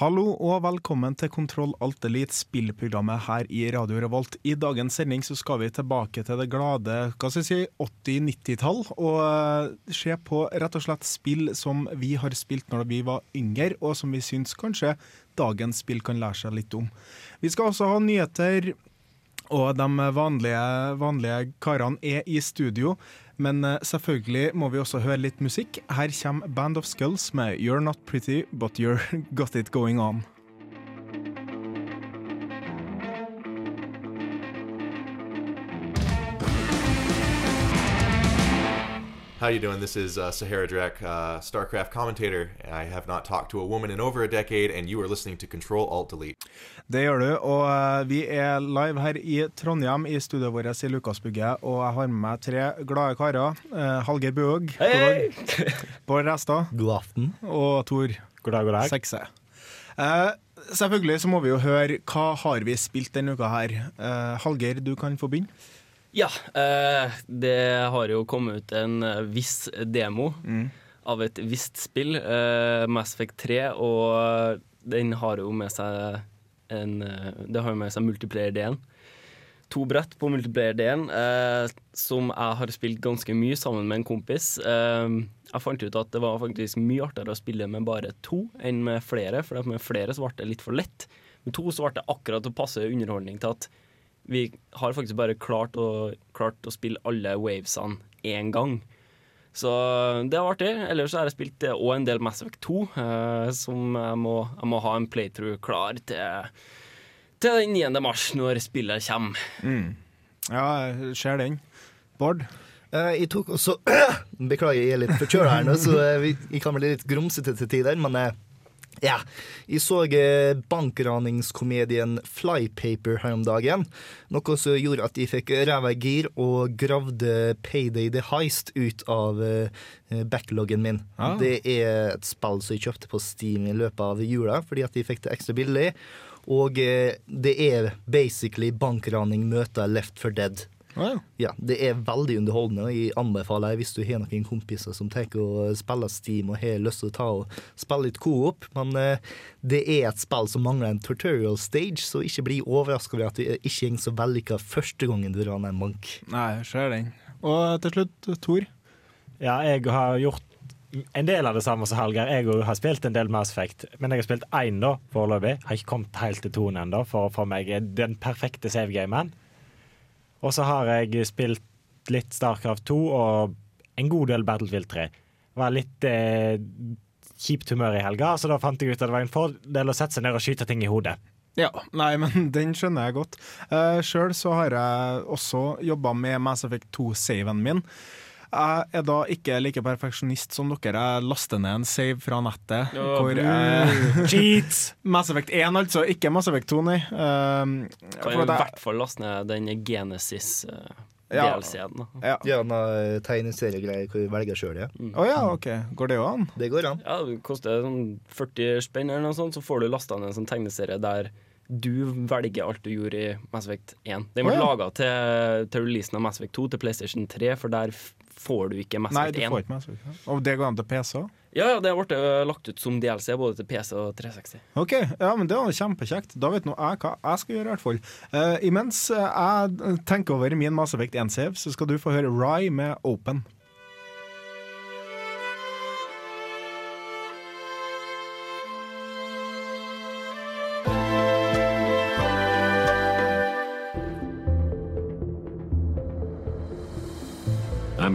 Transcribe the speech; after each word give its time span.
Hallo 0.00 0.30
og 0.40 0.62
velkommen 0.64 1.12
til 1.20 1.28
Kontroll 1.28 1.74
Alt 1.84 2.06
Elite, 2.08 2.32
spillprogrammet 2.32 3.26
her 3.26 3.48
i 3.52 3.66
Radio 3.74 3.98
Revolt. 4.00 4.38
I 4.40 4.54
dagens 4.56 4.94
sending 4.96 5.20
så 5.20 5.34
skal 5.36 5.58
vi 5.60 5.66
tilbake 5.68 6.22
til 6.24 6.38
det 6.40 6.46
glade 6.48 6.94
hva 7.10 7.28
skal 7.28 7.42
jeg 7.42 7.48
si, 7.50 7.58
80-90-tall, 7.76 8.80
og 8.96 9.18
eh, 9.20 9.92
se 9.92 10.16
på 10.16 10.46
rett 10.48 10.78
og 10.80 10.86
slett 10.86 11.04
spill 11.04 11.50
som 11.58 11.84
vi 12.00 12.14
har 12.16 12.32
spilt 12.32 12.72
når 12.72 12.86
vi 12.88 13.02
var 13.04 13.20
yngre, 13.36 13.76
og 13.84 13.92
som 14.00 14.16
vi 14.16 14.22
syns 14.24 14.56
kanskje 14.56 14.94
dagens 15.36 15.84
spill 15.84 16.00
kan 16.00 16.24
lære 16.24 16.40
seg 16.40 16.56
litt 16.56 16.72
om. 16.78 16.88
Vi 17.44 17.52
skal 17.52 17.68
også 17.68 17.92
ha 17.92 18.00
nyheter, 18.00 18.72
og 19.52 19.76
de 19.76 20.08
vanlige, 20.16 20.64
vanlige 21.04 21.52
karene 21.60 22.00
er 22.00 22.24
i 22.24 22.40
studio. 22.40 22.96
Men 23.38 23.64
eh, 23.64 23.78
selvfølgelig 23.82 24.50
må 24.54 24.68
vi 24.72 24.80
også 24.82 25.00
høre 25.04 25.20
litt 25.20 25.40
musikk. 25.40 25.80
Her 25.90 26.12
kommer 26.22 26.48
Band 26.48 26.76
of 26.76 26.88
Skulls 26.88 27.30
med 27.34 27.58
You're 27.58 27.80
Not 27.80 27.98
Pretty, 28.06 28.42
But 28.52 28.80
You're 28.80 29.00
Got 29.38 29.56
It 29.56 29.70
Going 29.72 30.00
On. 30.00 30.24
How 39.42 39.48
you 39.48 39.58
doing? 39.58 39.80
This 39.80 39.96
is 39.96 40.18
uh, 40.18 40.30
Sahara 40.30 40.68
Drek, 40.68 41.02
uh, 41.02 41.40
StarCraft 41.40 41.90
commentator. 41.90 42.52
I 42.70 42.84
have 42.84 43.08
not 43.08 43.24
talked 43.24 43.50
to 43.50 43.58
a 43.58 43.66
woman 43.66 43.90
in 43.90 43.98
over 44.00 44.22
a 44.22 44.28
decade, 44.28 44.70
and 44.70 44.88
you 44.88 45.00
are 45.02 45.08
listening 45.08 45.36
to 45.38 45.48
Control 45.48 45.88
Alt 45.90 46.10
Delete. 46.10 46.36
Det 46.86 47.02
gjør 47.02 47.18
du, 47.18 47.32
og 47.36 47.64
uh, 47.66 48.04
vi 48.06 48.20
er 48.30 48.60
live 48.62 49.02
her 49.02 49.18
i 49.18 49.40
Trondheim 49.58 50.06
i 50.06 50.20
studioet 50.22 50.54
vårt 50.54 50.84
i 50.84 50.92
Lukasbygget. 50.94 51.66
Og 51.66 51.82
jeg 51.82 51.98
har 51.98 52.14
med 52.14 52.20
meg 52.22 52.46
tre 52.46 52.68
glade 52.86 53.18
karer. 53.18 53.58
Hallgeir 54.06 54.38
Bøhg. 54.38 54.76
Hey! 54.78 55.34
Bård 56.06 56.30
Restad. 56.30 56.70
God 56.78 56.94
aften. 57.00 57.32
Og 57.42 57.82
Tor 57.90 58.14
God 58.42 58.52
dag, 58.52 58.64
god 58.70 58.78
dag. 58.78 58.94
Sekse. 58.94 59.24
Eh, 59.98 60.30
selvfølgelig 60.70 61.20
så 61.20 61.34
må 61.34 61.42
vi 61.42 61.50
jo 61.50 61.58
høre 61.62 61.98
hva 62.06 62.32
har 62.38 62.62
vi 62.66 62.78
spilt 62.78 63.10
denne 63.14 63.34
uka 63.34 63.50
her. 63.50 63.74
Eh, 63.98 64.34
Hallgeir, 64.46 64.78
du 64.78 64.94
kan 64.94 65.18
få 65.18 65.26
begynne. 65.34 65.50
Ja, 66.12 66.28
eh, 66.54 67.12
det 67.26 67.88
har 67.88 68.10
jo 68.12 68.26
kommet 68.28 68.56
ut 68.60 68.72
en 68.76 69.02
eh, 69.02 69.22
viss 69.32 69.70
demo 69.88 70.34
av 71.08 71.22
et 71.24 71.38
visst 71.40 71.80
spill, 71.80 72.18
eh, 72.20 72.84
Mass 72.86 73.14
Effect 73.14 73.38
3, 73.40 73.62
og 73.72 74.60
den 74.84 75.14
har 75.16 75.40
jo 75.40 75.48
med 75.56 75.72
seg 75.72 76.20
en 76.72 76.92
Det 77.02 77.60
har 77.60 77.72
jo 77.72 77.76
med 77.76 77.92
seg 77.92 78.04
multiplayer-delen. 78.04 78.78
To 79.72 79.86
brett 79.88 80.14
på 80.20 80.28
multiplayer-delen, 80.32 81.08
eh, 81.10 81.72
som 81.96 82.28
jeg 82.28 82.58
har 82.60 82.72
spilt 82.72 83.00
ganske 83.00 83.34
mye 83.36 83.56
sammen 83.56 83.88
med 83.88 84.00
en 84.02 84.04
kompis. 84.04 84.58
Jeg 84.60 85.60
fant 85.64 85.82
ut 85.82 85.96
at 85.96 86.12
det 86.12 86.20
var 86.20 86.40
faktisk 86.40 86.76
mye 86.80 87.08
artigere 87.08 87.32
å 87.32 87.40
spille 87.40 87.68
med 87.68 87.88
bare 87.88 88.12
to 88.24 88.46
enn 88.60 88.84
med 88.84 89.00
flere, 89.04 89.40
for 89.44 89.64
med 89.64 89.80
flere 89.80 90.12
så 90.12 90.24
ble 90.24 90.36
det 90.36 90.48
litt 90.48 90.64
for 90.64 90.76
lett. 90.76 91.08
Med 91.44 91.56
to 91.56 91.64
så 91.72 91.88
ble 91.88 92.00
det 92.00 92.08
akkurat 92.08 92.48
å 92.48 92.56
passe 92.56 92.84
underholdning 92.84 93.40
til 93.40 93.56
at 93.56 93.68
vi 94.28 94.46
har 94.78 94.96
faktisk 94.96 95.18
bare 95.18 95.36
klart 95.38 95.76
å, 95.80 96.12
klart 96.36 96.68
å 96.68 96.74
spille 96.74 97.00
alle 97.08 97.34
wavesene 97.40 97.98
én 98.26 98.52
gang. 98.54 98.78
Så 99.52 99.68
det 100.32 100.38
var 100.40 100.54
artig. 100.54 100.70
Ellers 100.88 101.12
så 101.12 101.20
har 101.20 101.28
jeg 101.28 101.36
spilt 101.36 101.66
òg 101.74 101.90
en 101.96 102.06
del 102.08 102.22
Mass 102.24 102.40
Effect 102.40 102.62
2, 102.64 102.78
eh, 103.02 103.50
som 103.56 103.98
jeg 103.98 104.20
må, 104.22 104.36
jeg 104.56 104.70
må 104.72 104.80
ha 104.84 104.94
en 104.96 105.08
playthrough 105.12 105.60
klar 105.64 106.00
til, 106.08 106.48
til 107.42 107.60
den 107.60 107.76
9. 107.76 108.00
mars, 108.04 108.30
når 108.38 108.62
spillet 108.64 109.04
kommer. 109.10 109.42
Ja, 110.48 110.66
jeg 110.88 111.16
ser 111.20 111.42
den. 111.42 111.60
Bård? 112.18 112.46
Eh, 112.92 113.14
jeg 113.22 113.30
tok 113.32 113.54
også 113.56 113.78
Beklager, 114.50 114.80
jeg 114.82 114.96
er 114.96 115.00
litt 115.00 115.14
forkjøla 115.16 115.52
her 115.54 115.68
nå, 115.68 115.76
så 115.80 115.94
eh, 115.96 116.26
jeg 116.52 116.60
kan 116.64 116.76
bli 116.76 116.90
litt 116.92 117.06
grumsete 117.08 117.54
til 117.56 117.70
tider, 117.72 117.96
men 118.00 118.18
eh, 118.20 118.34
ja. 119.02 119.18
Jeg 119.66 119.82
så 119.82 120.02
eh, 120.06 120.54
bankraningskomedien 120.70 122.18
Flypaper 122.26 123.20
her 123.22 123.36
om 123.36 123.44
dagen. 123.46 123.84
Noe 124.32 124.56
som 124.60 124.78
gjorde 124.78 125.06
at 125.06 125.18
jeg 125.18 125.30
fikk 125.32 125.52
ræva 125.68 125.92
i 125.92 125.98
gir 125.98 126.30
og 126.32 126.76
gravde 126.80 127.54
Payday 127.66 128.10
the 128.14 128.24
Heist 128.30 128.72
ut 128.78 129.04
av 129.10 129.42
eh, 129.44 129.70
backloggen 130.24 130.84
min. 130.84 131.02
Ah. 131.18 131.36
Det 131.40 131.60
er 131.66 132.14
et 132.14 132.28
spill 132.28 132.62
som 132.62 132.76
jeg 132.76 132.86
kjøpte 132.88 133.10
på 133.12 133.22
Steam 133.22 133.66
i 133.70 133.76
løpet 133.76 134.04
av 134.06 134.22
jula, 134.24 134.60
fordi 134.66 134.86
at 134.86 134.98
jeg 134.98 135.08
fikk 135.08 135.26
det 135.26 135.34
ekstra 135.36 135.56
billig. 135.56 135.90
Og 136.50 136.78
eh, 136.82 137.14
det 137.26 137.54
er 137.62 137.92
basically 138.10 138.72
bankraning 138.74 139.46
møter 139.50 139.90
Left 139.90 140.18
for 140.18 140.34
Dead. 140.34 140.64
Ja. 140.96 141.12
Ja, 141.40 141.52
det 141.56 141.78
er 141.84 142.00
veldig 142.04 142.38
underholdende. 142.42 142.84
og 142.88 142.92
Jeg 142.94 143.14
anbefaler 143.20 143.78
hvis 143.80 143.94
du 143.96 144.02
har 144.06 144.20
noen 144.22 144.44
kompiser 144.46 144.96
som 144.96 145.10
tenker 145.12 145.40
å 145.40 145.70
spille 145.78 146.08
Steam 146.12 146.52
og 146.52 146.60
har 146.62 146.82
lyst 146.82 147.02
til 147.02 147.12
å 147.12 147.16
ta 147.16 147.28
og 147.40 147.56
spille 147.80 148.10
litt 148.10 148.20
co-op. 148.22 148.68
Men 148.76 148.94
eh, 149.00 149.32
det 149.64 149.82
er 149.86 150.10
et 150.10 150.22
spill 150.22 150.50
som 150.50 150.66
mangler 150.66 150.92
en 150.92 151.02
tutorial 151.02 151.58
stage, 151.60 152.04
så 152.04 152.22
ikke 152.26 152.46
bli 152.48 152.60
overraska 152.66 153.16
over 153.16 153.30
at 153.30 153.40
det 153.40 153.58
ikke 153.62 153.92
går 153.94 154.04
så 154.04 154.14
vellykka 154.18 154.60
første 154.62 155.08
gangen 155.10 155.34
du 155.34 155.42
raner 155.46 155.72
en 155.72 155.82
bank. 155.82 156.14
Nei, 156.32 156.62
ser 156.68 156.92
den. 156.92 157.12
Og 157.42 157.80
til 157.82 157.96
slutt, 157.96 158.32
Tor. 158.44 158.68
Ja, 159.42 159.58
jeg 159.66 159.88
har 159.90 160.20
gjort 160.22 160.44
en 160.92 161.26
del 161.26 161.48
av 161.48 161.56
det 161.56 161.64
samme 161.64 161.86
som 161.88 161.98
Hallgeir. 161.98 162.28
Jeg 162.30 162.48
òg 162.52 162.64
har 162.68 162.76
spilt 162.78 163.06
en 163.08 163.14
del 163.16 163.30
Mass 163.32 163.52
Effect, 163.54 163.86
men 163.98 164.12
jeg 164.12 164.22
har 164.22 164.28
spilt 164.28 164.44
én 164.54 164.80
da, 164.82 164.96
foreløpig. 165.14 165.56
Har 165.64 165.78
ikke 165.78 165.90
kommet 165.94 166.20
helt 166.20 166.42
til 166.44 166.52
toen 166.54 166.78
ennå, 166.78 167.02
for 167.08 167.32
for 167.32 167.48
meg 167.48 167.70
er 167.72 167.80
den 167.82 168.18
perfekte 168.20 168.70
savegamen. 168.72 169.32
Og 170.42 170.54
så 170.54 170.66
har 170.66 170.90
jeg 170.90 171.26
spilt 171.28 172.10
litt 172.10 172.34
Starcraft 172.34 172.84
2 172.90 172.98
og 173.14 173.54
en 174.00 174.08
god 174.10 174.32
del 174.32 174.46
Battlefield 174.46 174.88
3. 174.90 175.08
Var 175.60 175.74
litt 175.74 176.06
eh, 176.08 176.56
kjipt 177.42 177.70
humør 177.74 177.98
i 177.98 178.02
helga, 178.04 178.34
så 178.38 178.50
da 178.50 178.58
fant 178.62 178.80
jeg 178.80 178.94
ut 178.94 178.98
at 178.98 179.06
det 179.08 179.14
var 179.14 179.24
en 179.24 179.32
fordel 179.32 179.92
å 179.92 179.96
sette 179.96 180.16
seg 180.16 180.26
ned 180.26 180.38
og 180.38 180.42
skyte 180.42 180.66
ting 180.68 180.82
i 180.84 180.90
hodet. 180.90 181.18
Ja, 181.58 181.68
nei, 181.92 182.14
men 182.20 182.48
den 182.56 182.72
skjønner 182.76 183.10
jeg 183.10 183.18
godt. 183.18 183.38
Uh, 183.68 184.00
Sjøl 184.04 184.32
så 184.36 184.54
har 184.56 184.76
jeg 184.76 185.24
også 185.36 185.62
jobba 185.84 186.14
med 186.16 186.40
Mass 186.44 186.64
Effect 186.68 186.88
2-saven 186.96 187.60
min. 187.64 187.82
Jeg 188.52 188.98
er 188.98 189.04
da 189.08 189.18
ikke 189.32 189.58
like 189.62 189.82
perfeksjonist 189.84 190.52
som 190.52 190.72
dere. 190.74 191.04
Jeg 191.16 191.24
laster 191.24 191.60
ned 191.62 191.80
en 191.80 191.86
save 191.88 192.18
fra 192.20 192.42
nettet. 192.44 192.92
Oh, 193.00 193.22
hvor 193.22 193.38
jeg, 193.38 194.02
Cheats! 194.30 194.82
Mass 195.02 195.32
Effect 195.32 195.52
1, 195.56 195.78
altså. 195.80 196.02
Ikke 196.04 196.32
Mass 196.32 196.50
Effect 196.52 196.68
2, 196.68 196.82
nei. 196.84 196.98
Um, 197.12 197.78
Kan 198.18 198.36
i 198.36 198.44
hvert 198.44 198.82
fall 198.82 199.00
laste 199.00 199.24
ned 199.24 199.48
den 199.48 199.70
Genesis 199.88 200.66
uh, 200.68 200.84
Ja. 201.32 201.46
DLC-en. 201.54 201.96
da. 201.96 202.34
ja. 202.44 202.58
Tegneseriegreier 203.24 204.10
hvor 204.12 204.20
du 204.20 204.34
velger 204.34 204.58
sjøl, 204.58 204.82
ja. 204.84 204.90
Å 204.92 205.24
ja, 205.24 205.38
OK. 205.48 205.70
Går 205.96 206.12
det 206.12 206.20
jo 206.20 206.26
an? 206.28 206.44
Det 206.60 206.68
går 206.74 206.90
an. 206.90 207.00
Ja, 207.06 207.22
det 207.24 207.38
koster 207.46 207.80
sånn 207.86 208.18
40 208.36 208.84
spenn 208.84 209.08
eller 209.08 209.24
noe 209.30 209.38
sånt, 209.38 209.56
så 209.56 209.64
får 209.64 209.80
du 209.80 209.88
lasta 209.88 210.20
ned 210.20 210.28
en 210.28 210.42
sånn 210.42 210.50
tegneserie 210.50 211.00
der 211.00 211.32
du 211.72 212.04
velger 212.28 212.66
alt 212.66 212.82
du 212.84 212.90
gjorde 212.92 213.16
i 213.16 213.28
Mass 213.52 213.64
Effect 213.64 213.94
1. 214.04 214.26
Den 214.36 214.44
ble 214.44 214.52
oh, 214.52 214.58
ja. 214.58 214.64
laga 214.66 214.90
til, 214.92 215.68
til 215.72 215.86
releasen 215.86 216.18
av 216.18 216.24
Mass 216.26 216.40
Effect 216.40 216.52
2 216.58 216.66
til 216.74 216.82
PlayStation 216.82 217.24
3, 217.30 217.54
for 217.56 217.72
der 217.72 217.94
får 218.42 218.72
du 218.72 218.80
ikke 218.82 219.00
Mass 219.02 219.14
Nei, 219.16 219.30
du 219.34 219.40
1. 219.40 219.52
får 219.52 219.64
ikke 219.64 219.74
Mass 219.74 219.88
Effect. 219.88 220.10
1. 220.10 220.26
Og 220.34 220.42
det 220.46 220.58
går 220.58 220.68
an 220.68 220.78
til 220.80 220.88
PC 220.90 221.14
òg? 221.22 221.30
Ja, 221.52 221.66
ja, 221.68 221.80
det 221.84 221.90
ble 221.92 222.16
eh, 222.16 222.42
lagt 222.48 222.68
ut 222.70 222.80
som 222.80 222.96
DLC 223.00 223.34
både 223.36 223.58
til 223.58 223.66
PC 223.68 223.92
og 224.00 224.14
360. 224.16 224.62
OK, 224.80 224.94
ja, 224.96 225.32
men 225.36 225.48
det 225.50 225.58
var 225.58 225.74
kjempekjekt. 225.76 226.36
Da 226.40 226.48
vet 226.54 226.68
nå 226.68 226.72
jeg 226.78 227.00
hva 227.02 227.16
jeg 227.20 227.42
skal 227.42 227.56
gjøre, 227.58 227.66
i 227.66 227.72
hvert 227.74 227.84
fall. 227.84 227.98
Uh, 228.32 228.56
imens 228.64 229.02
eh, 229.12 229.26
jeg 229.26 229.98
tenker 230.08 230.38
over 230.38 230.56
min 230.56 230.72
Mass 230.76 230.96
Effect 230.96 231.18
1-save, 231.20 231.58
så 231.60 231.74
skal 231.74 231.90
du 231.90 231.98
få 232.00 232.14
høre 232.16 232.32
Rye 232.32 232.72
med 232.72 232.96
Open. 233.04 233.44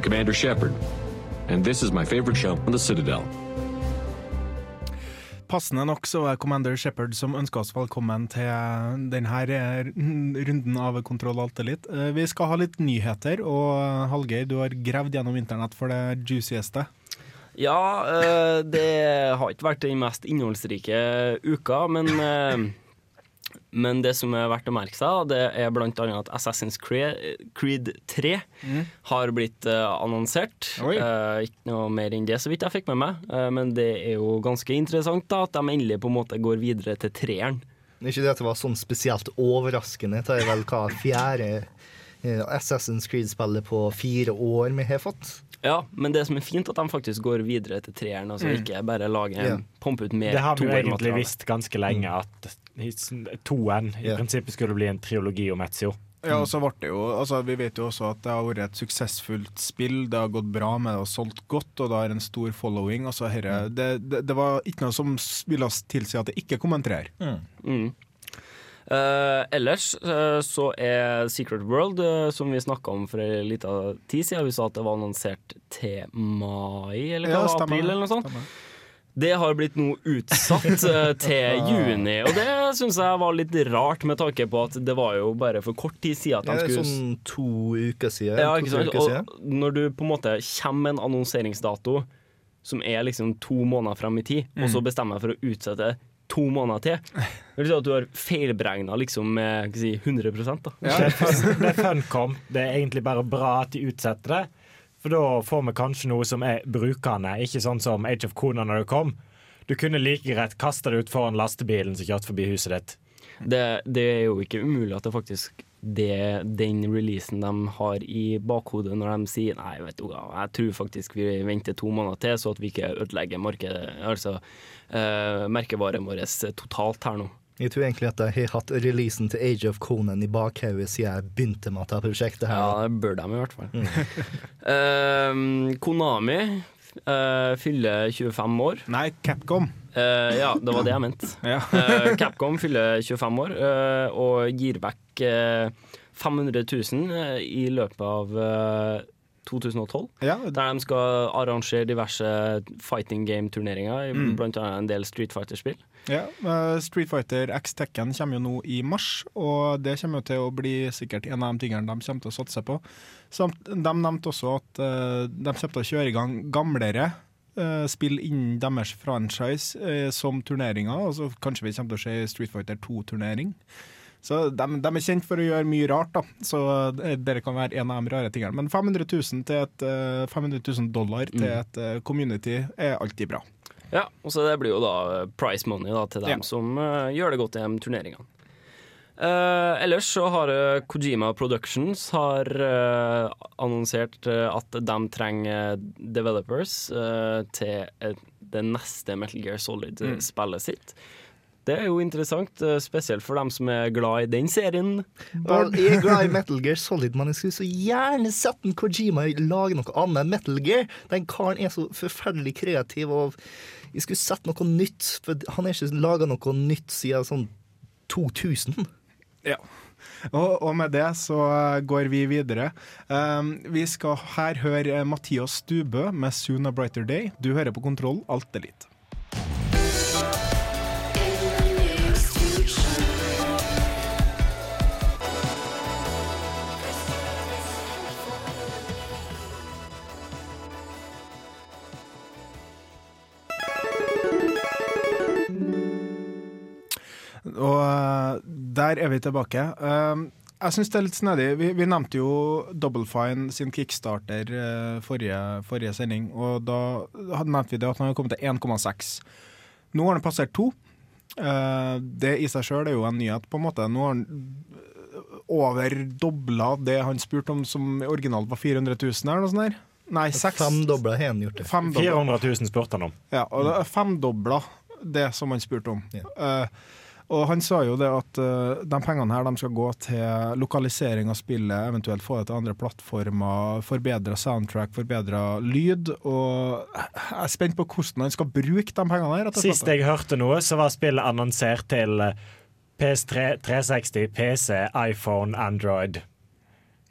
Commander 0.08 0.32
Shepard, 0.32 0.72
and 1.50 1.66
this 1.66 1.84
is 1.84 1.92
my 1.92 2.06
favorite 2.06 2.38
show 2.38 2.54
on 2.66 2.72
the 2.72 2.80
Citadel. 2.80 3.26
Passende 5.52 5.84
nok 5.84 6.08
så 6.08 6.22
er 6.32 6.38
Commander 6.40 6.78
Shepard 6.80 7.12
som 7.16 7.36
ønsker 7.36 7.60
oss 7.60 7.74
velkommen 7.76 8.30
til 8.32 8.48
denne 9.12 9.42
eh, 9.52 9.90
runden 10.48 10.80
av 10.80 11.02
Kontroll 11.04 11.42
Alt 11.44 11.60
Elite. 11.60 11.92
litt. 11.92 12.16
Vi 12.16 12.28
skal 12.32 12.54
ha 12.54 12.60
litt 12.64 12.80
nyheter, 12.80 13.44
og 13.44 14.08
Hallgeir, 14.14 14.48
du 14.48 14.62
har 14.62 14.72
gravd 14.72 15.20
gjennom 15.20 15.36
internett 15.36 15.76
for 15.76 15.92
det 15.92 16.24
juicieste. 16.24 16.88
Ja, 17.60 18.08
eh, 18.08 18.64
det 18.64 18.88
har 19.36 19.52
ikke 19.52 19.74
vært 19.74 19.84
den 19.84 20.00
mest 20.00 20.24
innholdsrike 20.24 21.42
uka, 21.44 21.84
men 21.92 22.14
eh, 22.16 22.70
men 23.72 24.02
det 24.02 24.14
som 24.16 24.32
er 24.38 24.48
verdt 24.52 24.70
å 24.72 24.74
merke 24.76 24.96
seg, 24.96 25.28
det 25.32 25.40
er 25.52 25.68
annet 25.68 26.00
at 26.22 26.30
Assassin's 26.36 26.78
Creed, 26.80 27.44
Creed 27.58 27.92
3 28.08 28.38
har 29.12 29.34
blitt 29.36 29.68
eh, 29.68 29.88
annonsert. 29.92 30.70
Eh, 30.80 31.48
ikke 31.48 31.68
noe 31.68 31.90
mer 31.92 32.16
enn 32.16 32.28
det, 32.28 32.40
så 32.40 32.52
vidt 32.52 32.64
jeg 32.64 32.78
fikk 32.78 32.92
med 32.94 33.02
meg. 33.04 33.26
Eh, 33.28 33.50
men 33.54 33.74
det 33.76 33.90
er 34.06 34.16
jo 34.16 34.38
ganske 34.44 34.72
interessant 34.74 35.28
da, 35.28 35.44
at 35.44 35.58
de 35.58 35.64
endelig 35.76 36.00
på 36.04 36.12
en 36.12 36.18
måte 36.20 36.40
går 36.40 36.62
videre 36.64 36.96
til 37.02 37.12
treeren. 37.12 37.60
Ikke 38.00 38.22
det 38.22 38.36
at 38.36 38.40
det 38.40 38.46
var 38.46 38.58
sånn 38.60 38.78
spesielt 38.78 39.32
overraskende. 39.42 40.22
Det 40.24 40.40
er 40.40 40.48
vel 40.48 40.64
hva 40.70 40.86
fjerde 41.02 41.50
eh, 41.58 42.44
Assassin's 42.46 43.10
Creed-spillet 43.10 43.68
på 43.68 43.84
fire 43.98 44.32
år 44.32 44.72
vi 44.78 44.88
har 44.88 45.02
fått. 45.04 45.42
Ja, 45.66 45.82
men 45.92 46.14
det 46.14 46.24
som 46.30 46.38
er 46.38 46.46
fint, 46.46 46.70
at 46.70 46.78
de 46.78 46.86
faktisk 46.92 47.26
går 47.26 47.42
videre 47.44 47.82
til 47.84 47.96
treeren, 47.98 48.30
altså 48.32 48.48
Mm. 48.48 48.62
ikke 48.62 48.84
bare 48.86 49.10
lager 49.10 49.44
yeah. 49.44 49.60
pumpe 49.82 50.06
ut 50.06 50.14
mer 50.14 50.32
Det 50.32 50.44
har 50.46 50.56
vi 50.56 50.68
jo 50.70 50.72
egentlig 50.72 51.14
visst 51.18 51.46
ganske 51.50 51.82
lenge, 51.82 52.06
at 52.08 52.58
toen 53.44 53.94
i 54.00 54.06
yeah. 54.06 54.18
prinsippet 54.18 54.54
skulle 54.54 54.76
bli 54.78 54.88
en 54.88 55.00
triologi 55.00 55.52
om 55.52 55.62
Ezio. 55.62 55.94
Ja, 56.26 56.40
og 56.42 56.48
så 56.50 56.60
ble 56.60 56.72
det 56.82 56.90
jo, 56.90 57.02
altså 57.14 57.44
Vi 57.46 57.56
vet 57.60 57.78
jo 57.78 57.88
også 57.88 58.08
at 58.10 58.24
det 58.26 58.34
har 58.34 58.46
vært 58.48 58.64
et 58.66 58.80
suksessfullt 58.80 59.62
spill. 59.62 60.08
Det 60.12 60.18
har 60.18 60.34
gått 60.34 60.50
bra 60.52 60.74
med 60.82 60.98
det 60.98 61.04
og 61.06 61.10
solgt 61.12 61.44
godt, 61.52 61.72
og 61.78 61.92
det 61.92 62.02
har 62.02 62.14
en 62.14 62.24
stor 62.24 62.52
following. 62.58 63.06
Altså 63.10 63.30
herre, 63.32 63.68
det, 63.70 63.90
det, 64.10 64.24
det 64.28 64.36
var 64.38 64.60
ikke 64.68 64.88
noe 64.88 64.96
som 64.96 65.16
ville 65.48 65.70
tilsi 65.94 66.20
at 66.20 66.32
det 66.32 66.38
ikke 66.42 66.60
kom 66.64 66.76
en 66.76 66.86
treer. 66.86 67.12
Mm. 67.64 67.94
Eh, 68.88 69.42
ellers 69.52 69.90
eh, 70.00 70.40
så 70.48 70.70
er 70.80 71.28
Secret 71.32 71.66
World, 71.68 72.00
eh, 72.00 72.30
som 72.32 72.52
vi 72.52 72.62
snakka 72.64 72.92
om 72.92 73.04
for 73.12 73.20
en 73.20 73.50
liten 73.50 74.00
tid 74.08 74.26
siden, 74.26 74.48
vi 74.48 74.56
sa 74.56 74.70
at 74.70 74.78
det 74.78 74.86
var 74.88 74.96
annonsert 74.96 75.58
til 75.74 76.08
mai, 76.16 77.12
eller 77.12 77.34
hva, 77.34 77.44
Ja, 77.44 77.66
april, 77.66 77.84
eller 77.84 78.06
noe 78.06 78.12
sånt. 78.12 78.30
Stemmer. 78.30 78.48
Det 79.18 79.32
har 79.42 79.56
blitt 79.58 79.76
nå 79.80 79.96
utsatt 80.06 80.66
eh, 80.86 81.14
til 81.18 81.64
juni, 81.72 82.20
og 82.22 82.36
det 82.38 82.46
syns 82.78 83.00
jeg 83.02 83.18
var 83.24 83.34
litt 83.34 83.56
rart, 83.72 84.04
med 84.06 84.20
tanke 84.22 84.46
på 84.52 84.64
at 84.68 84.78
det 84.86 84.94
var 84.98 85.16
jo 85.18 85.32
bare 85.34 85.64
for 85.66 85.74
kort 85.74 85.96
tid 86.04 86.14
siden 86.20 86.44
at 86.44 86.46
Det 86.46 86.68
de 86.68 86.76
skulle 86.76 86.92
sånn 86.92 87.16
to 87.26 87.48
uker 87.90 88.14
siden. 88.14 88.38
ja, 88.44 88.52
ikke 88.62 88.76
sant? 88.76 88.94
Og 88.94 89.42
når 89.58 89.74
du 89.74 89.82
på 89.90 90.06
en 90.06 90.12
måte 90.14 90.36
kommer 90.62 90.82
med 90.86 90.98
en 90.98 91.04
annonseringsdato 91.10 92.04
som 92.68 92.82
er 92.86 93.02
liksom 93.08 93.34
to 93.42 93.58
måneder 93.66 93.96
frem 93.98 94.18
i 94.20 94.24
tid, 94.28 94.46
og 94.58 94.68
Mm. 94.68 94.72
så 94.76 94.84
bestemmer 94.84 95.16
jeg 95.18 95.22
for 95.26 95.34
å 95.34 95.52
utsette 95.54 95.90
to 96.28 96.42
måneder 96.52 96.82
til 96.84 96.98
Det 97.56 97.64
vil 97.64 97.68
si 97.70 97.74
at 97.78 97.84
du 97.88 97.92
har 97.94 98.06
feilberegna 98.12 98.98
liksom 99.00 99.30
med 99.34 99.74
si, 99.80 99.94
100 100.04 100.32
da. 100.62 100.72
Det 100.82 100.92
er 100.92 101.10
fun- 101.16 101.60
det 101.62 101.70
er 101.72 101.78
Funcom. 101.82 102.36
Det 102.52 102.62
er 102.62 102.74
egentlig 102.82 103.02
bare 103.04 103.24
bra 103.24 103.62
at 103.62 103.72
de 103.72 103.86
utsetter 103.88 104.28
det. 104.28 104.50
For 105.08 105.12
da 105.16 105.42
får 105.42 105.62
vi 105.64 105.72
kanskje 105.72 106.10
noe 106.12 106.26
som 106.28 106.42
er 106.44 106.66
brukende, 106.68 107.30
ikke 107.40 107.62
sånn 107.64 107.80
som 107.80 108.04
Age 108.10 108.28
of 108.28 108.34
Kona 108.36 108.66
når 108.68 108.82
det 108.82 108.88
kom. 108.92 109.14
Du 109.64 109.72
kunne 109.80 110.02
like 110.02 110.28
greit 110.28 110.58
kasta 110.60 110.92
det 110.92 111.06
ut 111.06 111.14
foran 111.14 111.38
lastebilen 111.40 111.96
som 111.96 112.10
kjørte 112.10 112.28
forbi 112.28 112.48
huset 112.50 112.74
ditt. 112.74 112.96
Det, 113.40 113.62
det 113.88 114.04
er 114.04 114.20
jo 114.26 114.42
ikke 114.44 114.60
umulig 114.66 114.98
at 114.98 115.08
det 115.08 115.14
faktisk 115.16 115.64
det, 115.80 116.44
den 116.60 116.84
releasen 116.92 117.40
de 117.40 117.72
har 117.78 118.04
i 118.04 118.26
bakhodet 118.52 119.00
når 119.00 119.14
de 119.14 119.32
sier 119.32 119.56
nei, 119.56 119.78
vet 119.86 119.96
du 119.96 120.10
hva, 120.10 120.26
jeg 120.42 120.56
tror 120.60 120.76
faktisk 120.82 121.16
vi 121.16 121.30
venter 121.48 121.78
to 121.80 121.88
måneder 121.88 122.20
til, 122.26 122.36
så 122.44 122.52
at 122.52 122.60
vi 122.60 122.74
ikke 122.74 122.92
ødelegger 123.06 123.40
markedet, 123.48 123.94
altså 124.12 124.42
eh, 124.92 125.48
merkevaren 125.48 126.10
vår 126.10 126.26
totalt 126.60 127.08
her 127.08 127.22
nå. 127.24 127.32
Jeg 127.58 127.72
tror 127.74 127.88
egentlig 127.88 128.10
at 128.12 128.22
jeg 128.22 128.34
har 128.38 128.52
hatt 128.54 128.72
releasen 128.84 129.32
til 129.34 129.42
Age 129.42 129.70
of 129.72 129.80
Conan 129.82 130.22
i 130.22 130.30
bakhodet 130.30 130.86
siden 130.92 131.08
jeg 131.10 131.30
begynte 131.34 131.72
med 131.74 131.88
dette 131.88 132.02
prosjektet. 132.06 132.46
her. 132.52 132.60
Ja, 132.62 132.86
det 132.86 133.02
bør 133.02 133.16
de 133.18 133.26
i 133.26 133.40
hvert 133.42 133.56
fall. 133.58 133.72
Eh, 134.68 135.40
Konami 135.80 136.38
uh, 137.08 137.54
fyller 137.62 138.12
25 138.12 138.58
år. 138.66 138.82
Nei, 138.92 139.06
Capcom. 139.24 139.70
Uh, 139.96 140.34
ja, 140.38 140.52
det 140.60 140.74
var 140.76 140.84
det 140.86 140.92
jeg 140.92 141.04
mente. 141.06 141.30
Ja. 141.54 141.62
Eh, 141.74 142.10
Capcom 142.20 142.58
fyller 142.62 143.00
25 143.02 143.40
år 143.46 143.54
eh, 143.58 144.18
og 144.20 144.60
gir 144.60 144.78
vekk 144.84 145.24
eh, 145.26 145.96
500 146.18 146.66
000 146.68 147.16
eh, 147.16 147.40
i 147.46 147.68
løpet 147.74 148.04
av 148.04 148.36
2012. 149.48 150.08
Ja, 150.22 150.36
Der 150.46 150.74
de 150.74 150.80
skal 150.84 151.30
arrangere 151.34 151.86
diverse 151.90 152.30
fighting 152.84 153.26
game-turneringer, 153.26 154.14
Mm. 154.14 154.36
blant 154.38 154.58
annet 154.58 154.78
en 154.84 154.88
del 154.88 155.06
Street 155.06 155.34
Fighter-spill. 155.34 155.76
Ja, 156.08 156.26
eh, 156.46 156.80
Street 156.80 157.10
Fighter 157.10 157.50
X 157.56 157.74
Tekken 157.74 158.14
kommer 158.14 158.38
jo 158.38 158.40
nå 158.40 158.62
i 158.66 158.82
mars, 158.82 159.24
og 159.36 159.82
det 159.84 160.00
kommer 160.02 160.20
jo 160.22 160.28
til 160.30 160.38
å 160.46 160.52
bli 160.56 160.76
sikkert 160.92 161.26
en 161.32 161.44
av 161.44 161.58
de 161.58 161.68
tingene 161.68 161.86
de 161.88 162.06
kommer 162.06 162.22
til 162.22 162.32
å 162.32 162.38
satse 162.46 162.62
på. 162.64 162.80
Samt, 163.32 163.64
de 163.66 163.76
nevnte 163.94 164.30
også 164.32 164.56
at 164.62 164.80
eh, 164.80 165.28
de 165.28 165.52
kommer 165.54 165.74
til 165.74 165.82
å 165.84 165.90
kjøre 165.92 166.08
i 166.08 166.16
gang 166.16 166.52
gamlere 166.52 167.14
eh, 167.58 167.88
spill 167.88 168.20
innen 168.20 168.60
deres 168.60 168.94
franchise 168.94 170.12
som 170.14 170.42
turneringer. 170.44 170.94
Altså, 171.08 171.32
kanskje 171.42 171.64
vi 171.64 171.72
kommer 171.74 171.98
til 171.98 171.98
å 171.98 172.06
se 172.06 172.28
Street 172.36 172.52
Fighter 172.52 172.76
2-turnering. 172.78 173.54
Så 174.22 174.50
de, 174.50 174.66
de 174.84 174.90
er 174.92 175.04
kjent 175.06 175.24
for 175.24 175.40
å 175.40 175.46
gjøre 175.46 175.68
mye 175.70 175.88
rart, 175.88 176.10
da. 176.18 176.24
Så 176.44 176.60
det, 176.98 177.18
det 177.24 177.38
kan 177.46 177.56
være 177.56 177.78
en 177.80 177.92
av 177.94 178.04
de 178.04 178.12
rare 178.12 178.32
tingene. 178.34 178.56
Men 178.58 178.68
500 178.74 179.06
000, 179.08 179.44
til 179.48 179.62
et, 179.64 179.86
eh, 179.88 180.26
500 180.32 180.60
000 180.66 180.90
dollar 180.96 181.30
til 181.32 181.46
et 181.48 181.78
eh, 181.80 182.00
community 182.04 182.58
er 182.76 182.98
alltid 182.98 183.30
bra. 183.32 183.44
Ja, 183.94 184.08
og 184.26 184.34
så 184.34 184.44
det 184.44 184.58
blir 184.60 184.74
jo 184.74 184.82
da 184.84 184.96
eh, 185.22 185.30
price 185.40 185.70
money 185.70 185.94
da, 185.96 186.04
til 186.12 186.26
dem 186.26 186.42
Ja. 186.42 186.44
som 186.44 186.74
uh, 186.76 187.08
gjør 187.16 187.32
det 187.32 187.40
godt 187.40 187.56
i 187.56 187.64
de 187.64 187.80
turneringene. 187.86 188.26
Uh, 189.18 189.80
ellers 189.82 190.06
så 190.14 190.28
har 190.30 190.52
uh, 190.54 190.80
Kojima 190.86 191.32
Productions 191.34 192.04
har 192.14 192.46
uh, 192.62 193.32
annonsert 193.58 194.28
eh, 194.30 194.46
at 194.54 194.76
de 194.78 194.98
trenger 195.10 195.80
developers 195.98 196.76
eh, 196.94 197.40
til 197.58 197.88
eh, 198.06 198.14
det 198.54 198.62
neste 198.68 199.16
Metal 199.18 199.42
Gear 199.42 199.58
Solid-spillet 199.58 200.62
sitt. 200.68 200.94
Det 201.68 201.76
er 201.76 201.90
jo 201.90 201.98
interessant, 202.00 202.62
eh, 202.64 202.78
spesielt 202.80 203.26
for 203.26 203.36
dem 203.36 203.50
som 203.52 203.68
er 203.72 203.92
glad 203.92 204.24
i 204.24 204.32
den 204.38 204.48
serien. 204.48 205.02
Vel, 205.34 205.74
jeg 205.76 205.98
er 205.98 206.04
glad 206.06 206.28
i 206.28 206.32
Metal 206.38 206.62
Gear 206.64 206.80
Solid, 206.80 207.18
men 207.18 207.32
jeg 207.32 207.42
skulle 207.42 207.58
så 207.58 207.68
gjerne 207.68 208.32
sett 208.32 208.64
en 208.64 208.76
Kojima 208.78 209.26
lage 209.42 209.76
noe 209.76 209.96
annet 210.00 210.24
enn 210.24 210.32
Metal 210.32 210.62
Gear. 210.64 210.88
Den 211.12 211.28
karen 211.28 211.60
er 211.60 211.74
så 211.74 211.90
forferdelig 211.92 212.56
kreativ, 212.62 213.12
og 213.12 213.36
jeg 213.92 214.06
skulle 214.06 214.22
sett 214.22 214.48
noe 214.48 214.70
nytt. 214.70 215.18
For 215.26 215.50
han 215.58 215.68
har 215.68 215.76
ikke 215.76 216.00
laga 216.08 216.30
noe 216.30 216.56
nytt 216.56 216.94
siden 216.94 217.28
sånn 217.28 217.46
2000. 218.14 218.88
Ja. 219.48 219.60
Og, 220.32 220.62
og 220.64 220.74
med 220.78 220.94
det 220.96 221.08
så 221.20 221.38
eh, 221.52 221.84
går 221.88 222.08
vi 222.14 222.24
videre. 222.32 222.72
Um, 223.12 223.58
vi 223.74 223.84
skal 223.90 224.16
her 224.38 224.64
høre 224.64 225.02
eh, 225.02 225.08
Mathias 225.08 225.60
Stubø 225.64 226.12
med 226.12 226.32
'Soon 226.32 226.70
a 226.70 226.72
Brighter 226.72 227.04
Day'. 227.04 227.34
Du 227.44 227.54
hører 227.58 227.76
på 227.76 227.84
Kontroll, 227.84 228.24
alt 228.32 228.56
er 228.56 228.70
litt. 228.70 228.88
Og 247.56 247.78
eh, 247.84 248.40
der 248.78 249.00
er 249.04 249.12
vi 249.14 249.20
tilbake. 249.24 249.64
Um, 249.80 250.28
jeg 250.58 250.74
syns 250.74 250.90
det 250.90 250.98
er 251.00 251.06
litt 251.06 251.18
snedig. 251.20 251.48
Vi, 251.60 251.68
vi 251.78 251.86
nevnte 251.86 252.18
jo 252.18 252.30
Double 252.74 253.06
Fine 253.06 253.52
sin 253.54 253.70
kickstarter 253.72 254.50
eh, 254.50 254.98
forrige, 255.06 255.38
forrige 255.70 255.94
sending, 255.94 256.32
og 256.34 256.64
da 256.66 256.80
hadde- 257.38 257.54
nevnte 257.54 257.76
vi 257.76 257.82
det 257.84 257.92
at 257.92 258.02
han 258.02 258.10
hadde 258.10 258.18
kommet 258.18 258.34
til 258.34 258.50
1,6. 258.50 259.12
Nå 259.98 260.08
har 260.10 260.18
han 260.18 260.26
passert 260.26 260.54
2. 260.58 260.66
Eh, 261.38 261.94
det 262.02 262.34
i 262.42 262.50
seg 262.50 262.66
sjøl 262.66 262.90
er 262.90 262.98
jo 262.98 263.06
en 263.06 263.20
nyhet, 263.22 263.46
på 263.52 263.60
en 263.62 263.68
måte. 263.68 263.86
Nå 263.92 264.02
har 264.08 264.16
han 264.16 264.26
over 265.48 265.94
dobla 266.20 266.74
det 266.82 266.98
han 267.06 267.20
spurte 267.22 267.54
om 267.54 267.62
som 267.66 268.02
originalt 268.04 268.50
var 268.52 268.58
400 268.60 268.98
000, 269.00 269.14
eller 269.30 269.46
noe 269.46 269.52
sånt 269.54 269.64
der. 269.68 269.78
Nei, 270.18 270.30
seks. 270.32 270.58
Femdobla 270.62 271.18
har 271.20 271.34
han 271.34 271.42
gjort 271.44 271.58
det. 271.62 271.66
400 271.70 272.40
000 272.44 272.70
spurte 272.70 272.96
han 272.98 273.10
om. 273.10 273.16
Ja, 273.34 273.46
og 273.52 273.66
det 273.68 273.74
er 273.78 273.90
femdobla 273.92 274.60
det 275.04 275.26
som 275.36 275.52
han 275.54 275.62
spurte 275.62 275.94
om. 275.94 276.02
Eh, 276.16 276.66
og 277.28 277.42
han 277.50 277.60
sa 277.64 277.82
jo 277.84 277.98
det 278.00 278.08
at 278.08 278.40
uh, 278.40 278.84
de 278.88 279.00
pengene 279.04 279.36
her 279.36 279.44
de 279.44 279.60
skal 279.60 279.74
gå 279.76 279.88
til 280.06 280.60
lokalisering 280.62 281.28
av 281.32 281.36
spillet, 281.36 281.90
eventuelt 281.90 282.24
få 282.24 282.40
det 282.40 282.48
til 282.48 282.60
andre 282.62 282.76
plattformer, 282.80 283.82
forbedra 283.84 284.38
soundtrack, 284.40 284.94
forbedra 284.96 285.42
lyd. 285.60 286.14
Og 286.22 286.88
jeg 286.96 287.42
er 287.44 287.52
spent 287.52 287.76
på 287.76 287.84
hvordan 287.84 288.28
han 288.28 288.36
skal 288.36 288.48
bruke 288.48 288.96
de 288.96 289.08
pengene 289.12 289.42
her. 289.42 289.52
Sist 289.60 289.92
jeg 289.92 290.08
hørte 290.08 290.40
noe, 290.40 290.62
så 290.64 290.80
var 290.80 290.94
spillet 290.94 291.28
annonsert 291.28 291.90
til 291.92 292.24
eh, 292.24 292.48
PS3, 293.02 293.50
360, 293.66 294.32
PC, 294.32 294.80
iPhone, 294.96 295.52
Android. 295.60 296.22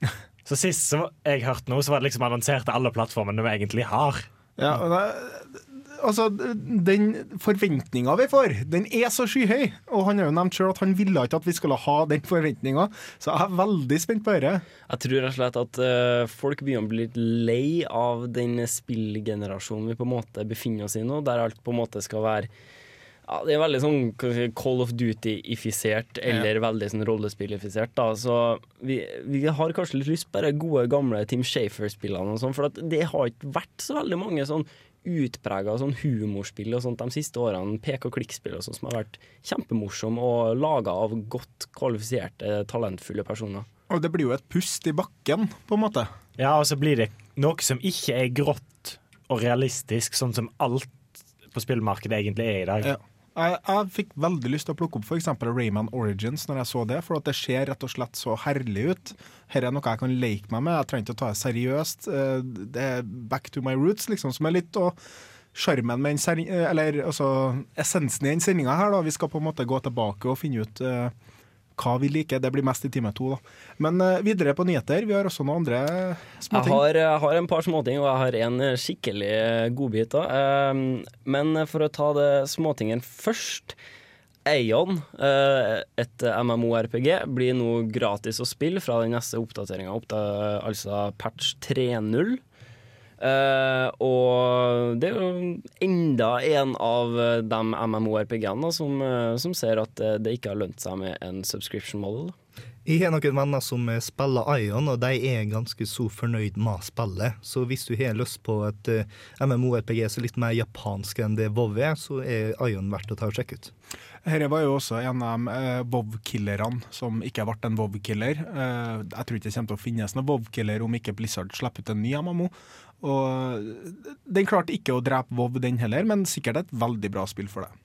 Så 0.46 0.54
sist 0.54 0.84
så 0.86 1.08
jeg 1.26 1.42
hørte 1.42 1.72
noe, 1.72 1.82
så 1.82 1.90
var 1.90 2.00
det 2.00 2.06
liksom 2.06 2.22
annonsert 2.22 2.68
til 2.68 2.76
alle 2.78 2.92
plattformene 2.94 3.42
vi 3.42 3.50
egentlig 3.50 3.88
har. 3.90 4.20
Ja, 4.62 4.76
og 4.78 4.92
det, 4.92 5.64
altså, 6.04 6.28
den 6.30 7.38
forventninga 7.42 8.16
vi 8.20 8.28
får, 8.30 8.54
den 8.72 8.86
er 8.94 9.10
så 9.14 9.26
skyhøy. 9.30 9.68
Og 9.94 10.06
han 10.08 10.20
har 10.20 10.30
jo 10.30 10.36
nevnt 10.36 10.56
sjøl 10.56 10.72
at 10.72 10.82
han 10.82 10.94
ville 10.98 11.26
ikke 11.26 11.40
at 11.40 11.48
vi 11.48 11.56
skulle 11.56 11.78
ha 11.86 11.96
den 12.10 12.24
forventninga, 12.26 12.88
så 13.18 13.32
jeg 13.32 13.46
er 13.46 13.58
veldig 13.62 14.00
spent 14.02 14.24
på 14.26 14.36
dette. 14.36 14.54
Jeg 14.86 15.04
tror 15.04 15.18
rett 15.18 15.34
og 15.34 15.38
slett 15.40 15.60
at 15.62 15.82
uh, 15.82 16.30
folk 16.30 16.64
begynner 16.66 16.86
å 16.86 16.92
bli 16.92 17.02
litt 17.04 17.20
lei 17.20 17.68
av 17.88 18.26
den 18.34 18.58
spillgenerasjonen 18.70 19.92
vi 19.92 19.98
på 19.98 20.06
en 20.06 20.14
måte 20.16 20.46
befinner 20.48 20.88
oss 20.88 20.98
i 20.98 21.04
nå, 21.06 21.22
der 21.26 21.44
alt 21.44 21.62
på 21.64 21.74
en 21.74 21.80
måte 21.82 22.02
skal 22.04 22.24
være 22.26 22.50
ja, 23.26 23.40
Det 23.42 23.56
er 23.56 23.62
veldig 23.62 23.80
sånn 23.82 24.02
Call 24.56 24.82
of 24.84 24.92
Duty-ifisert, 24.98 26.20
eller 26.22 26.60
veldig 26.62 26.90
sånn 26.92 27.06
rollespillifisert. 27.08 27.98
Så 28.20 28.36
vi, 28.86 29.00
vi 29.26 29.42
har 29.50 29.74
kanskje 29.74 30.00
litt 30.00 30.12
lyst 30.12 30.28
på 30.30 30.44
de 30.44 30.52
gode, 30.54 30.86
gamle 30.92 31.24
Team 31.26 31.42
Shafer-spillene, 31.46 32.36
og 32.36 32.42
sånn, 32.42 32.54
for 32.56 32.70
at 32.70 32.78
det 32.78 33.02
har 33.10 33.32
ikke 33.32 33.50
vært 33.58 33.82
så 33.82 33.98
veldig 33.98 34.20
mange 34.20 34.46
sånn 34.46 34.66
utprega 35.06 35.76
sånn 35.80 35.94
humorspill 36.02 36.74
og 36.76 36.82
sånt 36.84 37.00
de 37.00 37.14
siste 37.14 37.40
årene. 37.42 37.78
Pek 37.82 38.08
og 38.08 38.16
klikk-spill 38.18 38.58
og 38.58 38.66
sånt 38.66 38.80
som 38.80 38.90
har 38.90 39.00
vært 39.04 39.18
kjempemorsomme 39.46 40.22
og 40.22 40.58
laga 40.58 40.94
av 40.94 41.14
godt 41.32 41.68
kvalifiserte, 41.76 42.58
talentfulle 42.70 43.24
personer. 43.26 43.66
Og 43.94 44.02
det 44.02 44.10
blir 44.10 44.26
jo 44.28 44.34
et 44.34 44.46
pust 44.50 44.86
i 44.90 44.94
bakken, 44.96 45.46
på 45.68 45.78
en 45.78 45.84
måte. 45.84 46.06
Ja, 46.36 46.56
og 46.58 46.66
så 46.68 46.78
blir 46.78 46.98
det 46.98 47.10
noe 47.38 47.62
som 47.62 47.78
ikke 47.78 48.16
er 48.18 48.32
grått 48.34 48.96
og 49.30 49.42
realistisk, 49.42 50.16
sånn 50.18 50.34
som 50.34 50.50
alt 50.62 50.90
på 51.54 51.62
spillmarkedet 51.62 52.18
egentlig 52.18 52.48
er 52.50 52.58
i 52.64 52.68
dag. 52.68 52.90
Ja. 52.94 52.96
Jeg, 53.36 53.58
jeg 53.68 53.88
fikk 53.92 54.14
veldig 54.16 54.50
lyst 54.54 54.68
til 54.68 54.72
å 54.72 54.78
plukke 54.80 54.96
opp 55.00 55.04
f.eks. 55.10 55.28
Rayman 55.44 55.90
Origins 55.92 56.46
når 56.48 56.62
jeg 56.62 56.70
så 56.70 56.84
det, 56.88 57.02
for 57.04 57.20
det 57.20 57.34
ser 57.36 57.66
rett 57.68 57.84
og 57.84 57.92
slett 57.92 58.16
så 58.16 58.36
herlig 58.46 58.86
ut. 58.94 59.12
Her 59.52 59.68
er 59.68 59.74
noe 59.76 59.84
jeg 59.84 60.00
kan 60.00 60.14
leke 60.22 60.52
meg 60.54 60.64
med, 60.64 60.78
jeg 60.78 60.88
trenger 60.90 61.04
ikke 61.04 61.16
å 61.18 61.20
ta 61.20 61.30
det 61.34 61.40
seriøst. 61.42 62.08
Eh, 62.08 62.36
Det 62.76 62.86
er 62.96 63.02
back 63.04 63.50
to 63.52 63.60
my 63.64 63.76
roots, 63.76 64.08
liksom, 64.08 64.32
som 64.32 64.48
er 64.48 64.60
litt 64.60 64.80
å 64.80 64.90
Sjarmen 65.56 66.02
med 66.04 66.18
den 66.20 66.42
eh, 66.44 66.66
Eller 66.68 66.98
altså 67.06 67.26
essensen 67.80 68.26
i 68.26 68.34
den 68.34 68.42
sendinga 68.44 68.74
her, 68.76 68.90
da. 68.92 69.00
Vi 69.00 69.14
skal 69.14 69.30
på 69.32 69.40
en 69.40 69.46
måte 69.48 69.64
gå 69.64 69.78
tilbake 69.80 70.28
og 70.28 70.36
finne 70.36 70.66
ut 70.66 70.82
eh, 70.84 71.08
hva 71.80 71.96
vi 72.02 72.10
liker. 72.12 72.40
Det 72.42 72.52
blir 72.54 72.66
mest 72.66 72.86
i 72.88 72.92
time 72.92 73.12
to, 73.16 73.34
da. 73.34 73.56
Men 73.84 74.00
eh, 74.00 74.22
videre 74.26 74.54
på 74.56 74.66
nyheter. 74.68 75.06
Vi 75.08 75.16
har 75.16 75.28
også 75.28 75.46
noen 75.46 75.62
andre 75.62 75.82
Jeg 75.84 76.64
har, 76.70 77.00
jeg 77.02 77.20
har 77.26 77.40
en 77.40 77.50
par 77.50 77.66
småting, 77.66 78.00
og 78.00 78.08
jeg 78.08 78.22
har 78.24 78.40
en 78.46 78.64
skikkelig 78.80 79.36
godbit 79.76 80.16
òg. 80.18 80.74
Men 81.36 81.62
for 81.70 81.86
å 81.86 81.92
ta 81.92 82.10
det 82.16 82.32
småtingen 82.52 83.04
først. 83.04 83.76
Aeon, 84.46 85.00
eh, 85.18 85.82
et 85.98 86.22
MMO-RPG, 86.22 87.08
blir 87.34 87.56
nå 87.58 87.80
gratis 87.90 88.38
å 88.38 88.46
spille 88.46 88.82
fra 88.82 89.00
den 89.02 89.16
neste 89.16 89.40
oppdateringa, 89.42 89.96
altså 90.62 91.08
patch 91.18 91.56
3.0. 91.66 92.36
Eh, 93.16 93.88
og 94.04 94.96
det 95.00 95.08
er 95.08 95.16
jo 95.16 95.52
enda 95.86 96.30
en 96.44 96.74
av 96.76 97.14
de 97.48 97.60
MMO-RPG-ene 97.72 98.72
som, 98.72 99.00
eh, 99.02 99.36
som 99.40 99.54
ser 99.56 99.80
at 99.80 100.00
eh, 100.00 100.18
det 100.20 100.36
ikke 100.36 100.52
har 100.52 100.60
lønt 100.64 100.82
seg 100.82 100.98
med 101.00 101.16
en 101.24 101.40
subscription 101.44 102.02
model. 102.04 102.34
Jeg 102.86 103.00
har 103.02 103.10
noen 103.10 103.38
venner 103.40 103.62
som 103.64 103.88
eh, 103.90 104.02
spiller 104.04 104.46
Ion, 104.60 104.92
og 104.92 105.00
de 105.02 105.16
er 105.30 105.48
ganske 105.50 105.88
så 105.88 106.06
fornøyd 106.12 106.58
med 106.60 106.84
spillet. 106.86 107.40
Så 107.42 107.64
hvis 107.66 107.86
du 107.88 107.96
har 107.98 108.18
lyst 108.18 108.42
på 108.46 108.60
et 108.68 108.92
MMORPG 109.40 110.04
som 110.06 110.20
er 110.22 110.28
litt 110.28 110.42
mer 110.44 110.54
japansk 110.56 111.24
enn 111.24 111.38
det 111.40 111.50
WoW 111.56 111.80
er, 111.80 111.96
så 111.98 112.20
er 112.22 112.54
Ion 112.68 112.92
verdt 112.92 113.16
å 113.16 113.18
ta 113.18 113.30
og 113.30 113.38
sjekke 113.38 113.58
ut. 113.58 113.72
Dette 114.26 114.48
var 114.50 114.64
jo 114.64 114.72
også 114.74 114.96
en 115.06 115.20
av 115.22 115.38
de 115.38 115.52
eh, 115.54 115.82
WoW-killerne 115.86 116.82
som 116.90 117.20
ikke 117.22 117.44
ble 117.46 117.68
en 117.68 117.76
WoW-killer. 117.78 118.40
Eh, 118.42 118.94
jeg 119.04 119.28
tror 119.28 119.38
ikke 119.38 119.46
det 119.46 119.52
kommer 119.54 119.70
til 119.70 119.78
å 119.78 119.82
finnes 119.84 120.16
noen 120.16 120.26
WoW-killer 120.26 120.82
om 120.82 120.96
ikke 120.98 121.14
Blizzard 121.14 121.54
slipper 121.54 121.84
ut 121.84 121.92
en 121.94 122.02
ny 122.02 122.16
MMO. 122.18 122.48
Og 123.04 123.66
den 124.24 124.48
klarte 124.48 124.74
ikke 124.74 124.96
å 124.96 125.02
drepe 125.04 125.34
WoW, 125.36 125.60
den 125.62 125.80
heller, 125.82 126.06
men 126.08 126.24
sikkert 126.28 126.62
et 126.62 126.72
veldig 126.72 127.12
bra 127.12 127.26
spill 127.28 127.50
for 127.52 127.66
deg. 127.66 127.82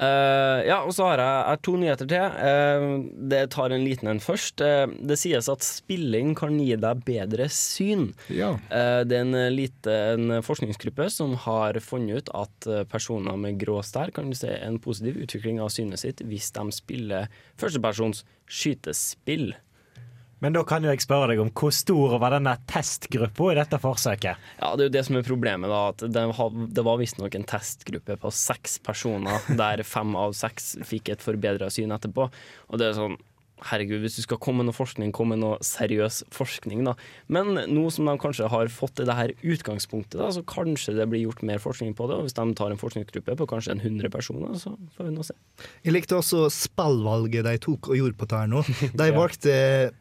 Uh, 0.00 0.64
ja, 0.64 0.78
og 0.80 0.94
så 0.96 1.10
har 1.10 1.20
jeg, 1.20 1.40
jeg 1.44 1.60
to 1.66 1.72
nyheter 1.76 2.08
til. 2.08 2.36
Uh, 2.40 2.84
det 3.28 3.40
tar 3.52 3.74
en 3.74 3.84
liten 3.84 4.08
en 4.08 4.22
først. 4.24 4.62
Uh, 4.64 4.88
det 5.10 5.18
sies 5.20 5.50
at 5.52 5.66
spilling 5.66 6.32
kan 6.38 6.56
gi 6.56 6.72
deg 6.80 7.02
bedre 7.04 7.50
syn. 7.52 8.08
Ja. 8.32 8.54
Det 8.70 9.18
er 9.18 9.26
en 9.26 9.36
liten 9.52 10.40
forskningsgruppe 10.46 11.10
som 11.12 11.34
har 11.44 11.76
funnet 11.84 12.24
ut 12.24 12.32
at 12.38 12.68
personer 12.88 13.36
med 13.40 13.60
grå 13.60 13.80
stær 13.84 14.12
kan 14.16 14.32
se 14.36 14.54
en 14.56 14.80
positiv 14.80 15.20
utvikling 15.20 15.60
av 15.60 15.72
synet 15.74 16.00
sitt 16.00 16.24
hvis 16.24 16.48
de 16.56 16.64
spiller 16.72 17.28
førstepersons 17.60 18.24
skytespill. 18.48 19.50
Men 20.40 20.54
da 20.56 20.62
kan 20.64 20.84
jo 20.84 20.88
jeg 20.92 21.02
spørre 21.04 21.32
deg 21.32 21.40
om 21.42 21.50
hvor 21.52 21.72
stor 21.74 22.14
var 22.22 22.32
denne 22.36 22.54
testgruppa 22.70 23.50
i 23.52 23.58
dette 23.58 23.80
forsøket? 23.82 24.46
Ja, 24.60 24.70
Det 24.76 24.86
er 24.86 24.88
jo 24.88 24.94
det 24.96 25.04
som 25.06 25.18
er 25.20 25.26
problemet. 25.26 25.68
da, 25.68 25.80
at 25.92 26.04
Det, 26.04 26.22
det 26.76 26.84
var 26.86 27.00
visstnok 27.00 27.34
en 27.36 27.44
testgruppe 27.44 28.16
på 28.20 28.32
seks 28.32 28.78
personer, 28.84 29.40
der 29.56 29.82
fem 29.84 30.16
av 30.16 30.32
seks 30.38 30.76
fikk 30.88 31.12
et 31.12 31.24
forbedra 31.24 31.68
syn 31.72 31.92
etterpå. 31.92 32.30
Og 32.70 32.80
det 32.80 32.88
er 32.90 32.96
sånn 32.96 33.18
Herregud, 33.68 34.00
hvis 34.04 34.16
du 34.18 34.22
skal 34.24 34.40
komme 34.42 34.62
med 34.62 34.70
noe 34.70 34.76
forskning, 34.76 35.12
kom 35.16 35.32
med 35.32 35.40
noe 35.42 35.58
seriøs 35.64 36.22
forskning, 36.34 36.82
da. 36.86 36.94
Men 37.32 37.52
nå 37.68 37.84
som 37.92 38.08
de 38.08 38.16
kanskje 38.20 38.48
har 38.52 38.72
fått 38.72 39.02
det 39.04 39.16
her 39.16 39.34
utgangspunktet, 39.40 40.18
da, 40.20 40.30
så 40.34 40.44
kanskje 40.46 40.96
det 40.96 41.08
blir 41.10 41.26
gjort 41.26 41.44
mer 41.46 41.62
forskning 41.62 41.94
på 41.98 42.08
det. 42.10 42.18
Og 42.18 42.28
hvis 42.28 42.36
de 42.38 42.46
tar 42.58 42.72
en 42.72 42.80
forskningsgruppe 42.80 43.36
på 43.40 43.48
kanskje 43.50 43.76
en 43.76 43.84
100 43.84 44.12
personer, 44.12 44.56
så 44.60 44.74
får 44.96 45.10
vi 45.10 45.14
nå 45.16 45.26
se. 45.26 45.36
Jeg 45.86 45.96
likte 45.96 46.18
også 46.18 46.46
spillvalget 46.54 47.46
de 47.46 47.56
tok 47.62 47.92
og 47.92 48.00
gjorde 48.00 48.18
på 48.20 48.30
det 48.30 48.42
her 48.42 48.50
nå. 48.50 48.64
De 49.00 49.08
valgte 49.14 49.54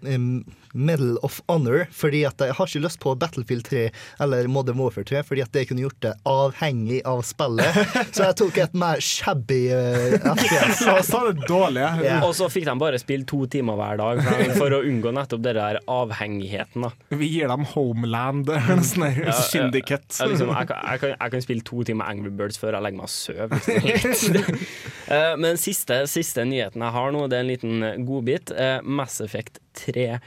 um, 0.06 0.32
Medal 0.74 1.18
of 1.26 1.40
Honor 1.50 1.88
fordi 1.96 2.24
at 2.28 2.40
jeg 2.44 2.56
har 2.58 2.70
ikke 2.70 2.82
lyst 2.84 3.00
på 3.04 3.14
Battlefield 3.20 3.66
3 3.70 3.84
eller 4.24 4.48
Modern 4.52 4.80
Warfare 4.80 5.08
3, 5.08 5.24
fordi 5.28 5.44
at 5.44 5.52
det 5.56 5.66
kunne 5.70 5.84
gjort 5.84 6.00
det 6.04 6.14
avhengig 6.30 7.00
av 7.08 7.22
spillet. 7.28 7.80
Så 8.16 8.26
jeg 8.26 8.38
tok 8.42 8.60
et 8.64 8.76
mer 8.78 9.02
shabby 9.04 9.60
uh, 9.72 10.34
FPS. 10.36 10.84
Ta 11.10 11.22
det 11.30 11.48
dårlig, 11.50 11.86
Ja. 12.04 12.20
Og 12.26 12.34
så 12.38 12.48
fikk 12.52 12.68
de 12.68 12.76
bare 12.80 13.00
spille 13.02 13.28
to 13.30 13.42
timer 13.52 13.78
hver 13.80 14.00
dag 14.00 14.22
for, 14.58 14.74
å 14.76 14.82
unngå 14.86 15.12
nettopp 15.16 15.44
det 15.46 15.56
der 15.58 15.80
avhengigheten, 15.90 16.86
da. 16.88 16.92
Vi 17.20 17.30
gir 17.32 17.50
dem 17.52 17.66
Homeland, 17.74 18.50
en 18.74 18.84
sånn 18.86 19.08
her 19.10 19.32
syndicate. 19.50 20.12
Ja, 20.20 20.30
liksom, 20.32 20.52
jeg, 20.54 20.70
kan, 20.70 20.84
jeg, 20.86 21.04
kan, 21.04 21.16
jeg 21.16 21.36
kan 21.36 21.46
spille 21.46 21.66
to 21.68 21.86
timer 21.88 22.10
Angry 22.12 22.32
Birds 22.34 22.60
før 22.62 22.78
jeg 22.78 22.86
legger 22.88 23.02
meg 23.02 23.10
og 23.10 23.16
sover. 23.16 24.60
Eh, 25.10 25.32
Men 25.42 25.58
siste, 25.58 26.04
siste 26.06 26.44
nyheten 26.46 26.84
jeg 26.86 26.94
har 26.94 27.14
nå, 27.16 27.24
det 27.32 27.40
er 27.40 27.42
en 27.42 27.50
liten 27.50 28.06
godbit. 28.06 28.52
Eh, 28.54 28.78
Mass 28.86 29.18
Effect 29.26 29.58
3 29.82 30.20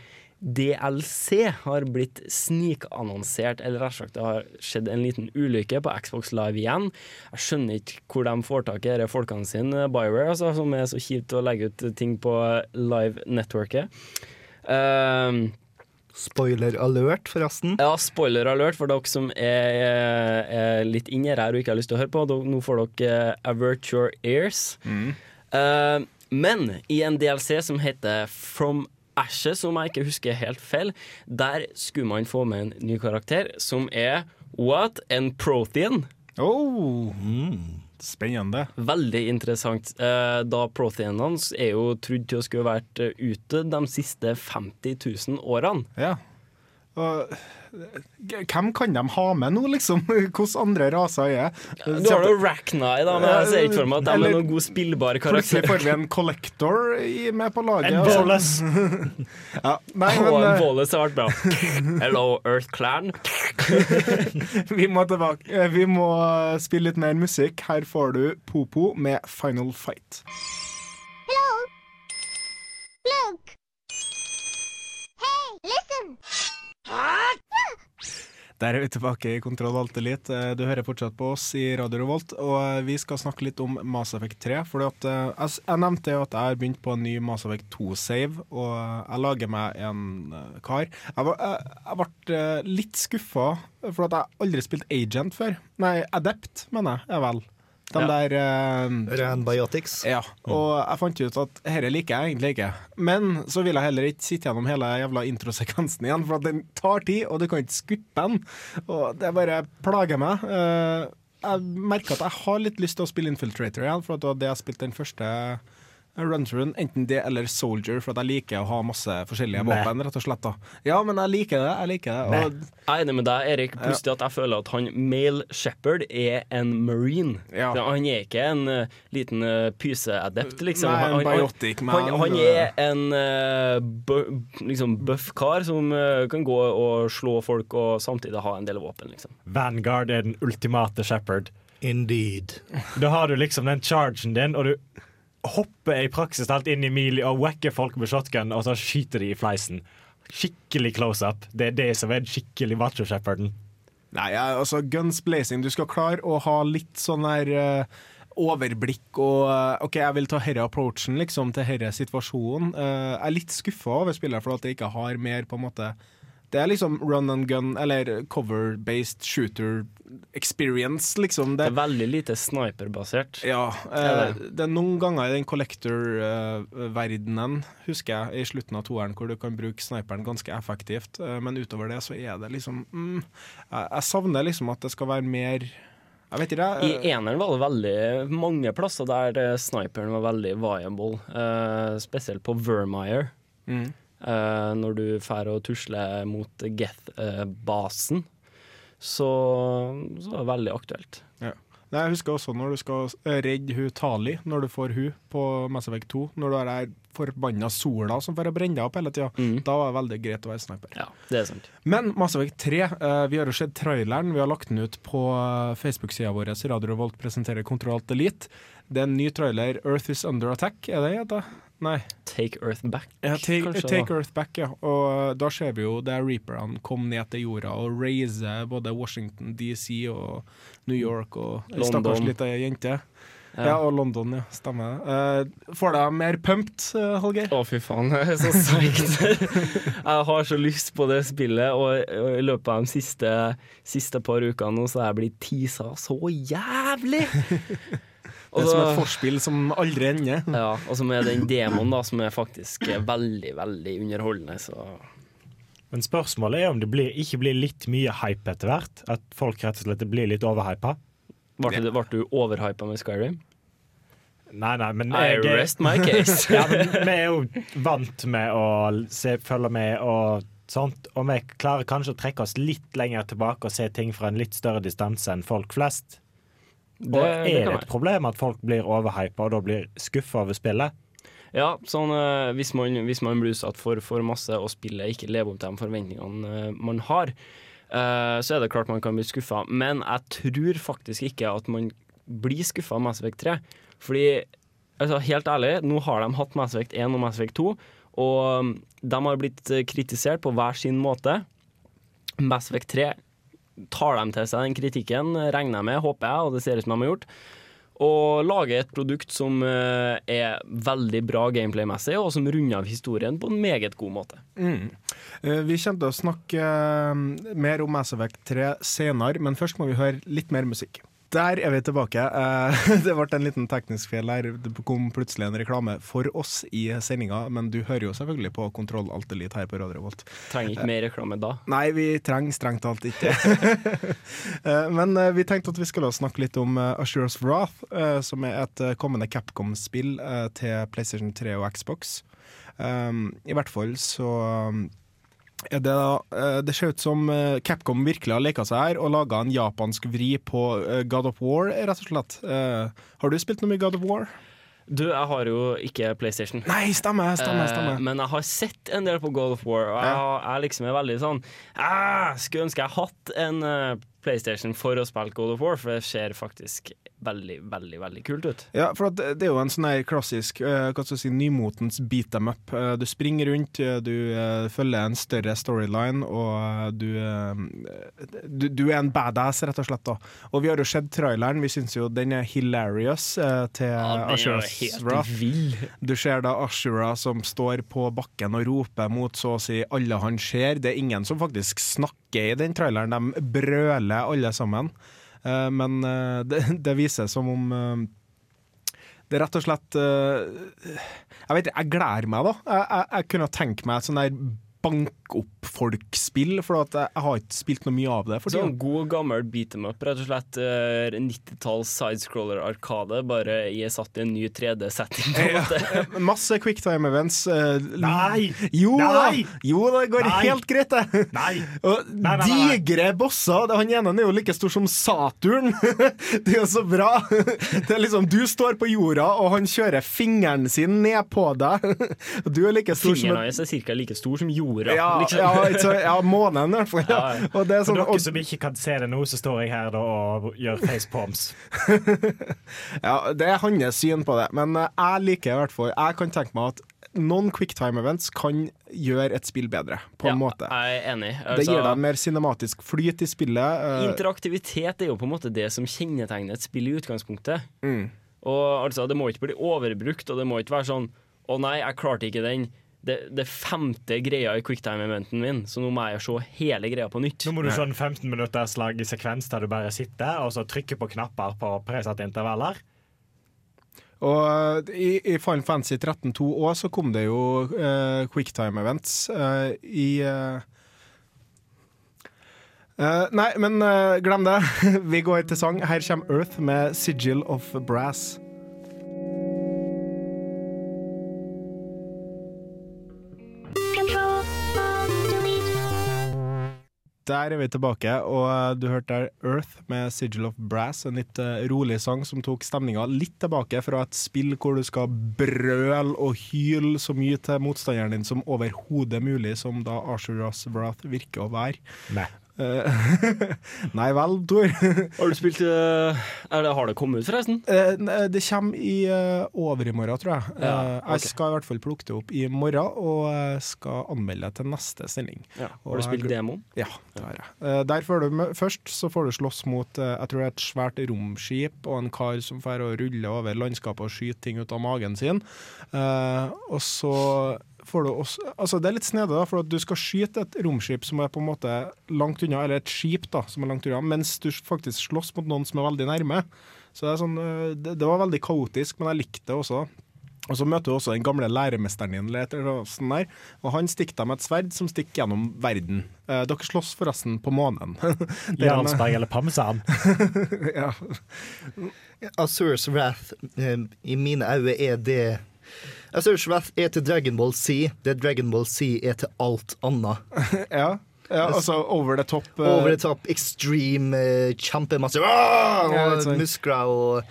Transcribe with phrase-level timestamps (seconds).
[0.43, 5.95] DLC har blitt snikannonsert, eller rett og slett det har skjedd en liten ulykke på
[6.03, 6.91] Xbox Live igjen.
[7.31, 10.89] Jeg skjønner ikke hvor de får tak i disse folkene sine, Bioware, altså, som er
[10.91, 12.35] så kjipt å legge ut ting på
[12.75, 13.93] live-networket.
[14.67, 15.53] Um,
[16.13, 17.79] Spoiler alert, forresten.
[17.81, 21.89] ja, spoiler alert for dere som er, er litt inni her og ikke har lyst
[21.89, 22.27] til å høre på.
[22.29, 24.77] Nå får dere eh, Avert Your Ears.
[24.85, 28.85] Eh, men i en DLC som heter From
[29.19, 30.93] Ashes, som jeg ikke husker helt feil,
[31.27, 34.25] der skulle man få med en ny karakter som er
[34.59, 35.01] What?
[35.09, 36.05] En Prothean.
[36.41, 37.13] Oh,
[38.03, 38.67] spennende.
[38.77, 39.95] Veldig interessant.
[40.01, 44.99] Eh, da Protheanene er jo trodd til å skulle vært eh, ute de siste 50
[45.37, 45.87] 000 årene.
[46.01, 46.17] Ja.
[46.93, 47.31] Og,
[47.73, 50.03] hvem kan de ha med nå, liksom?
[50.37, 54.03] Hvordan andre raser er Du har jo Racknai, da, men jeg ser ikke for meg
[54.03, 56.93] at de Eller- er noen god spillbare Plutselig får vi en collector
[57.33, 57.93] med på laget.
[57.93, 58.69] En altså.
[59.65, 61.29] Ja, nei, en eh, har vært bra.
[62.03, 63.13] Hello, Earth Clan.
[64.79, 65.49] vi må tilbake.
[65.49, 67.65] Eh, Vi må eh, spille litt mer musikk.
[67.71, 70.23] Her får du Popo med Final Fight.
[78.63, 80.31] Der er vi tilbake i Kontroll Alt Elite.
[80.31, 83.59] Eh, Du hører fortsatt på oss i Radio Revolt, og eh, vi skal snakke litt
[83.63, 84.61] om Mass Effect 3.
[84.71, 88.47] For eh, jeg, nevnte jo at jeg har begynt på en ny Mass Effect 2-save,
[88.55, 90.05] og jeg lager meg en
[90.63, 90.87] kar.
[90.87, 93.49] Jeg, jeg, jeg ble litt skuffa,
[93.89, 95.59] for at jeg aldri spilt Agent før.
[95.83, 97.43] Nei, Adept, mener jeg, er vel.
[97.93, 98.09] De Ja.
[98.09, 99.99] der uh, Ren Biotics.
[100.09, 102.71] Ja, og jeg fant ut at dette liker jeg egentlig ikke.
[102.97, 106.63] Men så vil jeg heller ikke sitte gjennom hele jævla introsekvensen igjen, for at den
[106.79, 108.39] tar tid, og du kan ikke skuppe den.
[108.87, 110.43] Og det bare plager meg.
[110.47, 111.11] Uh,
[111.43, 114.29] Jeg merker at jeg har litt lyst til å spille Infiltrator igjen, for at det
[114.31, 115.31] var det jeg spilte den første
[116.17, 116.75] run-throughen.
[116.77, 120.25] Enten det eller Soldier, for at jeg liker å ha masse forskjellige våpen, rett og
[120.25, 120.43] slett.
[120.45, 120.53] da.
[120.85, 121.73] Ja, men jeg liker det.
[121.73, 122.41] Jeg liker det.
[122.43, 123.77] Og Jeg er enig med deg, Erik.
[123.81, 127.41] Pluss det at jeg føler at han Male Shepherd er en marine.
[127.55, 127.73] Ja.
[127.79, 130.93] Han er ikke en uh, liten uh, pyseadept, liksom.
[130.93, 132.11] Nei, en han, han, biotic man.
[132.11, 134.21] han, han er en uh, bø,
[134.61, 138.81] liksom buff kar som eh, kan gå og slå folk og samtidig ha en del
[138.83, 139.33] våpen, liksom.
[139.45, 141.51] Vanguard er den ultimate shepherd.
[141.83, 142.61] Indeed.
[143.03, 145.03] Da har du liksom den chargen din, og du
[145.43, 149.23] hopper i praksis alt inn i mili og wacker folk med shotgun, og så skyter
[149.23, 149.83] de i fleisen.
[150.33, 151.47] Skikkelig close up.
[151.53, 153.53] Det er det som er skikkelig macho shepherden.
[154.13, 155.65] Nei, altså guns blazing.
[155.65, 158.01] Du skal klare å ha litt sånn der uh,
[158.37, 162.75] overblikk og uh, OK, jeg vil ta herre approachen liksom til herre situasjonen.
[162.77, 165.65] Uh, jeg er litt skuffa over spillet for at jeg ikke har mer på en
[165.67, 165.93] måte
[166.53, 169.87] Det er liksom run and gun, eller cover-based shooter
[170.37, 171.57] experience, liksom.
[171.57, 173.41] Det er veldig lite sniperbasert.
[173.49, 178.77] Ja, Det er eh, det er noen ganger i den collector-verdenen, husker jeg, i slutten
[178.79, 182.39] av toeren, hvor du kan bruke sniperen ganske effektivt, eh, men utover det så er
[182.43, 183.21] det liksom mm,
[183.73, 187.49] jeg, savner liksom at det skal være mer Jeg vet ikke, det, I eneren var
[187.53, 187.99] det veldig
[188.33, 191.17] mange plasser der eh, sniperen var veldig viable.
[191.29, 193.25] Eh, spesielt på Vermeyer.
[193.69, 193.93] Mm.
[194.23, 198.23] Eh, når du drar og tusler mot Geth-basen,
[199.03, 199.31] så,
[200.23, 201.23] så er det veldig aktuelt.
[201.43, 201.57] Ja.
[201.93, 205.17] Nei, jeg husker også når du skal eh, redde hun Tali, når du får hun
[205.33, 206.23] på Mass Effect 2.
[206.41, 209.29] Når du har den forbanna sola som får brenne deg opp hele tida.
[209.67, 210.95] Da var det veldig greit å være sniper.
[210.97, 211.69] Ja, det er sant.
[211.85, 214.33] Men Mass Effect 3, uh, vi har jo sett traileren.
[214.33, 216.55] Vi har lagt den ut på eh, Facebook-sida vår.
[216.73, 218.49] Radio Revolt presenterer Kontroll Alt Elite.
[218.89, 220.89] Det er en ny trailer, 'Earth is Under Attack'.
[220.89, 221.43] Er det det?
[221.83, 221.99] Nei.
[222.33, 224.15] Take Earth Back, Ja, take, kanskje, take da.
[224.21, 224.71] Earth Back, ja.
[224.81, 229.53] Og da ser vi jo der reaperne kom ned til jorda og raiser både Washington
[229.59, 230.47] DC og
[230.89, 232.99] New York og ei stakkars lita jente.
[233.53, 233.67] Ja.
[233.67, 233.75] Ja.
[233.85, 234.47] og London, ja.
[234.55, 235.03] Stemmer.
[235.05, 237.51] Uh, får deg mer pumped, eh, Holger?
[237.53, 238.09] Å, fy faen.
[238.15, 239.43] Jeg er så psyched.
[239.99, 243.35] jeg har så lyst på det spillet, og i løpet av de siste,
[243.85, 247.27] siste par ukene nå så er jeg blitt teasa så jævlig!
[248.53, 250.43] Det er som et forspill som aldri ender.
[250.63, 254.87] Ja, og så med den demoen, da, som er faktisk veldig, veldig underholdende, så
[255.93, 259.03] Men spørsmålet er om det blir, ikke blir litt mye hype etter hvert?
[259.13, 260.97] At folk rett og slett blir litt overhypa?
[261.63, 263.41] Ble du, ble du overhypa med Skyrim?
[264.53, 266.45] Nei, nei, men I rest my case.
[266.57, 267.45] ja, men vi er jo
[267.85, 268.65] vant med å
[269.13, 273.69] se, følge med og sånt, og vi klarer kanskje å trekke oss litt lenger tilbake
[273.69, 276.22] og se ting fra en litt større distanse enn folk flest.
[277.03, 280.45] Det- og er det, det et problem at folk blir overhypa og da blir skuffa
[280.45, 280.95] over spillet?
[281.53, 285.29] Ja, sånn eh, hvis, man, hvis man blir utsatt for for masse og spillet ikke
[285.29, 287.35] lever opp til de forventningene eh, man har,
[287.93, 289.65] eh, så er det klart man kan bli skuffa.
[289.69, 291.91] Men jeg tror faktisk ikke at man
[292.25, 293.59] blir skuffa av Mass Effect 3.
[294.01, 294.25] Fordi,
[295.03, 297.75] altså, helt ærlig, nå har de hatt Mass Effect 1 og Mass Effect 2,
[298.23, 301.43] og um, de har blitt kritisert på hver sin måte.
[302.41, 303.11] Mass Effect 3
[303.95, 306.87] tar de til seg den kritikken, regner jeg med, håper jeg, og det ser ut
[306.87, 307.29] som de har gjort
[308.03, 313.39] og lager et produkt som eh, er veldig bra gameplay-messig, og som runder av historien
[313.41, 314.41] på en meget god måte.
[314.57, 314.89] Mm.
[315.43, 319.79] Eh, Vi kommer til å snakke eh, mer om Mass Effect 3 senere, men først
[319.81, 321.03] må vi høre litt mer musikk.
[321.33, 322.21] Der er vi tilbake.
[322.21, 324.51] Eh, Det ble en liten teknisk feil her.
[324.61, 328.67] Det kom plutselig en reklame for oss i sendinga, men du hører jo selvfølgelig på
[328.77, 330.27] Kontroll Alt Elite her på Radio Revolt.
[330.53, 331.55] Trenger ikke mer reklame da.
[331.73, 333.33] Nei, vi trenger strengt talt ikke.
[334.63, 338.45] Eh, Men eh, vi tenkte at vi skulle snakke litt om eh, Wrath, eh, som
[338.47, 342.21] er et eh, kommende Capcom-spill eh, til PlayStation 3 og Xbox.
[342.83, 344.29] I hvert fall så
[345.71, 345.97] det,
[346.37, 349.53] eh, det ser ut som eh, Capcom virkelig har leka seg her og laga en
[349.55, 352.39] japansk vri på eh, God of War, rett og slett.
[352.43, 354.27] Har du spilt noe mye God of War?
[354.93, 356.65] Du, jeg har jo ikke PlayStation.
[356.67, 357.95] Nei, stemmer, stemmer, stemmer.
[358.01, 360.65] Eh, men jeg har sett en del på God of War, og jeg, har- jeg
[360.67, 361.39] liksom er veldig sånn
[361.79, 363.63] Jeg skulle ønske jeg hatt en
[364.27, 366.91] PlayStation for å spille God of War, for det ser faktisk
[367.25, 368.65] veldig, veldig veldig kult ut.
[368.77, 372.01] Ja, for det er jo en sånn her klassisk eh, hva skal jeg si, nymotens
[372.11, 372.73] beat them up.
[372.75, 374.13] Eh, Du springer rundt, eh, du
[374.75, 377.09] følger en større storyline, og du,
[378.49, 380.05] du Du er en badass, rett og slett.
[380.05, 380.17] da
[380.53, 383.35] Og vi har jo sett traileren, vi syns jo den er hilarious
[383.77, 385.33] til Ja, Ashuras Wrath.
[386.03, 390.19] Du ser da Ashura som står på bakken og roper mot så å si alle
[390.23, 390.81] han ser.
[390.83, 394.91] Det er ingen som faktisk snakker i den traileren, de brøler alle sammen.
[395.43, 398.03] Eh, men eh, det, det viser som om eh,
[399.31, 402.51] det er rett og slett Jeg vet ikke, jeg gleder meg, da.
[402.67, 404.35] Jeg, jeg, jeg kunne tenke meg et sånn der
[404.85, 408.39] bank opp folk-spill, for at jeg, jeg har ikke spilt noe mye av det.
[408.43, 410.59] For Sånn god, gammel beat em up, rett og slett.
[410.61, 415.37] eh, 90-talls sidescroller-arkade, bare i satt i en ny 3D-setting.
[415.39, 415.63] Ja.
[415.79, 417.43] Eh, Masse quicktime events.
[417.47, 418.51] eh, Nei!
[418.75, 419.43] Jo Nei!
[419.45, 419.59] da!
[419.67, 420.41] Jo, det går Nei!
[420.49, 421.25] helt greit, det.
[421.35, 421.55] Nei!
[421.89, 423.71] Og Nei, digre bosser.
[423.77, 425.73] Han ene er jo like stor som Saturn.
[426.43, 427.11] Det er jo så bra.
[427.31, 431.85] Det er liksom, Du står på jorda, og han kjører fingeren sin ned på deg.
[432.43, 433.97] Og Du er like stor som Fingeren hans er ca.
[433.97, 434.95] like stor som jorda.
[434.97, 435.39] ja, liksom.
[435.43, 435.52] ja,
[435.83, 437.05] så- ja, månen i hvert fall.
[437.09, 437.19] Ja.
[437.19, 437.49] Ja, ja.
[437.59, 439.71] Og det er For sånn, dere som ikke kan se det nå, så står jeg
[439.75, 441.45] her da og gjør facepalms.
[443.07, 444.49] ja, det er hans syn på det.
[444.57, 446.83] Men eh, jeg liker i hvert fall Jeg kan tenke meg at
[447.19, 450.69] noen quicktime events kan gjøre et spill bedre, på en Ja, måte.
[450.71, 451.33] Jeg er enig.
[451.43, 453.85] Det Altså, gir deg mer cinematisk flyt i spillet.
[453.85, 457.67] eh, Interaktivitet er jo på en måte det som kjennetegner et spill i utgangspunktet.
[457.85, 458.07] Mm.
[458.49, 461.11] Og altså, Det må ikke bli overbrukt, og det må ikke være sånn
[461.49, 462.69] 'Å nei, jeg klarte ikke den'.
[463.03, 467.23] Det, det femte greia i quicktime-eventen min, så nå må jeg se hele greia på
[467.23, 467.49] nytt.
[467.49, 470.63] Nå må du se en 15 minutters lang sekvens der du bare sitter og så
[470.69, 472.79] trykker på knapper på presatte intervaller.
[474.23, 477.41] Og i, i Final Fantasy 13.2 òg så kom det jo
[477.75, 480.63] uh, quicktime events uh, i uh
[483.01, 484.61] Uh, Nei, men uh, glem det.
[485.13, 485.81] Vi går til sang.
[485.83, 488.39] Her kommer Earth med 'Sigil of Brass'.
[497.29, 501.39] Der er vi tilbake, og du hørte der Earth med Sigil of Brass, en litt
[501.39, 505.07] eh, rolig sang som tok stemninga litt tilbake fra et spill hvor du skal
[505.39, 511.07] brøle og hyle så mye til motstanderen din som overhodet mulig, som da Ashuras Wrath
[511.07, 511.79] virker å være.
[513.97, 514.09] Nei.
[514.11, 514.69] Eh, vel, Tor.
[515.17, 517.63] Har du spilt eh, er det, Har det kommet ut, forresten?
[517.67, 517.95] Eh,
[518.33, 518.97] Det kommer i
[519.53, 520.57] overmorgen, tror jeg.
[520.61, 521.15] Ja, okay.
[521.17, 524.71] Jeg skal i hvert fall plukke det opp i morgen, og skal anmelde det til
[524.73, 525.43] neste sending.
[525.61, 525.71] Ja.
[525.87, 526.63] Har du spilt demoen?
[526.79, 527.87] Ja, det har jeg.
[527.93, 531.01] Der får du først så får du slåss mot jeg tror det er et svært
[531.09, 534.83] romskip og en kar som får å rulle over landskapet og skyte ting ut av
[534.83, 535.41] magen sin.
[535.93, 537.13] Og så
[537.89, 540.59] får du også Altså Det er litt snedig, da, for at du skal skyte et
[540.65, 541.73] romskip som er på en måte
[542.13, 545.51] langt unna, eller et skip da, som er langt unna, mens du faktisk slåss mot
[545.51, 546.45] noen som er veldig nærme.
[546.93, 549.87] Så det, er sånn, eh, det, det var veldig kaotisk, men jeg likte det også.
[550.51, 553.29] Og så møter du også den gamle læremesteren din, eller sånt der,
[553.63, 556.03] og han stikker deg med et sverd som stikker gjennom verden.
[556.27, 557.95] Eh, dere slåss forresten på månen.
[558.03, 559.85] Er Jarlsberg eller parmesan.
[560.75, 560.91] ja.
[562.43, 565.23] Azures Wrath, eh, i mine øyne, er det
[566.13, 570.21] Azures F er til Dragon Ball Z, det Dragon Ball Z er til alt annet.
[570.83, 570.91] ja.
[571.31, 572.49] ja, altså over the top.
[572.59, 572.67] Uh...
[572.69, 576.41] Over the top, extreme, uh, kjempemasse ah, Ja, sånn.
[576.41, 577.23] muskler og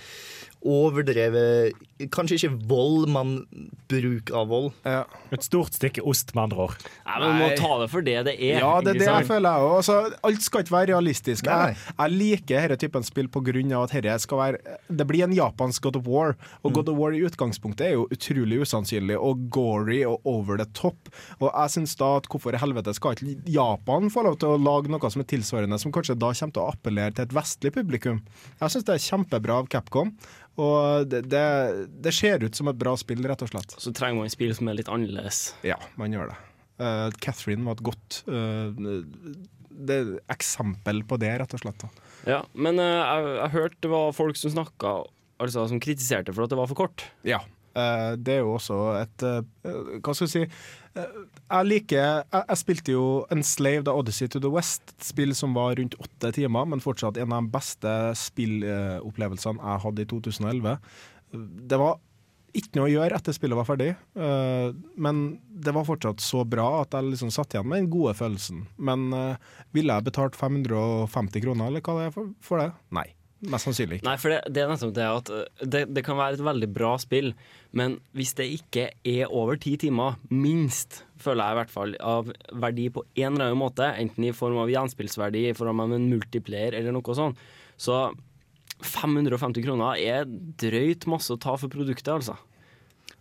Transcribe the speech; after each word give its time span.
overdrevet 0.62 1.78
Kanskje 2.10 2.38
ikke 2.40 2.68
vold, 2.70 3.10
men 3.12 3.34
bruk 3.92 4.32
av 4.36 4.48
vold. 4.52 4.72
ja. 4.88 5.04
Et 5.32 5.44
stort 5.46 5.76
stykke 5.78 6.04
ost, 6.08 6.34
med 6.36 6.44
andre 6.50 6.66
ord. 6.66 6.86
Nei, 7.06 7.18
men 7.22 7.28
Du 7.32 7.40
må 7.40 7.50
ta 7.60 7.72
det 7.82 7.88
for 7.92 8.04
det 8.06 8.18
det 8.28 8.34
er. 8.36 8.60
Ja, 8.60 8.72
det 8.84 8.96
er 8.96 9.00
det 9.00 9.08
jeg 9.08 9.28
føler 9.30 9.48
jeg 9.48 9.68
òg. 9.68 9.76
Altså, 9.78 9.98
alt 10.28 10.44
skal 10.44 10.66
ikke 10.66 10.76
være 10.76 10.90
realistisk. 10.92 11.48
Jeg, 11.48 11.78
jeg 11.92 12.16
liker 12.16 12.66
denne 12.68 12.80
typen 12.82 13.06
spill 13.08 13.30
pga. 13.32 13.54
at 13.82 13.94
herre 13.96 14.18
skal 14.20 14.38
være 14.38 14.78
Det 14.90 15.08
blir 15.08 15.24
en 15.24 15.34
japansk 15.36 15.82
God 15.84 15.96
of 16.02 16.08
War, 16.08 16.36
og 16.64 16.74
God 16.74 16.90
of 16.90 16.98
War 17.00 17.16
i 17.16 17.24
utgangspunktet 17.26 17.88
er 17.88 17.94
jo 17.96 18.08
utrolig 18.12 18.62
usannsynlig 18.62 19.18
og 19.18 19.48
gory 19.50 20.04
og 20.08 20.20
over 20.26 20.58
the 20.58 20.68
top. 20.74 21.10
Og 21.40 21.50
jeg 21.50 21.76
syns 21.76 21.96
da 22.00 22.18
at 22.20 22.28
hvorfor 22.32 22.56
i 22.56 22.62
helvete 22.62 22.94
skal 22.98 23.16
ikke 23.16 23.40
Japan 23.52 24.12
få 24.12 24.26
lov 24.28 24.38
til 24.42 24.54
å 24.54 24.60
lage 24.62 24.92
noe 24.92 25.12
som 25.12 25.24
er 25.24 25.30
tilsvarende, 25.32 25.80
som 25.82 25.92
kanskje 25.96 26.18
da 26.20 26.32
kommer 26.34 26.56
til 26.56 26.64
å 26.64 26.70
appellere 26.72 27.16
til 27.16 27.28
et 27.28 27.36
vestlig 27.36 27.74
publikum? 27.76 28.22
Jeg 28.60 28.74
syns 28.76 28.88
det 28.88 28.96
er 28.98 29.06
kjempebra 29.08 29.62
av 29.62 29.70
Capcom, 29.72 30.14
og 30.60 31.08
det, 31.08 31.24
det, 31.32 31.44
det 32.02 32.14
ser 32.16 32.44
ut 32.44 32.56
som 32.56 32.70
et 32.72 32.80
bra 32.80 32.94
spill, 33.00 33.24
rett 33.28 33.44
og 33.46 33.52
slett. 33.52 33.76
Så 33.82 33.94
trenger 33.96 34.24
man 34.24 34.34
spill 34.34 34.54
som 34.58 34.70
er 34.72 34.80
litt 34.80 34.92
annerledes. 34.92 35.52
Ja, 35.68 35.78
man 36.00 36.16
gjør 36.16 36.32
det. 36.32 36.38
Uh, 36.82 37.10
Catherine 37.22 37.66
var 37.68 37.78
et 37.78 37.86
godt 37.86 38.22
uh, 38.26 38.74
det 39.82 40.02
eksempel 40.32 41.04
på 41.08 41.18
det, 41.22 41.32
rett 41.42 41.56
og 41.56 41.64
slett. 41.64 41.88
Ja, 42.28 42.44
Men 42.54 42.78
eh, 42.78 43.00
jeg, 43.00 43.30
jeg 43.40 43.54
hørte 43.56 43.82
det 43.82 43.90
var 43.90 44.12
folk 44.14 44.38
som 44.38 44.52
snakka 44.54 44.92
Altså 45.42 45.64
som 45.72 45.80
kritiserte 45.82 46.36
for 46.36 46.46
at 46.46 46.52
det 46.52 46.60
var 46.60 46.68
for 46.70 46.78
kort. 46.78 47.02
Ja. 47.26 47.40
det 47.74 48.34
er 48.36 48.42
jo 48.44 48.52
også 48.58 48.76
et 49.00 49.24
Hva 49.24 50.14
skal 50.14 50.28
du 50.28 50.32
si 50.34 50.42
Jeg 50.44 51.66
liker 51.66 51.98
jeg, 51.98 52.26
jeg 52.36 52.60
spilte 52.60 52.94
jo 52.94 53.06
Enslaved 53.34 53.90
av 53.90 54.04
Odyssey 54.04 54.30
to 54.30 54.42
the 54.44 54.52
West, 54.54 54.92
et 54.92 55.08
spill 55.08 55.34
som 55.34 55.56
var 55.58 55.80
rundt 55.80 55.96
åtte 56.04 56.34
timer, 56.36 56.68
men 56.70 56.84
fortsatt 56.84 57.18
en 57.18 57.34
av 57.34 57.48
de 57.48 57.56
beste 57.56 57.96
spillopplevelsene 58.22 59.64
jeg 59.64 59.84
hadde 59.88 60.06
i 60.06 60.12
2011. 60.14 60.76
Det 61.32 61.80
var 61.80 62.00
ikke 62.58 62.80
noe 62.80 62.90
å 62.90 62.92
gjøre 62.92 63.18
etter 63.18 63.36
spillet 63.36 63.58
var 63.58 63.68
ferdig, 63.68 63.94
eh, 63.96 64.74
men 65.00 65.22
det 65.64 65.74
var 65.76 65.88
fortsatt 65.88 66.24
så 66.24 66.44
bra 66.48 66.82
at 66.82 66.98
jeg 66.98 67.08
liksom 67.14 67.32
satt 67.34 67.56
igjen 67.56 67.70
med 67.70 67.84
den 67.84 67.90
gode 67.94 68.14
følelsen. 68.18 68.66
Men 68.76 69.08
eh, 69.16 69.50
ville 69.76 69.96
jeg 69.96 70.08
betalt 70.10 70.38
550 70.40 71.44
kroner, 71.46 71.72
eller 71.72 71.84
hva 71.86 71.98
det 72.00 72.10
er 72.10 72.16
for, 72.16 72.62
det? 72.62 72.72
Nei. 72.98 73.08
Mest 73.50 73.66
sannsynlig 73.66 73.98
ikke. 73.98 74.06
Nei, 74.06 74.18
for 74.22 74.30
det, 74.30 74.42
det 74.54 74.62
er 74.62 74.92
det 74.94 75.06
at 75.08 75.30
uh, 75.34 75.62
det, 75.66 75.80
det 75.96 76.04
kan 76.06 76.20
være 76.20 76.38
et 76.38 76.44
veldig 76.46 76.68
bra 76.76 76.92
spill, 77.02 77.32
men 77.74 77.96
hvis 78.14 78.36
det 78.38 78.46
ikke 78.54 78.84
er 79.08 79.32
over 79.34 79.58
ti 79.58 79.74
timer, 79.82 80.20
minst, 80.30 81.00
føler 81.18 81.42
jeg 81.42 81.56
i 81.56 81.60
hvert 81.62 81.74
fall, 81.74 81.96
av 82.06 82.30
verdi 82.62 82.92
på 82.94 83.02
en 83.16 83.32
eller 83.32 83.48
annen 83.48 83.62
måte, 83.64 83.88
enten 83.98 84.28
i 84.28 84.36
form 84.36 84.60
av 84.62 84.70
gjenspillsverdi, 84.70 85.48
i 85.50 85.58
form 85.58 85.82
av 85.82 85.96
en 85.98 86.06
multiplayer 86.12 86.78
eller 86.78 86.94
noe 86.94 87.18
sånt, 87.18 87.42
så 87.82 88.04
550 88.86 89.66
kroner 89.66 90.00
er 90.00 90.30
drøyt 90.62 91.08
masse 91.10 91.34
å 91.34 91.40
ta 91.42 91.58
for 91.60 91.72
produktet, 91.72 92.12
altså. 92.14 92.38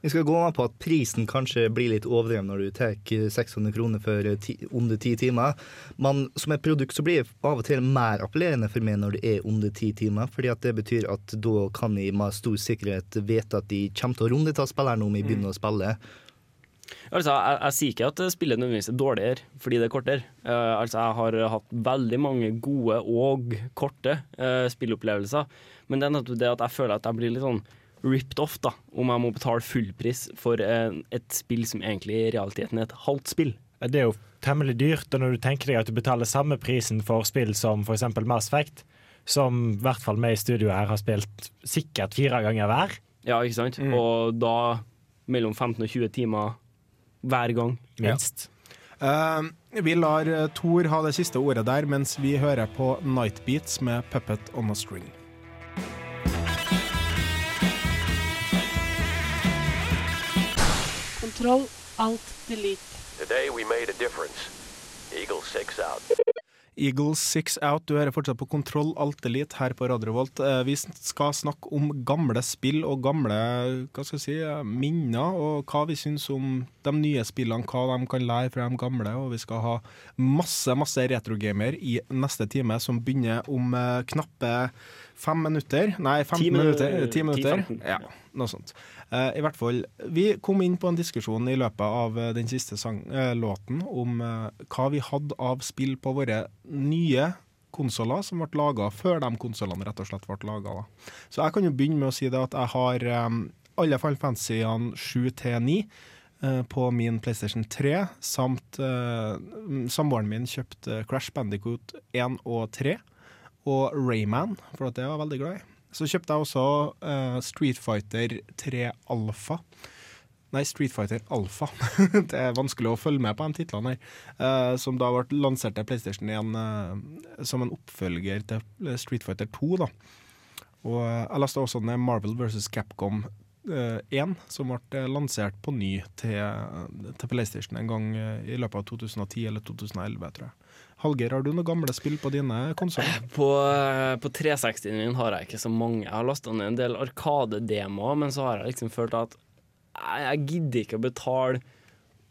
Vi 0.01 0.09
skal 0.09 0.25
gå 0.25 0.45
med 0.45 0.55
på 0.57 0.65
at 0.65 0.77
prisen 0.81 1.27
kanskje 1.29 1.67
blir 1.77 1.91
litt 1.93 2.07
overdreven 2.09 2.47
når 2.49 2.63
du 2.63 2.69
tar 2.73 2.95
600 3.05 3.73
kroner 3.75 4.01
for 4.01 4.25
ti, 4.41 4.55
under 4.71 4.97
ti 4.97 5.13
timer. 5.21 5.59
Men 6.01 6.23
som 6.41 6.55
et 6.55 6.63
produkt 6.65 6.97
så 6.97 7.05
blir 7.05 7.21
det 7.21 7.35
av 7.45 7.61
og 7.61 7.67
til 7.69 7.85
mer 7.85 8.25
appellerende 8.25 8.71
for 8.73 8.85
meg 8.87 8.97
når 9.03 9.19
det 9.19 9.35
er 9.35 9.45
under 9.45 9.69
ti 9.77 9.91
timer. 9.93 10.31
fordi 10.33 10.49
at 10.49 10.63
det 10.65 10.73
betyr 10.79 11.11
at 11.13 11.37
da 11.37 11.69
kan 11.77 11.99
jeg 12.01 12.17
med 12.17 12.33
stor 12.33 12.57
sikkerhet 12.57 13.21
vite 13.29 13.61
at 13.61 13.69
de 13.69 13.91
kommer 13.93 14.17
til 14.17 14.31
å 14.31 14.33
runde 14.33 14.57
ta 14.57 14.65
spilleren 14.65 15.05
om 15.05 15.17
jeg 15.17 15.29
begynner 15.29 15.53
å 15.53 15.59
spille. 15.59 15.97
Altså, 17.11 17.35
jeg, 17.35 17.59
jeg 17.61 17.77
sier 17.77 17.95
ikke 17.95 18.09
at 18.11 18.23
spillet 18.35 18.61
nødvendigvis 18.61 18.91
er 18.93 18.99
dårligere 19.01 19.45
fordi 19.63 19.81
det 19.81 19.89
er 19.89 19.93
kortere. 19.93 20.25
Uh, 20.45 20.79
altså, 20.79 21.03
jeg 21.03 21.19
har 21.19 21.39
hatt 21.57 21.77
veldig 21.91 22.21
mange 22.23 22.53
gode 22.63 23.01
og 23.01 23.55
korte 23.79 24.21
uh, 24.39 24.67
spillopplevelser, 24.73 25.51
men 25.91 26.01
det 26.01 26.09
er 26.09 26.17
nettopp 26.17 26.41
det 26.41 26.51
at 26.55 26.65
jeg 26.67 26.77
føler 26.77 26.97
at 26.97 27.09
jeg 27.09 27.19
blir 27.19 27.35
litt 27.35 27.45
sånn 27.45 27.63
ripped 28.01 28.41
off 28.41 28.57
da, 28.65 28.73
om 28.97 29.13
jeg 29.13 29.23
må 29.23 29.33
betale 29.37 29.65
fullpris 29.65 30.29
for 30.41 30.63
uh, 30.65 30.95
et 31.13 31.27
spill 31.35 31.67
som 31.69 31.85
egentlig 31.85 32.17
i 32.17 32.31
realiteten 32.37 32.81
er 32.81 32.89
et 32.89 33.01
halvt 33.07 33.35
spill. 33.35 33.53
Det 33.81 33.97
er 33.97 34.11
jo 34.11 34.17
temmelig 34.45 34.77
dyrt, 34.81 35.09
og 35.15 35.23
når 35.23 35.37
du 35.37 35.43
tenker 35.45 35.71
deg 35.71 35.81
at 35.81 35.89
du 35.89 35.97
betaler 35.97 36.29
samme 36.29 36.57
prisen 36.61 37.01
for 37.05 37.25
spill 37.29 37.53
som 37.57 37.85
f.eks. 37.85 38.05
Mass 38.29 38.49
Effect, 38.49 38.85
som 39.29 39.71
i 39.75 39.81
hvert 39.85 40.03
fall 40.03 40.21
vi 40.21 40.33
i 40.35 40.41
studio 40.41 40.73
her 40.73 40.89
har 40.91 41.01
spilt 41.01 41.51
sikkert 41.69 42.17
fire 42.17 42.41
ganger 42.45 42.69
hver. 42.71 42.97
Ja, 43.29 43.41
ikke 43.45 43.59
sant? 43.59 43.79
Og 43.81 44.37
da 44.41 44.81
mellom 45.31 45.55
15 45.55 45.85
og 45.85 45.91
20 45.93 46.13
timer 46.17 46.57
hver 47.23 47.53
gang. 47.57 47.79
Minst. 47.99 48.49
Eh, 49.01 49.43
vi 49.83 49.95
lar 49.95 50.29
eh, 50.29 50.49
Thor 50.55 50.89
ha 50.93 51.03
det 51.07 51.15
siste 51.17 51.41
ordet 51.41 51.67
der, 51.67 51.87
mens 51.89 52.19
vi 52.21 52.37
hører 52.37 52.67
på 52.77 52.99
Nightbeats 53.05 53.81
med 53.81 54.03
'Puppet 54.11 54.53
on 54.55 54.71
a 54.71 54.75
String'. 54.75 55.11
Kontroll, 61.21 61.65
alt, 61.99 62.27
delete. 62.49 62.81
Today 63.19 63.49
we 63.51 63.65
made 63.65 63.89
a 63.89 63.97
difference. 63.99 64.51
Eagle 65.13 65.43
6 65.43 65.79
out. 65.79 66.03
Eagles 66.81 67.21
Six 67.21 67.59
Out, 67.61 67.85
du 67.91 67.95
hører 67.99 68.13
fortsatt 68.15 68.39
på 68.41 68.47
Kontroll 68.49 68.95
Alt 69.01 69.25
Elite 69.29 69.59
her 69.61 69.75
på 69.77 69.89
Radio 69.91 70.15
Volt. 70.17 70.41
Eh, 70.41 70.63
Vi 70.65 70.75
skal 70.81 71.35
snakke 71.37 71.69
om 71.77 71.91
gamle 72.09 72.41
spill 72.47 72.81
og 72.89 73.03
gamle 73.05 73.37
hva 73.93 74.05
skal 74.07 74.17
jeg 74.19 74.25
si, 74.25 74.37
eh, 74.41 74.63
minner, 74.65 75.35
og 75.37 75.67
hva 75.69 75.83
vi 75.91 75.95
syns 76.01 76.25
om 76.33 76.63
de 76.83 76.93
nye 76.97 77.25
spillene, 77.29 77.67
hva 77.69 77.99
de 78.01 78.07
kan 78.09 78.25
lære 78.25 78.51
fra 78.55 78.69
de 78.73 78.77
gamle. 78.81 79.13
Og 79.21 79.31
vi 79.35 79.39
skal 79.43 79.61
ha 79.61 79.75
masse, 80.17 80.73
masse 80.75 81.05
retrogamer 81.13 81.77
i 81.77 81.99
neste 82.11 82.49
time, 82.49 82.79
som 82.81 82.99
begynner 83.01 83.43
om 83.49 83.75
eh, 83.75 84.03
knappe 84.15 84.55
fem 85.21 85.43
minutter. 85.43 85.95
Nei, 86.01 86.23
15 86.25 86.39
Ti 86.39 86.51
minu- 86.51 86.65
minutter. 86.65 87.07
10 87.13 87.23
minutter. 87.29 87.65
10-15, 87.69 87.85
Ja, 87.85 87.99
noe 88.35 88.49
sånt. 88.49 88.73
Eh, 89.11 89.39
I 89.39 89.43
hvert 89.43 89.59
fall, 89.59 89.85
Vi 90.07 90.39
kom 90.39 90.63
inn 90.63 90.77
på 90.79 90.89
en 90.89 90.99
diskusjon 90.99 91.49
i 91.51 91.59
løpet 91.59 91.83
av 91.83 92.19
eh, 92.19 92.33
den 92.37 92.49
siste 92.51 92.79
sang, 92.79 93.03
eh, 93.11 93.35
låten 93.35 93.83
om 93.83 94.21
hva 94.21 94.91
vi 94.91 95.03
hadde 95.03 95.35
av 95.39 95.65
spill 95.67 95.97
på 95.99 96.15
våre 96.15 96.45
nye 96.65 97.33
konsoller 97.75 98.23
som 98.27 98.43
ble 98.43 98.59
laga 98.59 98.91
før 98.95 99.21
de 99.23 99.31
konsollene 99.41 99.87
rett 99.87 100.03
og 100.03 100.11
slett 100.11 100.27
ble 100.29 100.39
laga. 100.49 100.85
Så 101.31 101.43
jeg 101.43 101.55
kan 101.55 101.67
jo 101.67 101.75
begynne 101.75 102.01
med 102.01 102.11
å 102.11 102.15
si 102.15 102.31
det 102.31 102.41
at 102.41 102.57
jeg 102.57 102.73
har 102.75 103.07
um, 103.27 103.43
alle 103.81 103.99
Final 104.01 104.21
Fantasyene 104.21 104.93
7 104.99 105.31
til 105.41 105.59
9 105.67 105.77
eh, 105.81 106.63
på 106.71 106.89
min 106.95 107.21
PlayStation 107.23 107.65
3, 107.65 108.07
samt 108.25 108.81
uh, 108.83 109.37
samboeren 109.91 110.31
min 110.31 110.49
kjøpte 110.51 111.03
Crash 111.11 111.33
Bandicoot 111.37 111.95
1 112.13 112.41
og 112.45 112.71
3, 112.77 112.99
og 113.71 113.97
Rayman, 113.97 114.57
for 114.75 114.89
at 114.89 114.97
det 114.99 115.07
var 115.07 115.17
jeg 115.17 115.25
veldig 115.25 115.43
glad 115.43 115.59
i. 115.61 115.80
Så 115.95 116.07
kjøpte 116.11 116.37
jeg 116.37 116.47
også 116.47 116.67
uh, 117.03 117.41
Street 117.45 117.81
Fighter 117.81 118.37
3 118.61 118.85
Alpha. 119.11 119.59
Nei, 120.55 120.65
Street 120.67 120.95
Fighter 120.95 121.23
Alpha. 121.35 121.69
det 122.31 122.39
er 122.39 122.57
vanskelig 122.59 122.93
å 122.93 122.99
følge 122.99 123.23
med 123.23 123.37
på 123.39 123.47
de 123.51 123.61
titlene 123.61 123.95
her. 123.95 124.01
Uh, 124.39 124.75
som 124.79 124.99
da 124.99 125.11
ble 125.15 125.43
lansert 125.43 125.77
til 125.79 125.87
PlayStation 125.87 126.31
1 126.31 126.57
uh, 126.57 127.45
som 127.47 127.67
en 127.67 127.75
oppfølger 127.75 128.47
til 128.51 128.97
Street 129.03 129.27
Fighter 129.27 129.51
2. 129.59 129.77
da. 129.85 129.91
Og 130.89 131.03
eh, 131.05 131.25
jeg 131.27 131.43
leste 131.43 131.63
også 131.63 131.83
ned 131.85 132.01
Marvel 132.01 132.37
vs. 132.39 132.69
Capcom 132.73 133.23
eh, 133.69 134.01
1, 134.17 134.37
som 134.53 134.73
ble 134.73 135.05
lansert 135.13 135.59
på 135.65 135.75
ny 135.77 135.93
til, 136.21 136.41
til 137.21 137.33
PlayStation 137.33 137.81
en 137.81 137.91
gang 137.91 138.11
eh, 138.17 138.55
i 138.55 138.61
løpet 138.61 138.81
av 138.81 138.89
2010 138.93 139.49
eller 139.51 139.65
2011, 139.67 140.33
tror 140.39 140.49
jeg. 140.49 140.60
Hallgeir, 141.01 141.33
har 141.33 141.43
du 141.45 141.53
noen 141.55 141.65
gamle 141.65 141.93
spill 141.97 142.19
på 142.21 142.29
dine 142.35 142.75
konsoller? 142.77 143.23
På, 143.33 143.47
eh, 143.65 144.17
på 144.21 144.29
360-en 144.37 144.99
min 144.99 145.15
har 145.17 145.33
jeg 145.33 145.49
ikke 145.49 145.61
så 145.63 145.71
mange. 145.73 146.05
Jeg 146.05 146.13
har 146.13 146.27
lasta 146.29 146.53
ned 146.53 146.75
en 146.75 146.77
del 146.77 146.97
Arkade-demoer, 147.01 148.19
men 148.21 148.35
så 148.35 148.45
har 148.49 148.61
jeg 148.61 148.75
liksom 148.75 148.93
følt 148.93 149.17
at 149.17 149.37
jeg, 149.97 150.25
jeg 150.27 150.43
gidder 150.51 150.83
ikke 150.85 150.99
å 151.01 151.05
betale 151.07 151.63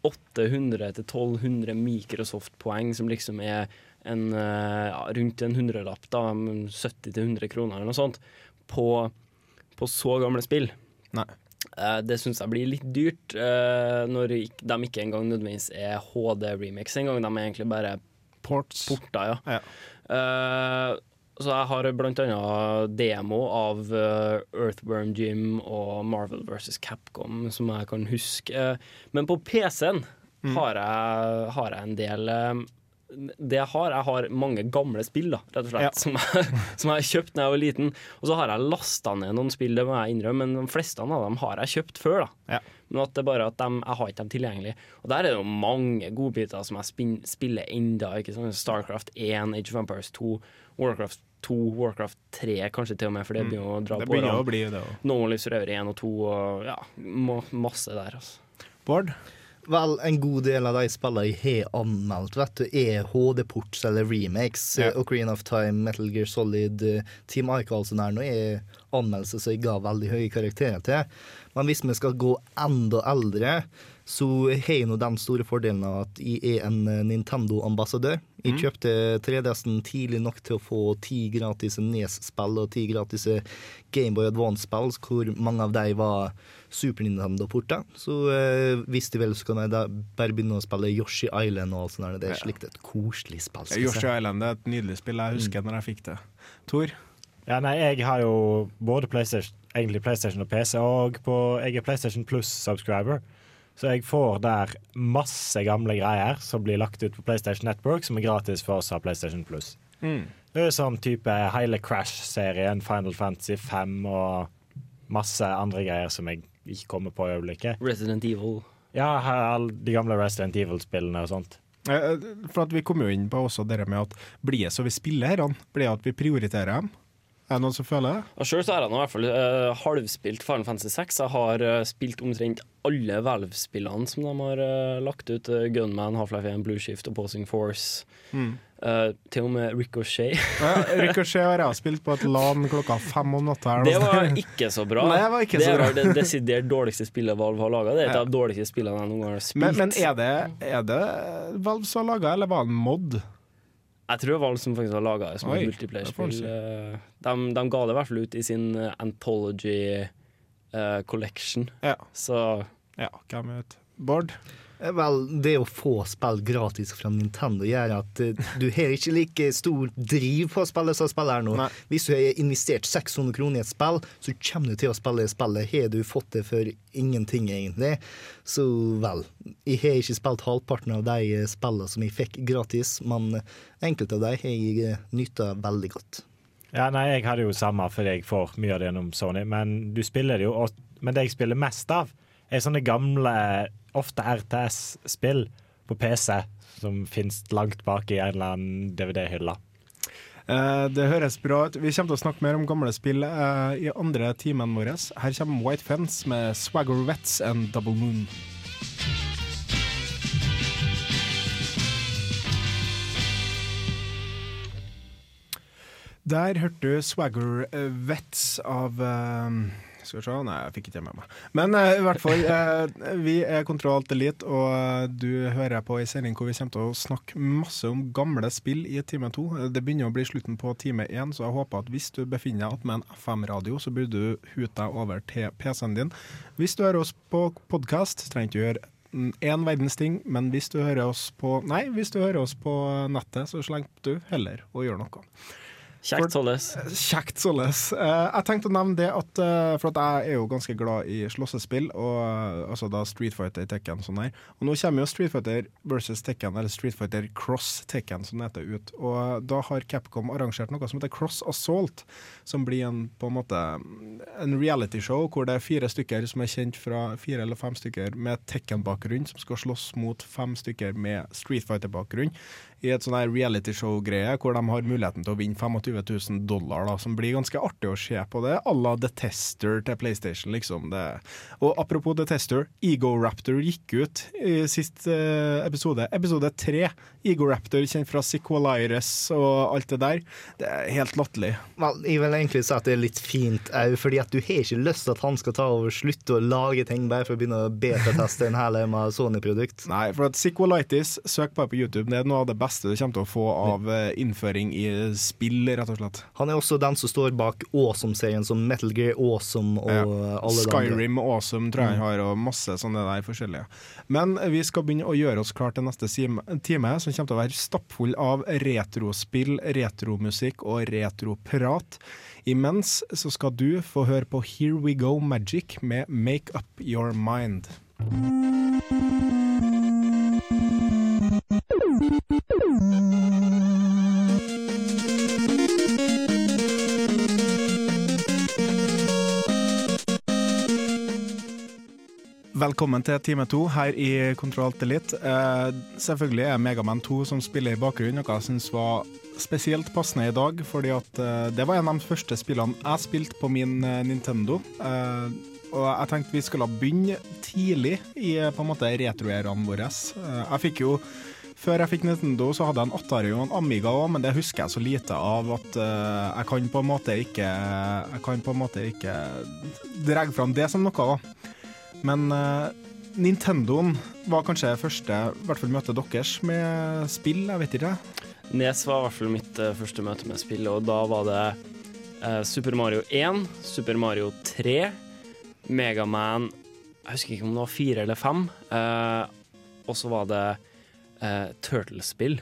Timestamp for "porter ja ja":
18.89-19.59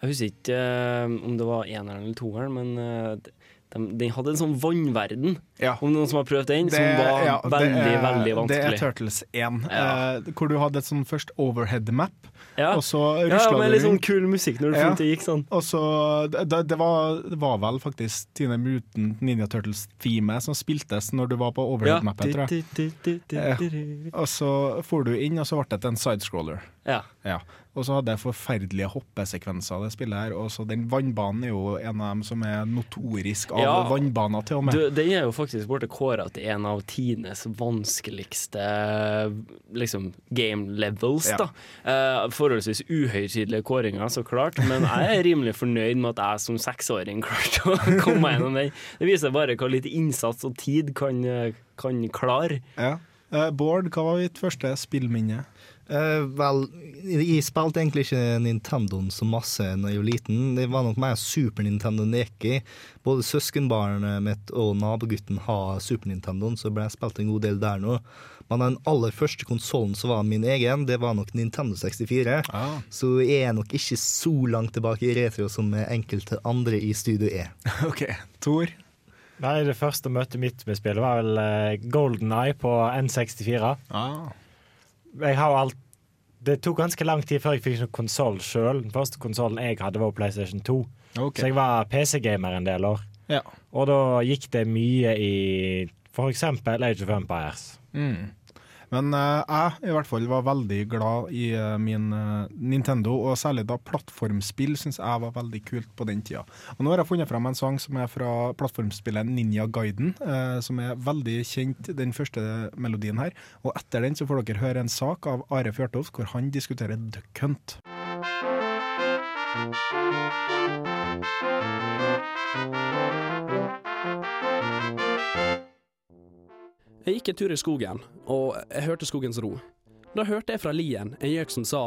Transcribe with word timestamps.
Jeg 0.00 0.10
husker 0.10 0.32
ikke 0.32 0.58
om 1.26 1.36
det 1.38 1.46
var 1.46 1.68
eneren 1.68 2.02
eller 2.02 2.16
toeren, 2.18 2.54
men 2.54 3.20
den 3.74 3.86
de, 3.98 4.08
hadde 4.14 4.34
en 4.34 4.40
sånn 4.40 4.56
vannverden. 4.62 5.38
Om 5.80 5.92
noen 5.94 6.08
som 6.10 6.16
har 6.18 6.24
prøvd 6.26 6.46
den, 6.50 6.68
som 6.70 6.82
var 6.98 7.22
ja, 7.24 7.34
veldig, 7.44 7.74
det 7.78 7.92
er, 7.94 8.00
veldig 8.02 8.48
Det 8.50 8.56
er 8.58 8.76
Turtles 8.76 9.22
1, 9.32 9.60
Ja. 9.70 10.16
eh, 10.16 10.20
hvor 10.34 10.48
du 10.50 10.56
hadde 10.58 10.78
et 10.82 10.84
sånn 10.88 11.04
først 11.06 11.30
overhead 11.38 11.92
map, 11.92 12.10
Ja. 12.58 12.74
og 12.74 12.82
så 12.82 13.20
Ja, 13.28 13.36
rusla 13.36 13.58
med 13.58 13.70
litt 13.70 13.82
sånn 13.82 14.00
kul 14.02 14.26
musikk 14.26 14.58
når 14.60 14.72
du 14.74 14.78
Ja. 14.78 14.94
det 14.94 15.06
gikk 15.18 15.22
sånn. 15.22 15.46
Og 15.50 15.62
så, 15.62 16.28
det, 16.30 16.66
det, 16.68 16.76
var, 16.78 17.22
det 17.22 17.38
var 17.38 17.58
vel 17.58 17.78
faktisk 17.78 18.26
Tine 18.34 18.58
Mutant 18.58 19.20
Ninja 19.22 19.46
Turtles-teamet 19.46 20.42
som 20.42 20.54
spiltes 20.54 21.12
når 21.12 21.28
du 21.28 21.36
var 21.36 21.52
på 21.52 21.62
overhead-mappet, 21.62 22.32
tror 22.34 22.48
jeg. 22.50 23.20
Ja. 23.30 23.56
Og 24.12 24.26
så 24.26 24.82
for 24.84 25.04
du 25.04 25.14
inn, 25.14 25.38
og 25.38 25.46
så 25.46 25.56
ble 25.62 25.78
det 25.78 25.84
en 25.84 25.96
sidescroller. 25.96 26.60
Ja. 26.84 27.02
Ja. 27.24 27.38
Og 27.74 27.82
så 27.84 27.96
hadde 27.96 28.12
jeg 28.12 28.20
forferdelige 28.22 28.86
hoppesekvenser 28.92 29.74
av 29.74 29.82
det 29.82 29.90
spillet 29.96 30.14
her. 30.14 30.32
Og 30.38 30.46
så 30.54 30.62
den 30.68 30.84
vannbanen 30.88 31.42
er 31.42 31.48
jo 31.48 31.76
en 31.76 32.00
av 32.00 32.12
dem 32.14 32.22
som 32.22 32.42
er 32.46 32.64
notorisk 32.70 33.50
av 33.50 33.58
Ja. 33.58 33.88
vannbaner, 33.90 34.44
til 34.46 34.58
og 34.58 34.64
med. 34.64 34.74
Du, 34.74 34.90
den 34.90 35.10
er 35.10 35.22
jo 35.22 35.32
faktisk 35.32 35.43
blitt 35.48 35.88
kåra 35.92 36.26
til 36.32 36.46
en 36.52 36.66
av 36.68 36.82
tidenes 36.90 37.44
vanskeligste 37.58 38.64
liksom, 39.74 40.12
game 40.30 40.74
levels. 40.80 41.30
Ja. 41.30 41.48
eh, 41.84 42.26
Forholdsvis 42.34 42.84
uhøytidelige 42.88 43.64
kåringer, 43.66 44.08
så 44.08 44.24
klart, 44.26 44.58
men 44.68 44.86
jeg 44.88 45.18
er 45.18 45.24
rimelig 45.26 45.56
fornøyd 45.60 46.00
med 46.00 46.14
at 46.14 46.24
jeg 46.24 46.44
som 46.46 46.60
seksåring 46.60 47.24
klarte 47.24 47.64
å 47.68 47.78
komme 48.04 48.20
meg 48.24 48.38
gjennom 48.38 48.60
den. 48.60 48.76
Det 49.00 49.10
viser 49.10 49.34
bare 49.34 49.56
hva 49.60 49.70
litt 49.70 49.88
innsats 49.88 50.46
og 50.46 50.56
tid 50.60 50.94
kan, 50.98 51.24
eh, 51.24 51.56
kan 51.80 52.02
klare. 52.14 52.62
Ja. 52.78 52.96
Uh, 53.34 53.48
Bård, 53.50 53.88
hva 53.90 54.04
var 54.06 54.20
ditt 54.22 54.38
første 54.38 54.70
spillminne? 54.78 55.42
Eh, 55.84 56.22
vel, 56.38 56.62
jeg 57.04 57.44
spilte 57.44 57.82
egentlig 57.82 58.06
ikke 58.06 58.38
Nintendoen 58.40 59.10
så 59.12 59.26
masse 59.28 59.64
da 59.64 59.90
jeg 59.92 60.00
var 60.00 60.08
liten. 60.08 60.44
Det 60.56 60.68
var 60.72 60.86
nok 60.86 61.00
mer 61.00 61.18
Super 61.20 61.66
Nintendo 61.66 62.06
det 62.08 62.24
gikk 62.24 62.46
i. 62.48 62.60
Både 63.04 63.26
søskenbarnet 63.26 64.22
mitt 64.24 64.54
og 64.56 64.76
nabogutten 64.80 65.42
har 65.44 65.82
Super 65.84 66.12
Nintendoen, 66.12 66.56
så 66.60 66.72
ble 66.72 66.86
jeg 66.86 66.96
spilt 66.96 67.20
en 67.20 67.34
god 67.34 67.44
del 67.44 67.60
der 67.62 67.82
nå. 67.82 67.98
Men 68.52 68.60
den 68.60 68.78
aller 68.88 69.12
første 69.14 69.46
konsollen 69.48 69.94
som 69.96 70.12
var 70.12 70.24
min 70.28 70.44
egen, 70.44 70.84
det 70.88 70.98
var 71.00 71.16
nok 71.16 71.32
Nintendo 71.36 71.76
64. 71.80 72.42
Ah. 72.52 72.78
Så 72.92 73.16
jeg 73.24 73.48
er 73.48 73.56
nok 73.56 73.72
ikke 73.76 73.96
så 74.00 74.32
langt 74.52 74.74
tilbake 74.76 75.08
i 75.08 75.16
retro 75.16 75.48
som 75.52 75.72
enkelte 75.84 76.40
andre 76.44 76.80
i 76.80 76.92
studio 76.96 77.30
er. 77.32 77.52
OK. 77.88 78.04
Tor? 78.44 78.72
Nei, 79.42 79.56
Det 79.66 79.74
første 79.76 80.12
møtet 80.12 80.40
mitt 80.40 80.62
med 80.68 80.78
spillet 80.78 81.02
var 81.02 81.22
vel 81.22 81.40
uh, 81.40 81.88
Golden 81.92 82.32
Eye 82.36 82.54
på 82.56 82.70
N64. 82.70 83.74
Ah. 83.90 84.28
Jeg 85.20 85.38
har 85.38 85.54
alt 85.54 85.76
Det 86.44 86.58
tok 86.60 86.76
ganske 86.82 87.04
lang 87.06 87.22
tid 87.24 87.40
før 87.40 87.56
jeg 87.56 87.62
fikk 87.64 87.78
noen 87.80 87.94
konsoll 87.96 88.40
sjøl. 88.44 88.82
Den 88.84 88.92
første 88.92 89.20
konsollen 89.22 89.62
jeg 89.62 89.78
hadde, 89.80 90.00
var 90.02 90.12
PlayStation 90.12 90.60
2. 90.60 90.74
Okay. 91.14 91.40
Så 91.40 91.48
jeg 91.48 91.56
var 91.56 91.86
PC-gamer 91.88 92.58
en 92.58 92.66
del 92.66 92.84
år. 92.84 93.00
Ja. 93.32 93.40
Og 93.72 93.86
da 93.88 93.98
gikk 94.26 94.50
det 94.52 94.66
mye 94.68 95.14
i 95.16 95.32
f.eks. 96.12 96.42
Age 96.44 97.06
of 97.06 97.12
Empires. 97.16 97.62
Mm. 97.96 98.34
Men 98.94 99.10
eh, 99.16 99.42
jeg 99.42 99.90
i 99.90 99.94
hvert 99.94 100.08
fall 100.08 100.26
var 100.30 100.44
veldig 100.46 100.80
glad 100.92 101.32
i 101.34 101.48
eh, 101.58 101.74
min 101.82 102.12
eh, 102.14 102.52
Nintendo, 102.54 103.16
og 103.26 103.38
særlig 103.40 103.66
da 103.68 103.78
plattformspill 103.80 104.76
syns 104.78 105.00
jeg 105.00 105.22
var 105.24 105.34
veldig 105.34 105.62
kult 105.66 105.90
på 105.98 106.06
den 106.08 106.22
tida. 106.26 106.44
Og 106.76 106.84
nå 106.84 106.92
har 106.92 107.02
jeg 107.02 107.10
funnet 107.10 107.30
fram 107.30 107.48
en 107.50 107.58
sang 107.58 107.80
som 107.82 107.98
er 107.98 108.10
fra 108.10 108.30
plattformspillet 108.58 109.26
Ninja 109.28 109.66
Guiden, 109.66 110.14
som 110.64 110.78
er 110.82 110.98
veldig 111.00 111.36
kjent, 111.48 111.90
den 111.96 112.12
første 112.14 112.42
melodien 112.78 113.18
her. 113.20 113.34
Og 113.64 113.74
etter 113.78 114.04
den 114.04 114.16
så 114.18 114.28
får 114.28 114.44
dere 114.44 114.62
høre 114.62 114.84
en 114.84 114.92
sak 114.92 115.28
av 115.30 115.44
Are 115.54 115.74
Fjørtoft 115.74 116.14
hvor 116.14 116.30
han 116.34 116.52
diskuterer 116.54 117.00
Duck 117.00 117.42
Hunt. 117.42 117.78
Jeg 127.04 127.18
gikk 127.18 127.28
en 127.28 127.36
tur 127.36 127.52
i 127.52 127.56
skogen, 127.60 127.98
og 128.32 128.54
jeg 128.70 128.86
hørte 128.86 129.04
skogens 129.04 129.36
ro. 129.44 129.58
Da 130.16 130.24
hørte 130.24 130.54
jeg 130.54 130.62
fra 130.62 130.72
lien 130.72 131.10
en 131.18 131.30
gjøk 131.30 131.50
som 131.52 131.66
sa 131.68 131.82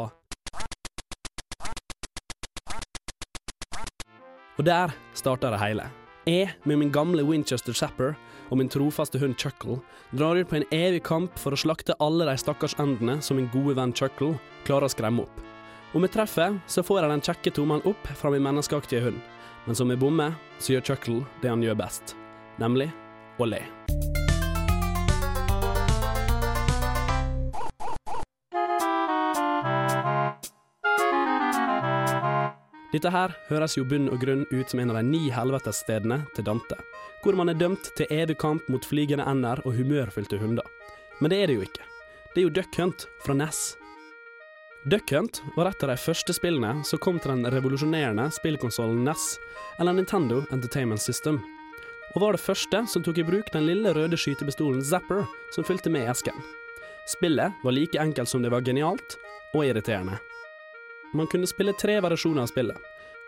Og 4.58 4.66
der 4.66 4.90
starta 5.14 5.50
det 5.54 5.60
hele. 5.62 5.86
Jeg, 6.26 6.50
med 6.66 6.78
min 6.78 6.90
gamle 6.94 7.22
Winchester 7.22 7.72
Zapper 7.72 8.14
og 8.50 8.58
min 8.58 8.70
trofaste 8.70 9.18
hund 9.18 9.36
Chuckle, 9.38 9.78
drar 10.10 10.38
ut 10.38 10.50
på 10.50 10.58
en 10.58 10.66
evig 10.74 11.02
kamp 11.06 11.38
for 11.38 11.54
å 11.54 11.58
slakte 11.58 11.96
alle 12.02 12.26
de 12.26 12.34
stakkars 12.38 12.74
endene 12.82 13.20
som 13.22 13.38
min 13.38 13.50
gode 13.54 13.76
venn 13.78 13.94
Chuckle 13.94 14.34
klarer 14.66 14.86
å 14.86 14.92
skremme 14.92 15.26
opp. 15.26 15.42
Om 15.94 16.04
jeg 16.04 16.14
treffer, 16.18 16.58
så 16.66 16.82
får 16.82 17.02
jeg 17.02 17.14
den 17.14 17.26
kjekke 17.30 17.54
tommelen 17.54 17.86
opp 17.90 18.14
fra 18.18 18.34
min 18.34 18.44
menneskeaktige 18.44 19.06
hund. 19.06 19.22
Men 19.66 19.78
som 19.78 19.90
jeg 19.94 20.02
bommer, 20.02 20.34
så 20.58 20.74
gjør 20.74 20.90
Chuckle 20.90 21.20
det 21.42 21.54
han 21.54 21.62
gjør 21.62 21.78
best, 21.86 22.16
nemlig 22.58 22.90
å 23.38 23.46
le. 23.46 23.62
Dette 32.98 33.12
her 33.14 33.30
høres 33.46 33.76
jo 33.76 33.84
bunn 33.86 34.08
og 34.10 34.18
grunn 34.18 34.40
ut 34.50 34.72
som 34.72 34.80
en 34.82 34.90
av 34.90 34.96
de 34.98 35.04
ni 35.06 35.28
helvetesstedene 35.30 36.16
til 36.34 36.42
Dante, 36.48 36.74
hvor 37.22 37.36
man 37.38 37.52
er 37.52 37.54
dømt 37.54 37.92
til 37.94 38.10
evig 38.10 38.34
kamp 38.42 38.64
mot 38.66 38.82
flygende 38.82 39.22
ender 39.30 39.60
og 39.62 39.76
humørfylte 39.76 40.40
hunder. 40.40 40.66
Men 41.22 41.30
det 41.30 41.36
er 41.38 41.46
det 41.46 41.54
jo 41.60 41.66
ikke. 41.68 41.84
Det 42.32 42.40
er 42.40 42.46
jo 42.48 42.54
Duck 42.56 42.74
Hunt 42.80 43.04
fra 43.22 43.36
Ness. 43.38 43.76
Duck 44.90 45.12
Hunt 45.14 45.38
var 45.54 45.70
et 45.70 45.84
av 45.86 45.92
de 45.92 45.96
første 46.08 46.34
spillene 46.34 46.72
som 46.88 46.98
kom 46.98 47.20
til 47.22 47.36
den 47.36 47.46
revolusjonerende 47.54 48.24
spillkonsollen 48.34 49.04
NES, 49.06 49.28
eller 49.78 49.94
Nintendo 49.94 50.40
Entertainment 50.50 51.04
System, 51.04 51.38
og 52.16 52.24
var 52.24 52.34
det 52.34 52.42
første 52.42 52.82
som 52.90 53.04
tok 53.06 53.22
i 53.22 53.26
bruk 53.28 53.52
den 53.54 53.68
lille 53.68 53.92
røde 53.94 54.18
skytepistolen 54.18 54.82
Zapper 54.82 55.22
som 55.54 55.66
fulgte 55.68 55.94
med 55.94 56.10
esken. 56.10 56.34
Spillet 57.06 57.62
var 57.62 57.78
like 57.78 58.02
enkelt 58.02 58.34
som 58.34 58.42
det 58.42 58.50
var 58.50 58.66
genialt, 58.66 59.20
og 59.54 59.62
irriterende. 59.68 60.18
Man 61.12 61.26
kunne 61.26 61.46
spille 61.48 61.72
tre 61.72 62.00
versjoner 62.04 62.42
av 62.42 62.50
spillet. 62.50 62.76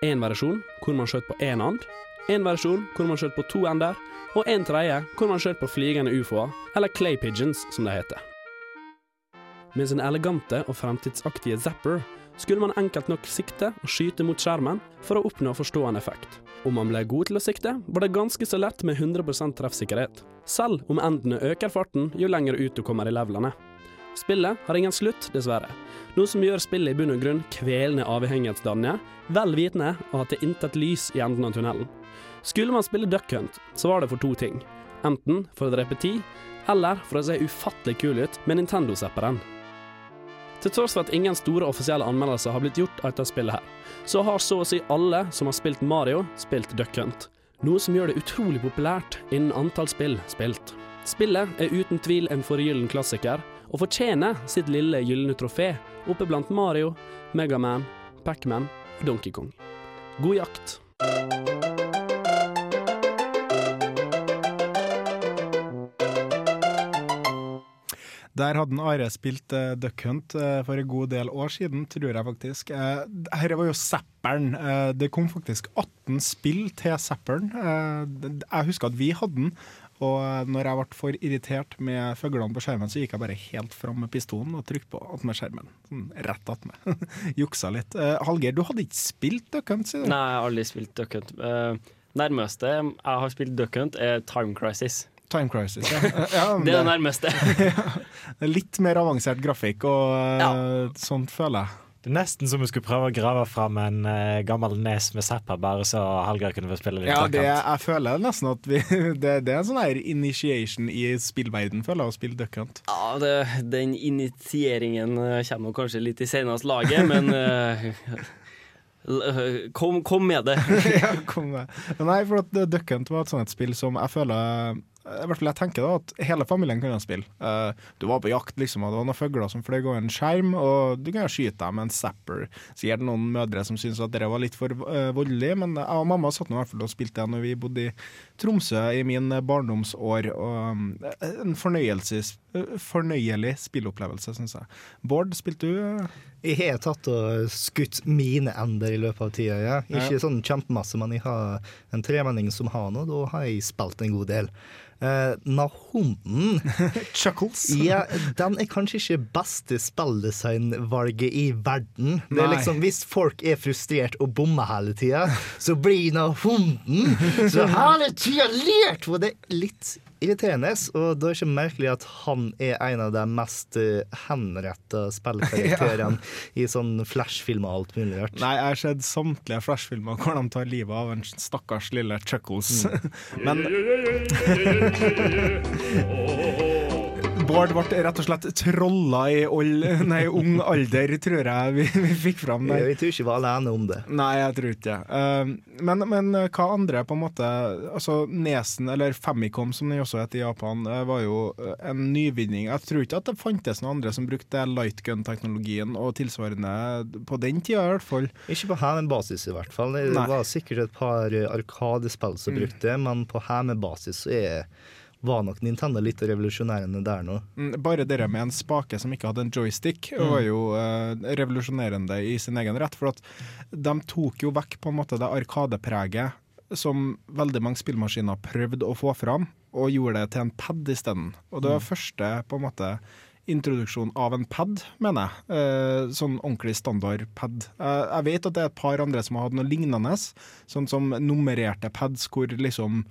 En 0.05 0.21
versjon 0.21 0.61
hvor 0.85 0.97
man 0.97 1.09
skjøt 1.09 1.29
på 1.29 1.37
én 1.45 1.63
and, 1.65 1.85
en 2.29 2.45
versjon 2.45 2.83
hvor 2.97 3.09
man 3.09 3.21
skjøt 3.21 3.37
på 3.37 3.45
to 3.49 3.65
ender, 3.69 3.97
og 4.37 4.49
en 4.49 4.65
tredje 4.65 5.01
hvor 5.17 5.31
man 5.31 5.41
skjøt 5.41 5.59
på 5.61 5.69
flygende 5.69 6.13
ufoer, 6.21 6.53
eller 6.77 6.93
clay 6.93 7.17
pigeons 7.21 7.65
som 7.73 7.89
det 7.89 7.97
heter. 7.99 8.21
Med 9.75 9.89
sin 9.89 10.03
elegante 10.03 10.65
og 10.67 10.77
fremtidsaktige 10.77 11.59
zapper 11.63 12.03
skulle 12.41 12.61
man 12.63 12.77
enkelt 12.81 13.09
nok 13.11 13.27
sikte 13.29 13.73
og 13.83 13.91
skyte 13.91 14.25
mot 14.27 14.41
skjermen 14.41 14.81
for 15.07 15.19
å 15.19 15.25
oppnå 15.29 15.55
forstående 15.57 16.01
effekt. 16.03 16.41
Om 16.69 16.77
man 16.77 16.93
ble 16.93 17.05
god 17.09 17.31
til 17.31 17.41
å 17.41 17.45
sikte, 17.45 17.79
var 17.87 18.05
det 18.05 18.13
ganske 18.17 18.47
så 18.47 18.61
lett 18.61 18.85
med 18.85 19.01
100% 19.01 19.57
treffsikkerhet, 19.57 20.23
selv 20.45 20.85
om 20.93 21.01
endene 21.01 21.41
øker 21.53 21.73
farten 21.73 22.11
jo 22.19 22.29
lenger 22.29 22.61
ut 22.61 22.77
du 22.77 22.85
kommer 22.85 23.09
i 23.09 23.15
levelene. 23.15 23.53
Spillet 24.19 24.59
har 24.67 24.75
ingen 24.75 24.93
slutt, 24.93 25.31
dessverre, 25.33 25.71
noe 26.17 26.27
som 26.27 26.43
gjør 26.45 26.61
spillet 26.63 26.93
i 26.95 26.99
bunn 26.99 27.15
og 27.15 27.23
grunn 27.23 27.43
kvelende 27.55 28.07
avhengighetsdannende, 28.11 28.99
vel 29.31 29.55
vitende 29.55 29.95
av 30.11 30.25
at 30.25 30.33
det 30.33 30.41
er 30.41 30.49
intet 30.49 30.79
lys 30.79 31.11
i 31.15 31.23
enden 31.23 31.47
av 31.47 31.55
tunnelen. 31.55 31.89
Skulle 32.43 32.75
man 32.75 32.85
spille 32.85 33.09
Duck 33.11 33.33
Hunt, 33.33 33.61
så 33.75 33.93
var 33.93 34.01
det 34.01 34.11
for 34.11 34.21
to 34.21 34.35
ting. 34.35 34.59
Enten 35.07 35.45
for 35.55 35.69
å 35.69 35.75
drepe 35.75 35.97
tid, 36.01 36.21
eller 36.69 36.99
for 37.07 37.21
å 37.21 37.25
se 37.25 37.39
ufattelig 37.41 37.99
kul 38.03 38.21
ut 38.25 38.41
med 38.47 38.61
Nintendo-zapperen. 38.61 39.39
Til 40.61 40.73
tross 40.77 40.93
for 40.93 41.07
at 41.07 41.13
ingen 41.17 41.37
store 41.37 41.69
offisielle 41.71 42.05
anmeldelser 42.05 42.53
har 42.53 42.61
blitt 42.61 42.79
gjort 42.81 42.99
av 43.01 43.13
dette 43.13 43.25
spillet 43.31 43.57
her, 43.57 43.69
så 44.05 44.25
har 44.27 44.43
så 44.45 44.61
å 44.61 44.67
si 44.69 44.83
alle 44.93 45.23
som 45.33 45.49
har 45.49 45.57
spilt 45.57 45.81
Mario, 45.81 46.27
spilt 46.37 46.75
Duck 46.77 46.99
Hunt. 47.01 47.31
Noe 47.65 47.81
som 47.81 47.97
gjør 47.97 48.11
det 48.11 48.21
utrolig 48.21 48.61
populært 48.63 49.19
innen 49.31 49.55
antall 49.57 49.89
spill 49.89 50.19
spilt. 50.29 50.75
Spillet 51.09 51.49
er 51.61 51.73
uten 51.73 52.01
tvil 52.01 52.29
en 52.33 52.45
forgyllen 52.45 52.89
klassiker, 52.93 53.41
og 53.71 53.83
fortjener 53.85 54.39
sitt 54.51 54.71
lille 54.73 55.03
gylne 55.07 55.37
trofé 55.39 55.73
oppe 56.11 56.27
blant 56.27 56.51
Mario, 56.51 56.95
Megaman, 57.39 57.87
Pacman 58.27 58.69
og 58.99 59.07
Donkey 59.07 59.33
Kong. 59.35 59.53
God 60.21 60.41
jakt! 60.43 60.81
Der 68.41 68.57
hadde 68.57 68.81
Are 68.81 69.09
spilt 69.13 69.53
uh, 69.53 69.75
Duck 69.77 70.01
Hunt 70.07 70.35
uh, 70.39 70.63
for 70.65 70.79
en 70.79 70.89
god 70.89 71.11
del 71.13 71.29
år 71.29 71.51
siden, 71.53 71.85
tror 71.91 72.15
jeg 72.15 72.25
faktisk. 72.25 72.71
Uh, 72.73 73.03
Dette 73.27 73.59
var 73.59 73.69
jo 73.69 73.75
Zapperen. 73.77 74.55
Uh, 74.55 74.93
det 74.97 75.11
kom 75.13 75.29
faktisk 75.29 75.69
18 75.77 76.21
spill 76.25 76.71
til 76.79 76.97
Zapperen. 76.99 77.51
jeg 77.53 78.67
husker 78.67 78.89
at 78.89 78.99
vi 78.99 79.11
hadde 79.11 79.37
den. 79.37 79.53
Og 80.01 80.49
når 80.49 80.69
jeg 80.71 80.79
ble 80.79 80.97
for 80.97 81.19
irritert 81.21 81.77
med 81.83 82.17
fuglene 82.17 82.57
på 82.57 82.63
skjermen, 82.65 82.89
så 82.89 83.03
gikk 83.03 83.15
jeg 83.17 83.23
bare 83.23 83.37
helt 83.37 83.77
fram 83.77 84.01
med 84.01 84.13
pistolen 84.13 84.57
og 84.57 84.65
trykte 84.69 84.95
på 84.95 85.01
attmed 85.15 85.37
skjermen. 85.37 85.71
Sånn 85.91 86.07
rett 86.25 86.53
attmed. 86.55 87.07
Juksa 87.41 87.73
litt. 87.75 87.97
Hallgeir, 88.25 88.57
du 88.57 88.65
hadde 88.65 88.87
ikke 88.87 89.01
spilt 89.01 89.51
Duck 89.53 89.73
Hunt, 89.75 89.91
sier 89.91 90.07
du? 90.07 90.11
Nei, 90.13 90.21
jeg 90.33 90.39
har 90.41 90.49
aldri 90.49 90.67
spilt 90.69 90.95
Duck 90.97 91.19
Hunt. 91.19 91.35
nærmeste 92.19 92.73
jeg 92.81 93.23
har 93.23 93.35
spilt 93.37 93.57
Duck 93.61 93.77
Hunt, 93.77 94.01
er 94.01 94.25
Time 94.25 94.57
Crisis. 94.57 95.05
Time 95.31 95.49
Crisis, 95.53 95.93
ja. 95.93 96.01
ja 96.39 96.47
det 96.59 96.73
er 96.73 96.81
det 96.81 96.87
nærmeste. 96.89 97.31
litt 98.49 98.81
mer 98.83 98.99
avansert 99.05 99.43
grafikk 99.45 99.87
og 99.89 100.43
ja. 100.43 100.51
sånt, 100.99 101.33
føler 101.35 101.69
jeg. 101.69 101.90
Det 102.01 102.09
er 102.09 102.15
nesten 102.17 102.49
som 102.49 102.63
vi 102.63 102.67
skulle 102.71 102.87
prøve 102.87 103.11
å 103.11 103.13
grave 103.13 103.43
fram 103.45 103.77
en 103.77 104.07
uh, 104.09 104.41
gammel 104.49 104.73
nes 104.81 105.11
med 105.13 105.25
Zappa, 105.27 105.59
bare 105.61 105.85
så 105.85 106.01
Hallgeir 106.25 106.55
kunne 106.57 106.71
få 106.71 106.79
spille 106.81 107.03
litt 107.03 107.11
Ja, 107.13 107.27
det, 107.29 107.43
jeg 107.45 107.83
føler 107.83 108.23
nesten 108.25 108.49
at 108.55 108.69
vi 108.71 108.81
det, 109.23 109.35
det, 109.45 109.53
er 109.53 109.59
en 109.59 109.69
sånn 109.69 109.83
her 109.83 110.01
initiation 110.01 110.89
i 110.89 111.05
spillverden, 111.21 111.85
føler 111.85 112.09
jeg, 112.09 112.15
å 112.15 112.17
spille 112.17 112.41
Duck 112.41 112.57
Hunt. 112.57 112.81
Ja, 112.89 113.13
det, 113.21 113.35
den 113.69 113.93
initieringen 113.93 115.19
kommer 115.51 115.77
kanskje 115.77 116.01
litt 116.07 116.25
i 116.25 116.31
seneste 116.31 116.71
laget, 116.71 117.05
men 117.11 117.29
uh, 117.37 117.85
Kom, 119.73 120.03
kom, 120.05 120.27
med 120.29 120.45
det. 120.45 120.57
ja, 121.03 121.15
kom 121.27 121.53
med. 121.55 121.71
Nei, 121.99 122.19
for 122.29 122.43
at 122.43 122.53
Duck 122.69 122.91
Hunt 122.93 123.13
var 123.13 123.25
et 123.25 123.33
sånt 123.33 123.53
spill 123.53 123.73
som 123.77 123.97
jeg 124.01 124.13
føler 124.13 124.81
I 125.01 125.25
hvert 125.25 125.41
fall 125.41 125.49
jeg 125.49 125.57
tenker 125.57 125.85
da 125.87 125.93
at 125.97 126.13
hele 126.29 126.45
familien 126.49 126.81
kunne 126.83 127.01
spille. 127.01 127.25
Uh, 127.41 127.73
du 128.03 128.07
var 128.11 128.21
på 128.21 128.33
jakt, 128.33 128.59
liksom, 128.61 128.85
og 128.85 128.93
det 128.93 129.01
var 129.01 129.07
noen 129.09 129.17
fugler 129.17 129.53
som 129.53 129.65
fløy 129.65 129.79
over 129.81 130.01
en 130.01 130.13
skjerm, 130.13 130.53
og 130.59 131.01
du 131.01 131.09
kunne 131.09 131.31
skyte 131.33 131.57
dem 131.63 131.79
med 131.79 131.89
en 131.89 131.95
zapper. 131.95 132.45
Sikkert 132.75 133.07
noen 133.09 133.31
mødre 133.33 133.65
som 133.65 133.79
syntes 133.81 134.03
at 134.05 134.13
det 134.13 134.29
var 134.29 134.43
litt 134.43 134.59
for 134.59 134.75
uh, 134.85 135.11
voldelig, 135.17 135.55
men 135.63 135.79
jeg 135.81 136.03
og 136.03 136.11
mamma 136.11 136.33
satt 136.35 136.53
nå 136.53 136.59
i 136.59 136.61
hvert 136.61 136.73
fall 136.75 136.85
og 136.85 136.93
spilte 136.93 137.17
det 137.23 137.33
når 137.33 137.47
vi 137.47 137.57
bodde 137.65 137.87
i 137.87 137.95
Tromsø 138.41 138.81
i 138.97 139.03
min 139.07 139.29
barndomsår. 139.47 140.31
Og 140.35 141.05
eh, 141.13 141.31
en 141.45 141.55
fornøyelig 141.61 143.55
spillopplevelse, 143.61 144.35
syns 144.39 144.57
jeg. 144.59 144.67
Bård, 145.07 145.35
spilte 145.39 145.69
du? 145.71 146.05
Jeg 146.45 146.57
har 146.73 146.79
tatt 146.81 147.05
og 147.13 147.51
skutt 147.53 148.01
mine 148.09 148.53
ender 148.57 148.95
i 148.97 149.01
løpet 149.03 149.27
av 149.27 149.33
tida. 149.37 149.57
Ja. 149.61 149.81
Ikke 149.89 150.17
Ja. 150.17 150.23
sånn 150.25 150.41
kjempemasse, 150.43 150.97
men 150.99 151.13
jeg 151.13 151.21
har 151.27 151.61
en 151.93 152.03
tremenning 152.03 152.51
som 152.53 152.67
har 152.73 152.91
noe. 152.91 153.05
Da 153.07 153.27
har 153.35 153.45
jeg 153.45 153.63
spilt 153.63 154.01
en 154.03 154.17
god 154.17 154.27
del. 154.33 154.49
Uh, 155.01 155.33
Nahonden 155.49 156.59
Chuckles. 157.17 157.71
Ja, 157.73 158.03
den 158.37 158.59
er 158.61 158.67
kanskje 158.69 158.99
ikke 159.01 159.17
beste 159.33 159.79
spilldesignvalget 159.81 161.33
i 161.33 161.53
verden. 161.57 162.21
Det 162.29 162.43
er 162.43 162.49
liksom, 162.53 162.81
Hvis 162.85 162.99
folk 163.09 163.41
er 163.43 163.57
frustrert 163.57 164.17
og 164.21 164.35
bommer 164.37 164.69
hele 164.69 164.93
tida, 164.93 165.23
så 165.59 165.73
blir 165.75 166.13
Nahonden 166.13 167.17
så 167.49 167.65
hele 167.73 168.11
tida 168.13 168.30
lært! 168.37 169.09
Og 169.11 169.21
det 169.23 169.35
er 169.35 169.55
litt 169.55 169.99
irriterende, 170.21 170.75
og 170.93 171.17
da 171.17 171.31
er 171.31 171.33
det 171.33 171.39
ikke 171.39 171.49
merkelig 171.57 171.89
at 171.95 172.05
han 172.25 172.51
er 172.61 172.75
en 172.85 173.01
av 173.07 173.15
de 173.15 173.23
mest 173.31 173.79
uh, 173.81 174.03
henretta 174.27 175.07
spillkarakterene 175.17 176.19
i 176.61 176.67
sånn 176.69 177.01
flashfilmer 177.09 177.69
og 177.69 177.77
alt 177.81 177.97
mulig 177.97 178.21
rart. 178.21 178.37
Nei, 178.43 178.55
jeg 178.59 178.67
har 178.69 178.83
sett 178.85 179.07
samtlige 179.07 179.65
Flash-filmer 179.65 180.21
hvor 180.21 180.37
de 180.37 180.45
tar 180.53 180.69
livet 180.69 180.97
av 180.97 181.15
en 181.15 181.25
stakkars 181.25 181.93
lille 181.97 182.21
Chuckles. 182.27 182.85
Men 183.47 183.57
Bård 187.51 187.73
ble 187.75 188.03
rett 188.07 188.21
og 188.23 188.27
slett 188.27 188.47
trolla 188.57 189.23
i 189.35 189.41
old, 189.47 189.85
nei, 190.07 190.23
ung 190.31 190.61
alder, 190.63 191.13
tror 191.23 191.45
jeg 191.51 191.75
vi, 191.77 191.85
vi 192.07 192.15
fikk 192.27 192.39
fram 192.45 192.69
der. 192.71 192.85
Jeg 192.93 192.99
tror 193.01 193.11
ikke 193.13 193.23
vi 193.25 193.29
var 193.29 193.41
alene 193.43 193.75
om 193.75 193.87
det. 193.91 193.99
Nei, 194.09 194.31
jeg 194.41 194.57
tror 194.59 194.71
ikke 194.77 194.87
det. 194.87 194.99
Eh, 195.21 195.83
men, 195.91 196.05
men 196.13 196.31
hva 196.49 196.67
andre 196.75 197.03
på 197.09 197.17
en 197.17 197.23
måte 197.25 197.47
Altså 197.95 198.21
Nesen, 198.31 198.89
eller 198.93 199.13
Famicom 199.17 199.73
som 199.77 199.91
den 199.93 200.03
også 200.05 200.21
heter 200.23 200.41
i 200.41 200.45
Japan, 200.45 200.85
eh, 200.87 201.03
var 201.09 201.23
jo 201.25 201.39
eh, 201.59 201.75
en 201.91 202.07
nyvinning. 202.15 202.69
Jeg 202.71 202.87
tror 202.87 203.05
ikke 203.07 203.21
at 203.23 203.31
det 203.33 203.37
fantes 203.41 203.83
noen 203.83 203.97
andre 203.99 204.13
som 204.17 204.29
brukte 204.31 204.65
lightgun-teknologien 204.71 205.97
og 205.99 206.15
tilsvarende 206.21 207.25
på 207.29 207.39
den 207.43 207.61
tida, 207.65 207.85
i 207.89 207.93
hvert 207.97 208.07
fall. 208.07 208.29
Ikke 208.53 208.71
på 208.73 208.79
hjemmebasis, 208.81 209.49
i 209.51 209.55
hvert 209.57 209.75
fall. 209.75 209.97
Det 209.99 210.07
Nei. 210.17 210.27
var 210.31 210.47
sikkert 210.49 210.85
et 210.87 210.97
par 210.97 211.35
eh, 211.35 211.49
arkadespill 211.51 212.39
som 212.39 212.51
Mm. 212.51 212.59
brukte 212.65 212.89
det, 212.89 212.97
men 212.99 213.21
på 213.31 213.39
hjemmebasis 213.47 214.25
så 214.25 214.31
er, 214.35 214.65
var 215.23 215.43
nok 215.45 215.61
Nintendo 215.63 216.01
litt 216.01 216.21
revolusjonerende 216.25 217.03
der 217.05 217.23
nå. 217.27 217.43
Mm, 217.57 217.75
Bare 217.83 218.05
det 218.09 218.19
med 218.31 218.43
en 218.47 218.51
spake 218.51 218.99
som 218.99 219.13
ikke 219.13 219.29
hadde 219.29 219.41
en 219.47 219.51
joystick, 219.51 220.13
Mm. 220.17 220.31
var 220.31 220.41
jo 220.41 220.61
eh, 220.77 221.15
revolusjonerende 221.37 222.19
i 222.25 222.39
sin 222.39 222.57
egen 222.57 222.77
rett. 222.81 222.95
For 222.95 223.09
at 223.09 223.21
de 223.71 224.01
tok 224.07 224.43
jo 224.43 224.51
vekk 224.51 224.81
på 224.81 224.89
en 224.89 224.97
måte 224.97 225.19
det 225.19 225.29
arkadepreget 225.29 226.33
som 226.73 227.19
veldig 227.29 227.61
mange 227.63 227.77
spillmaskiner 227.77 228.39
prøvde 228.41 228.87
å 228.87 228.95
få 228.97 229.15
fram, 229.17 229.49
og 229.75 229.91
gjorde 229.91 230.21
det 230.25 230.31
til 230.33 230.41
en 230.43 230.51
pad 230.57 230.85
isteden. 230.89 231.35
Og 231.53 231.63
det 231.63 231.71
var 231.71 231.81
Mm. 231.81 231.89
første 231.91 232.45
på 232.49 232.57
en 232.57 232.63
måte 232.63 232.99
introduksjon 233.49 234.13
av 234.15 234.33
en 234.35 234.45
pad, 234.45 234.83
mener 235.01 235.29
jeg. 235.49 235.57
Eh, 235.57 236.07
sånn 236.15 236.39
ordentlig 236.45 236.77
standard 236.77 237.27
pad. 237.35 237.67
Eh, 237.81 238.07
jeg 238.17 238.25
vet 238.25 238.47
at 238.47 238.53
det 238.53 238.63
er 238.63 238.67
et 238.67 238.75
par 238.75 239.01
andre 239.01 239.23
som 239.23 239.37
har 239.37 239.45
hatt 239.49 239.53
noe 239.55 239.65
lignende, 239.65 240.13
sånn 240.69 240.89
som 240.89 241.11
nummererte 241.11 241.91
pads 241.93 242.29
hvor 242.29 242.47
liksom 242.47 243.05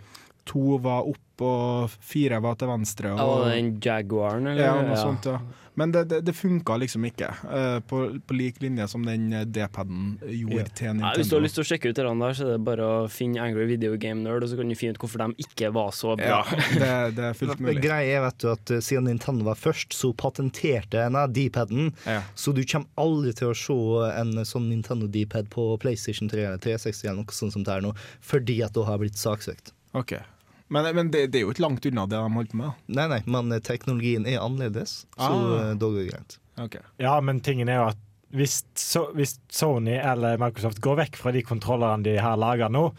to 0.49 0.79
var 0.83 1.07
opp 1.09 1.45
og 1.45 1.97
fire 2.03 2.41
var 2.43 2.59
til 2.59 2.71
venstre. 2.71 3.15
Ja, 3.15 3.25
og 3.25 3.47
en 3.47 3.73
den 3.73 3.81
Jaguaren, 3.83 4.47
eller? 4.51 4.65
Ja, 4.65 4.77
noe 4.83 4.99
sånt, 4.99 5.29
ja. 5.29 5.39
Men 5.79 5.93
det, 5.95 6.01
det, 6.11 6.17
det 6.27 6.33
funka 6.35 6.75
liksom 6.81 7.05
ikke, 7.07 7.29
uh, 7.47 7.77
på, 7.87 8.01
på 8.27 8.35
lik 8.35 8.57
linje 8.59 8.83
som 8.91 9.05
den 9.07 9.29
eh, 9.31 9.45
D-paden 9.47 10.17
gjorde 10.19 10.65
til 10.75 10.89
Nintendo. 10.89 11.05
Nintendo. 11.05 11.11
hvis 11.15 11.29
du 11.29 11.35
har 11.37 11.43
lyst 11.45 11.55
til 11.55 11.63
å 11.63 11.67
sjekke 11.69 11.91
ut 11.91 11.95
det 11.95 12.03
der, 12.09 12.33
så 12.35 12.43
er 12.43 12.49
det 12.51 12.65
bare 12.67 12.87
å 12.89 12.97
finne 13.07 13.45
Angry 13.45 13.63
Video 13.69 13.95
Game 13.95 14.25
Nerd, 14.25 14.43
og 14.43 14.51
så 14.51 14.57
kan 14.59 14.67
du 14.67 14.75
finne 14.75 14.97
ut 14.97 14.99
hvorfor 14.99 15.23
de 15.23 15.45
ikke 15.45 15.69
var 15.77 15.93
så 15.95 16.17
bra. 16.19 16.41
Ja, 16.43 16.59
det, 16.81 16.89
det 17.15 17.29
er 17.29 17.37
fullt 17.39 17.61
mulig. 17.63 17.77
Greia 17.85 18.17
er 18.17 18.25
vet 18.25 18.43
du, 18.43 18.49
at 18.51 18.73
eh, 18.75 18.81
siden 18.83 19.07
Nintendo 19.07 19.47
var 19.47 19.61
først, 19.61 19.95
så 19.95 20.11
patenterte 20.19 21.05
en 21.05 21.15
D-paden. 21.31 21.93
Ja. 22.03 22.25
Så 22.35 22.51
du 22.57 22.59
kommer 22.65 22.91
aldri 22.99 23.31
til 23.39 23.53
å 23.53 23.55
se 23.55 23.79
en 24.19 24.35
sånn 24.49 24.67
Nintendo 24.73 25.07
D-pad 25.07 25.47
på 25.53 25.69
PlayStation 25.79 26.27
3 26.27 26.43
eller 26.43 26.59
360 26.65 27.07
eller 27.07 27.21
noe 27.21 27.39
sånt 27.39 27.55
som 27.55 27.63
det 27.63 27.77
er 27.77 27.87
nå, 27.87 27.93
fordi 28.19 28.59
at 28.67 28.75
det 28.75 28.83
har 28.89 28.99
blitt 28.99 29.21
saksøkt. 29.21 29.71
Ok. 29.95 30.17
Men, 30.69 30.85
men 30.95 31.07
det, 31.11 31.23
det 31.33 31.39
er 31.39 31.47
jo 31.47 31.53
ikke 31.53 31.63
langt 31.65 31.85
unna 31.89 32.03
det 32.05 32.17
de 32.19 32.33
holder 32.35 32.51
på 32.51 32.57
med. 32.59 32.67
da. 32.69 32.93
Nei, 32.99 33.07
nei, 33.15 33.19
men 33.33 33.61
teknologien 33.65 34.27
er 34.29 34.39
annerledes, 34.43 34.99
så 35.17 35.29
Ah. 35.33 35.73
da 35.73 35.85
går 35.89 35.97
det 36.03 36.07
greit. 36.11 36.37
Okay. 36.59 36.81
Ja, 37.01 37.15
men 37.25 37.39
tingen 37.41 37.69
er 37.71 37.79
jo 37.81 37.87
at 37.93 38.05
hvis, 38.29 38.59
so 38.77 39.07
hvis 39.17 39.39
Sony 39.49 39.95
eller 39.97 40.37
Microsoft 40.37 40.81
går 40.85 40.99
vekk 40.99 41.15
fra 41.17 41.31
de 41.33 41.41
kontrollerne 41.41 42.03
de 42.05 42.17
her 42.21 42.35
lager 42.37 42.69
nå, 42.69 42.91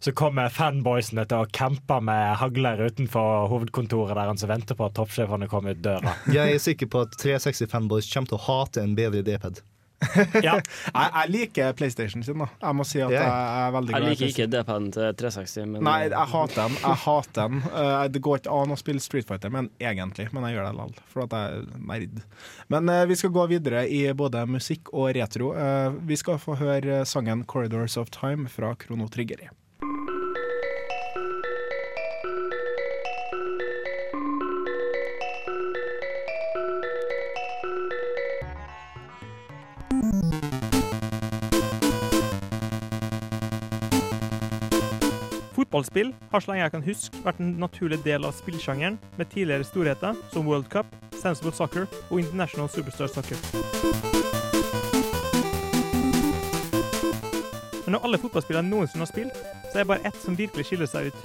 så 0.00 0.12
kommer 0.14 0.48
fanboysene 0.54 1.24
til 1.28 1.42
å 1.42 1.48
campe 1.52 1.96
med 2.06 2.36
hagler 2.38 2.78
utenfor 2.86 3.48
hovedkontoret 3.50 4.14
der 4.14 4.30
han 4.30 4.38
som 4.38 4.48
venter 4.48 4.78
på 4.78 4.86
at 4.86 4.94
toppsjefene 4.96 5.48
kommer 5.50 5.74
ut 5.74 5.82
døra. 5.84 6.14
Jeg 6.32 6.54
er 6.54 6.62
sikker 6.62 6.86
på 6.92 7.02
at 7.04 7.16
360-fanboys 7.18 8.08
kommer 8.14 8.30
til 8.30 8.38
å 8.38 8.44
hate 8.46 8.80
en 8.86 8.94
bedre 8.96 9.24
D-pad. 9.26 9.58
Ja. 10.46 10.54
Jeg, 10.58 11.10
jeg 11.12 11.30
liker 11.32 11.72
PlayStation 11.78 12.22
sin, 12.22 12.38
da. 12.42 12.48
Jeg 12.62 12.78
må 12.78 12.86
si 12.86 13.00
at 13.02 13.12
jeg 13.14 13.26
er 13.26 13.74
veldig 13.74 13.94
glad 13.94 14.06
i 14.06 14.12
liker 14.12 14.32
ikke. 14.32 14.46
D-paden 14.52 14.88
til 14.94 15.08
360, 15.22 15.56
men 15.74 15.86
Nei, 15.86 15.98
jeg 16.06 16.32
hater 16.32 16.60
den. 16.60 16.78
Jeg 16.84 17.00
hater 17.04 17.52
den. 17.52 17.62
Uh, 17.66 18.04
det 18.14 18.22
går 18.24 18.42
ikke 18.42 18.58
an 18.62 18.74
å 18.74 18.78
spille 18.80 19.04
Street 19.04 19.28
Fighter, 19.28 19.52
men 19.54 19.70
egentlig. 19.82 20.28
Men 20.34 20.48
jeg 20.48 20.58
gjør 20.58 20.68
det 20.68 20.74
likevel, 20.78 21.04
for 21.12 21.26
at 21.26 21.36
jeg 21.36 21.60
er 21.60 21.86
nerd. 21.92 22.24
Men 22.74 22.92
uh, 22.94 23.04
vi 23.10 23.18
skal 23.18 23.34
gå 23.34 23.46
videre 23.54 23.84
i 23.90 24.02
både 24.16 24.44
musikk 24.50 24.92
og 24.94 25.10
retro. 25.18 25.52
Uh, 25.56 25.98
vi 26.08 26.18
skal 26.20 26.40
få 26.42 26.58
høre 26.62 27.02
sangen 27.08 27.44
'Corridors 27.48 27.98
of 28.00 28.12
Time' 28.14 28.48
fra 28.52 28.74
Krono 28.78 29.10
Triggeri. 29.12 29.50
Fotballspill 45.68 46.14
har 46.30 46.40
så 46.40 46.48
lenge 46.48 46.62
jeg 46.62 46.72
kan 46.72 46.84
huske 46.86 47.18
vært 47.20 47.40
en 47.44 47.50
naturlig 47.60 47.98
del 48.00 48.24
av 48.24 48.32
spillsjangeren 48.32 48.94
med 49.18 49.28
tidligere 49.28 49.66
storheter 49.68 50.16
som 50.32 50.46
World 50.48 50.70
Cup, 50.72 50.88
Sensible 51.20 51.52
Soccer 51.52 51.84
og 52.08 52.22
International 52.22 52.70
Superstar 52.72 53.10
Soccer. 53.12 53.36
Men 57.84 57.98
av 57.98 58.06
alle 58.08 58.20
fotballspillene 58.22 58.64
jeg 58.64 58.72
noensinne 58.72 59.04
har 59.04 59.12
spilt, 59.12 59.36
så 59.68 59.74
er 59.74 59.82
det 59.82 59.90
bare 59.90 60.08
ett 60.08 60.16
som 60.22 60.38
virkelig 60.40 60.70
skiller 60.70 60.88
seg 60.88 61.10
ut. 61.10 61.20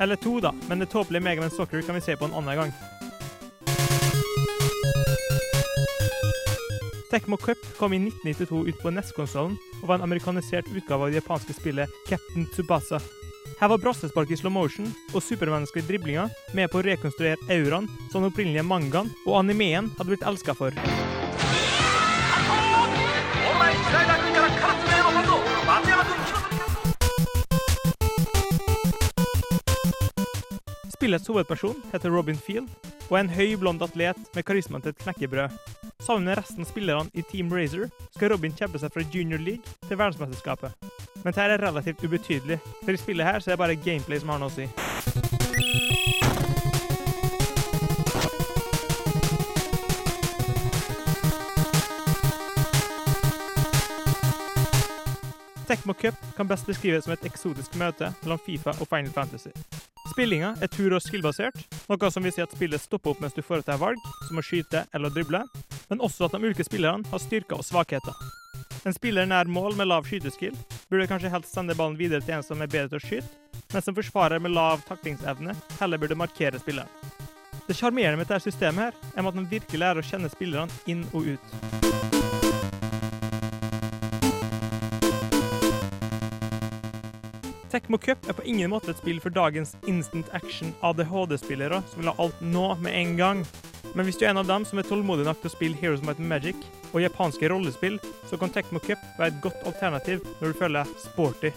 Eller 0.00 0.16
to, 0.24 0.38
da, 0.40 0.54
men 0.70 0.80
det 0.80 0.88
tåpelige 0.94 1.26
Mega 1.28 1.44
Man 1.44 1.52
Soccer 1.52 1.84
kan 1.84 2.00
vi 2.00 2.04
se 2.06 2.16
på 2.16 2.30
en 2.30 2.38
annen 2.40 2.62
gang. 2.62 2.72
Tecmo 7.12 7.36
Cup 7.36 7.60
kom 7.76 7.92
i 7.92 8.00
1992 8.08 8.64
ut 8.72 8.80
på 8.80 8.96
NES-konsollen 8.96 9.60
og 9.82 9.86
var 9.92 10.00
en 10.00 10.08
amerikanisert 10.08 10.72
utgave 10.72 11.10
av 11.10 11.12
det 11.12 11.20
japanske 11.20 11.60
spillet 11.60 12.02
Captain 12.08 12.48
Tsubasa. 12.56 13.04
Her 13.58 13.68
var 13.68 13.78
brassespark 13.78 14.30
i 14.30 14.36
slow 14.36 14.52
motion 14.52 14.88
og 15.14 15.22
supermenneskelige 15.24 15.88
driblinger 15.88 16.32
med 16.52 16.68
på 16.68 16.82
å 16.82 16.84
rekonstruere 16.84 17.40
auraen 17.48 17.86
som 18.10 18.20
den 18.20 18.28
opprinnelige 18.28 18.66
mangaen 18.68 19.08
og 19.24 19.38
animeen 19.38 19.88
hadde 19.96 20.10
blitt 20.10 20.26
elska 20.28 20.52
for. 20.58 20.76
Spillets 30.92 31.32
hovedperson 31.32 31.80
heter 31.94 32.12
Robin 32.12 32.36
Field 32.36 32.68
og 33.06 33.16
er 33.16 33.22
en 33.22 33.32
høy, 33.32 33.56
blond 33.56 33.80
atlet 33.86 34.20
med 34.36 34.44
karisma 34.44 34.82
til 34.82 34.92
et 34.92 35.00
knekkebrød. 35.00 35.56
Sammen 36.04 36.28
med 36.28 36.36
resten 36.42 36.66
av 36.66 36.68
spillerne 36.68 37.08
i 37.16 37.24
Team 37.24 37.48
Razor 37.54 37.88
skal 38.18 38.34
Robin 38.34 38.52
kjempe 38.52 38.82
seg 38.82 38.92
fra 38.92 39.08
junior 39.14 39.40
league 39.40 39.64
til 39.88 39.96
verdensmesterskapet. 39.96 40.95
Men 41.22 41.32
dette 41.32 41.42
er 41.42 41.62
relativt 41.62 42.04
ubetydelig, 42.04 42.58
for 42.84 42.92
i 42.92 43.00
spillet 43.00 43.26
her 43.26 43.40
så 43.40 43.50
er 43.50 43.56
det 43.56 43.62
bare 43.64 43.80
gameplay 43.80 44.20
som 44.22 44.34
har 44.34 44.42
noe 44.42 44.50
å 44.50 44.56
si. 44.56 44.68
Tecmo 55.66 55.94
Cup 55.94 56.14
kan 56.36 56.46
best 56.46 56.66
beskrives 56.66 57.04
som 57.04 57.12
et 57.16 57.24
eksotisk 57.26 57.74
møte 57.74 58.12
mellom 58.22 58.38
Fifa 58.38 58.76
og 58.78 58.86
Final 58.86 59.10
Fantasy. 59.10 59.50
Spillinga 60.12 60.54
er 60.62 60.70
tur- 60.70 60.94
og 60.94 61.02
skill-basert, 61.02 61.58
noe 61.90 62.10
som 62.14 62.22
vil 62.22 62.32
si 62.32 62.42
at 62.44 62.54
spillet 62.54 62.80
stopper 62.80 63.12
opp 63.12 63.20
mens 63.20 63.34
du 63.34 63.42
foretar 63.42 63.80
valg, 63.82 63.98
som 64.28 64.38
å 64.38 64.44
skyte 64.46 64.84
eller 64.94 65.10
drible, 65.10 65.42
men 65.90 66.00
også 66.00 66.28
at 66.28 66.36
de 66.36 66.46
ulike 66.46 66.64
spillerne 66.64 67.06
har 67.10 67.22
styrker 67.22 67.58
og 67.58 67.66
svakheter. 67.66 68.14
En 68.86 68.94
spiller 68.94 69.26
nær 69.26 69.50
mål 69.50 69.74
med 69.74 69.90
lav 69.90 70.06
skyteskill 70.06 70.54
burde 70.90 71.06
kanskje 71.10 71.30
helst 71.32 71.54
sende 71.54 71.74
ballen 71.74 71.98
videre 71.98 72.22
til 72.22 72.36
en 72.36 72.44
som 72.46 72.60
er 72.62 72.70
bedre 72.70 72.92
til 72.94 73.00
å 73.00 73.06
skyte, 73.06 73.62
men 73.72 73.82
som 73.82 73.96
forsvarer 73.96 74.42
med 74.42 74.54
lav 74.54 74.84
taklingsevne 74.86 75.56
heller 75.80 75.98
burde 75.98 76.18
markere 76.18 76.60
spilleren. 76.62 76.90
Det 77.66 77.74
sjarmerende 77.74 78.20
med 78.20 78.28
dette 78.28 78.44
systemet 78.44 78.92
her, 78.92 79.00
er 79.16 79.26
at 79.26 79.34
man 79.34 79.50
virkelig 79.50 79.80
lærer 79.82 79.98
å 79.98 80.06
kjenne 80.06 80.30
spillerne 80.30 80.70
inn 80.86 81.02
og 81.10 81.26
ut. 81.34 81.56
Tecmo 87.72 87.98
Cup 87.98 88.22
er 88.30 88.36
på 88.38 88.44
ingen 88.46 88.70
måte 88.70 88.92
et 88.94 89.00
spill 89.02 89.18
for 89.20 89.34
dagens 89.34 89.74
instant 89.90 90.30
action 90.38 90.70
ADHD-spillere 90.86 91.82
som 91.90 92.00
vil 92.00 92.12
ha 92.12 92.14
alt 92.22 92.38
nå 92.40 92.68
med 92.80 92.94
en 92.94 93.18
gang. 93.18 93.42
Men 93.98 94.06
hvis 94.06 94.16
du 94.20 94.24
er 94.24 94.30
en 94.30 94.40
av 94.40 94.46
dem 94.48 94.64
som 94.64 94.78
er 94.78 94.86
tålmodig 94.86 95.26
nok 95.26 95.42
til 95.42 95.50
å 95.50 95.56
spille 95.56 95.80
Heroes 95.82 96.06
Might 96.06 96.22
Magic 96.22 96.62
og 96.96 97.04
japanske 97.04 97.52
rollespill, 97.52 98.00
så 98.30 98.40
kan 98.40 98.52
Tecmo 98.52 98.82
Cup 98.82 99.02
være 99.18 99.34
et 99.34 99.42
godt 99.44 99.66
alternativ 99.68 100.24
når 100.40 100.52
du 100.52 100.62
føler 100.64 100.82
deg 100.82 101.02
sporty. 101.04 101.52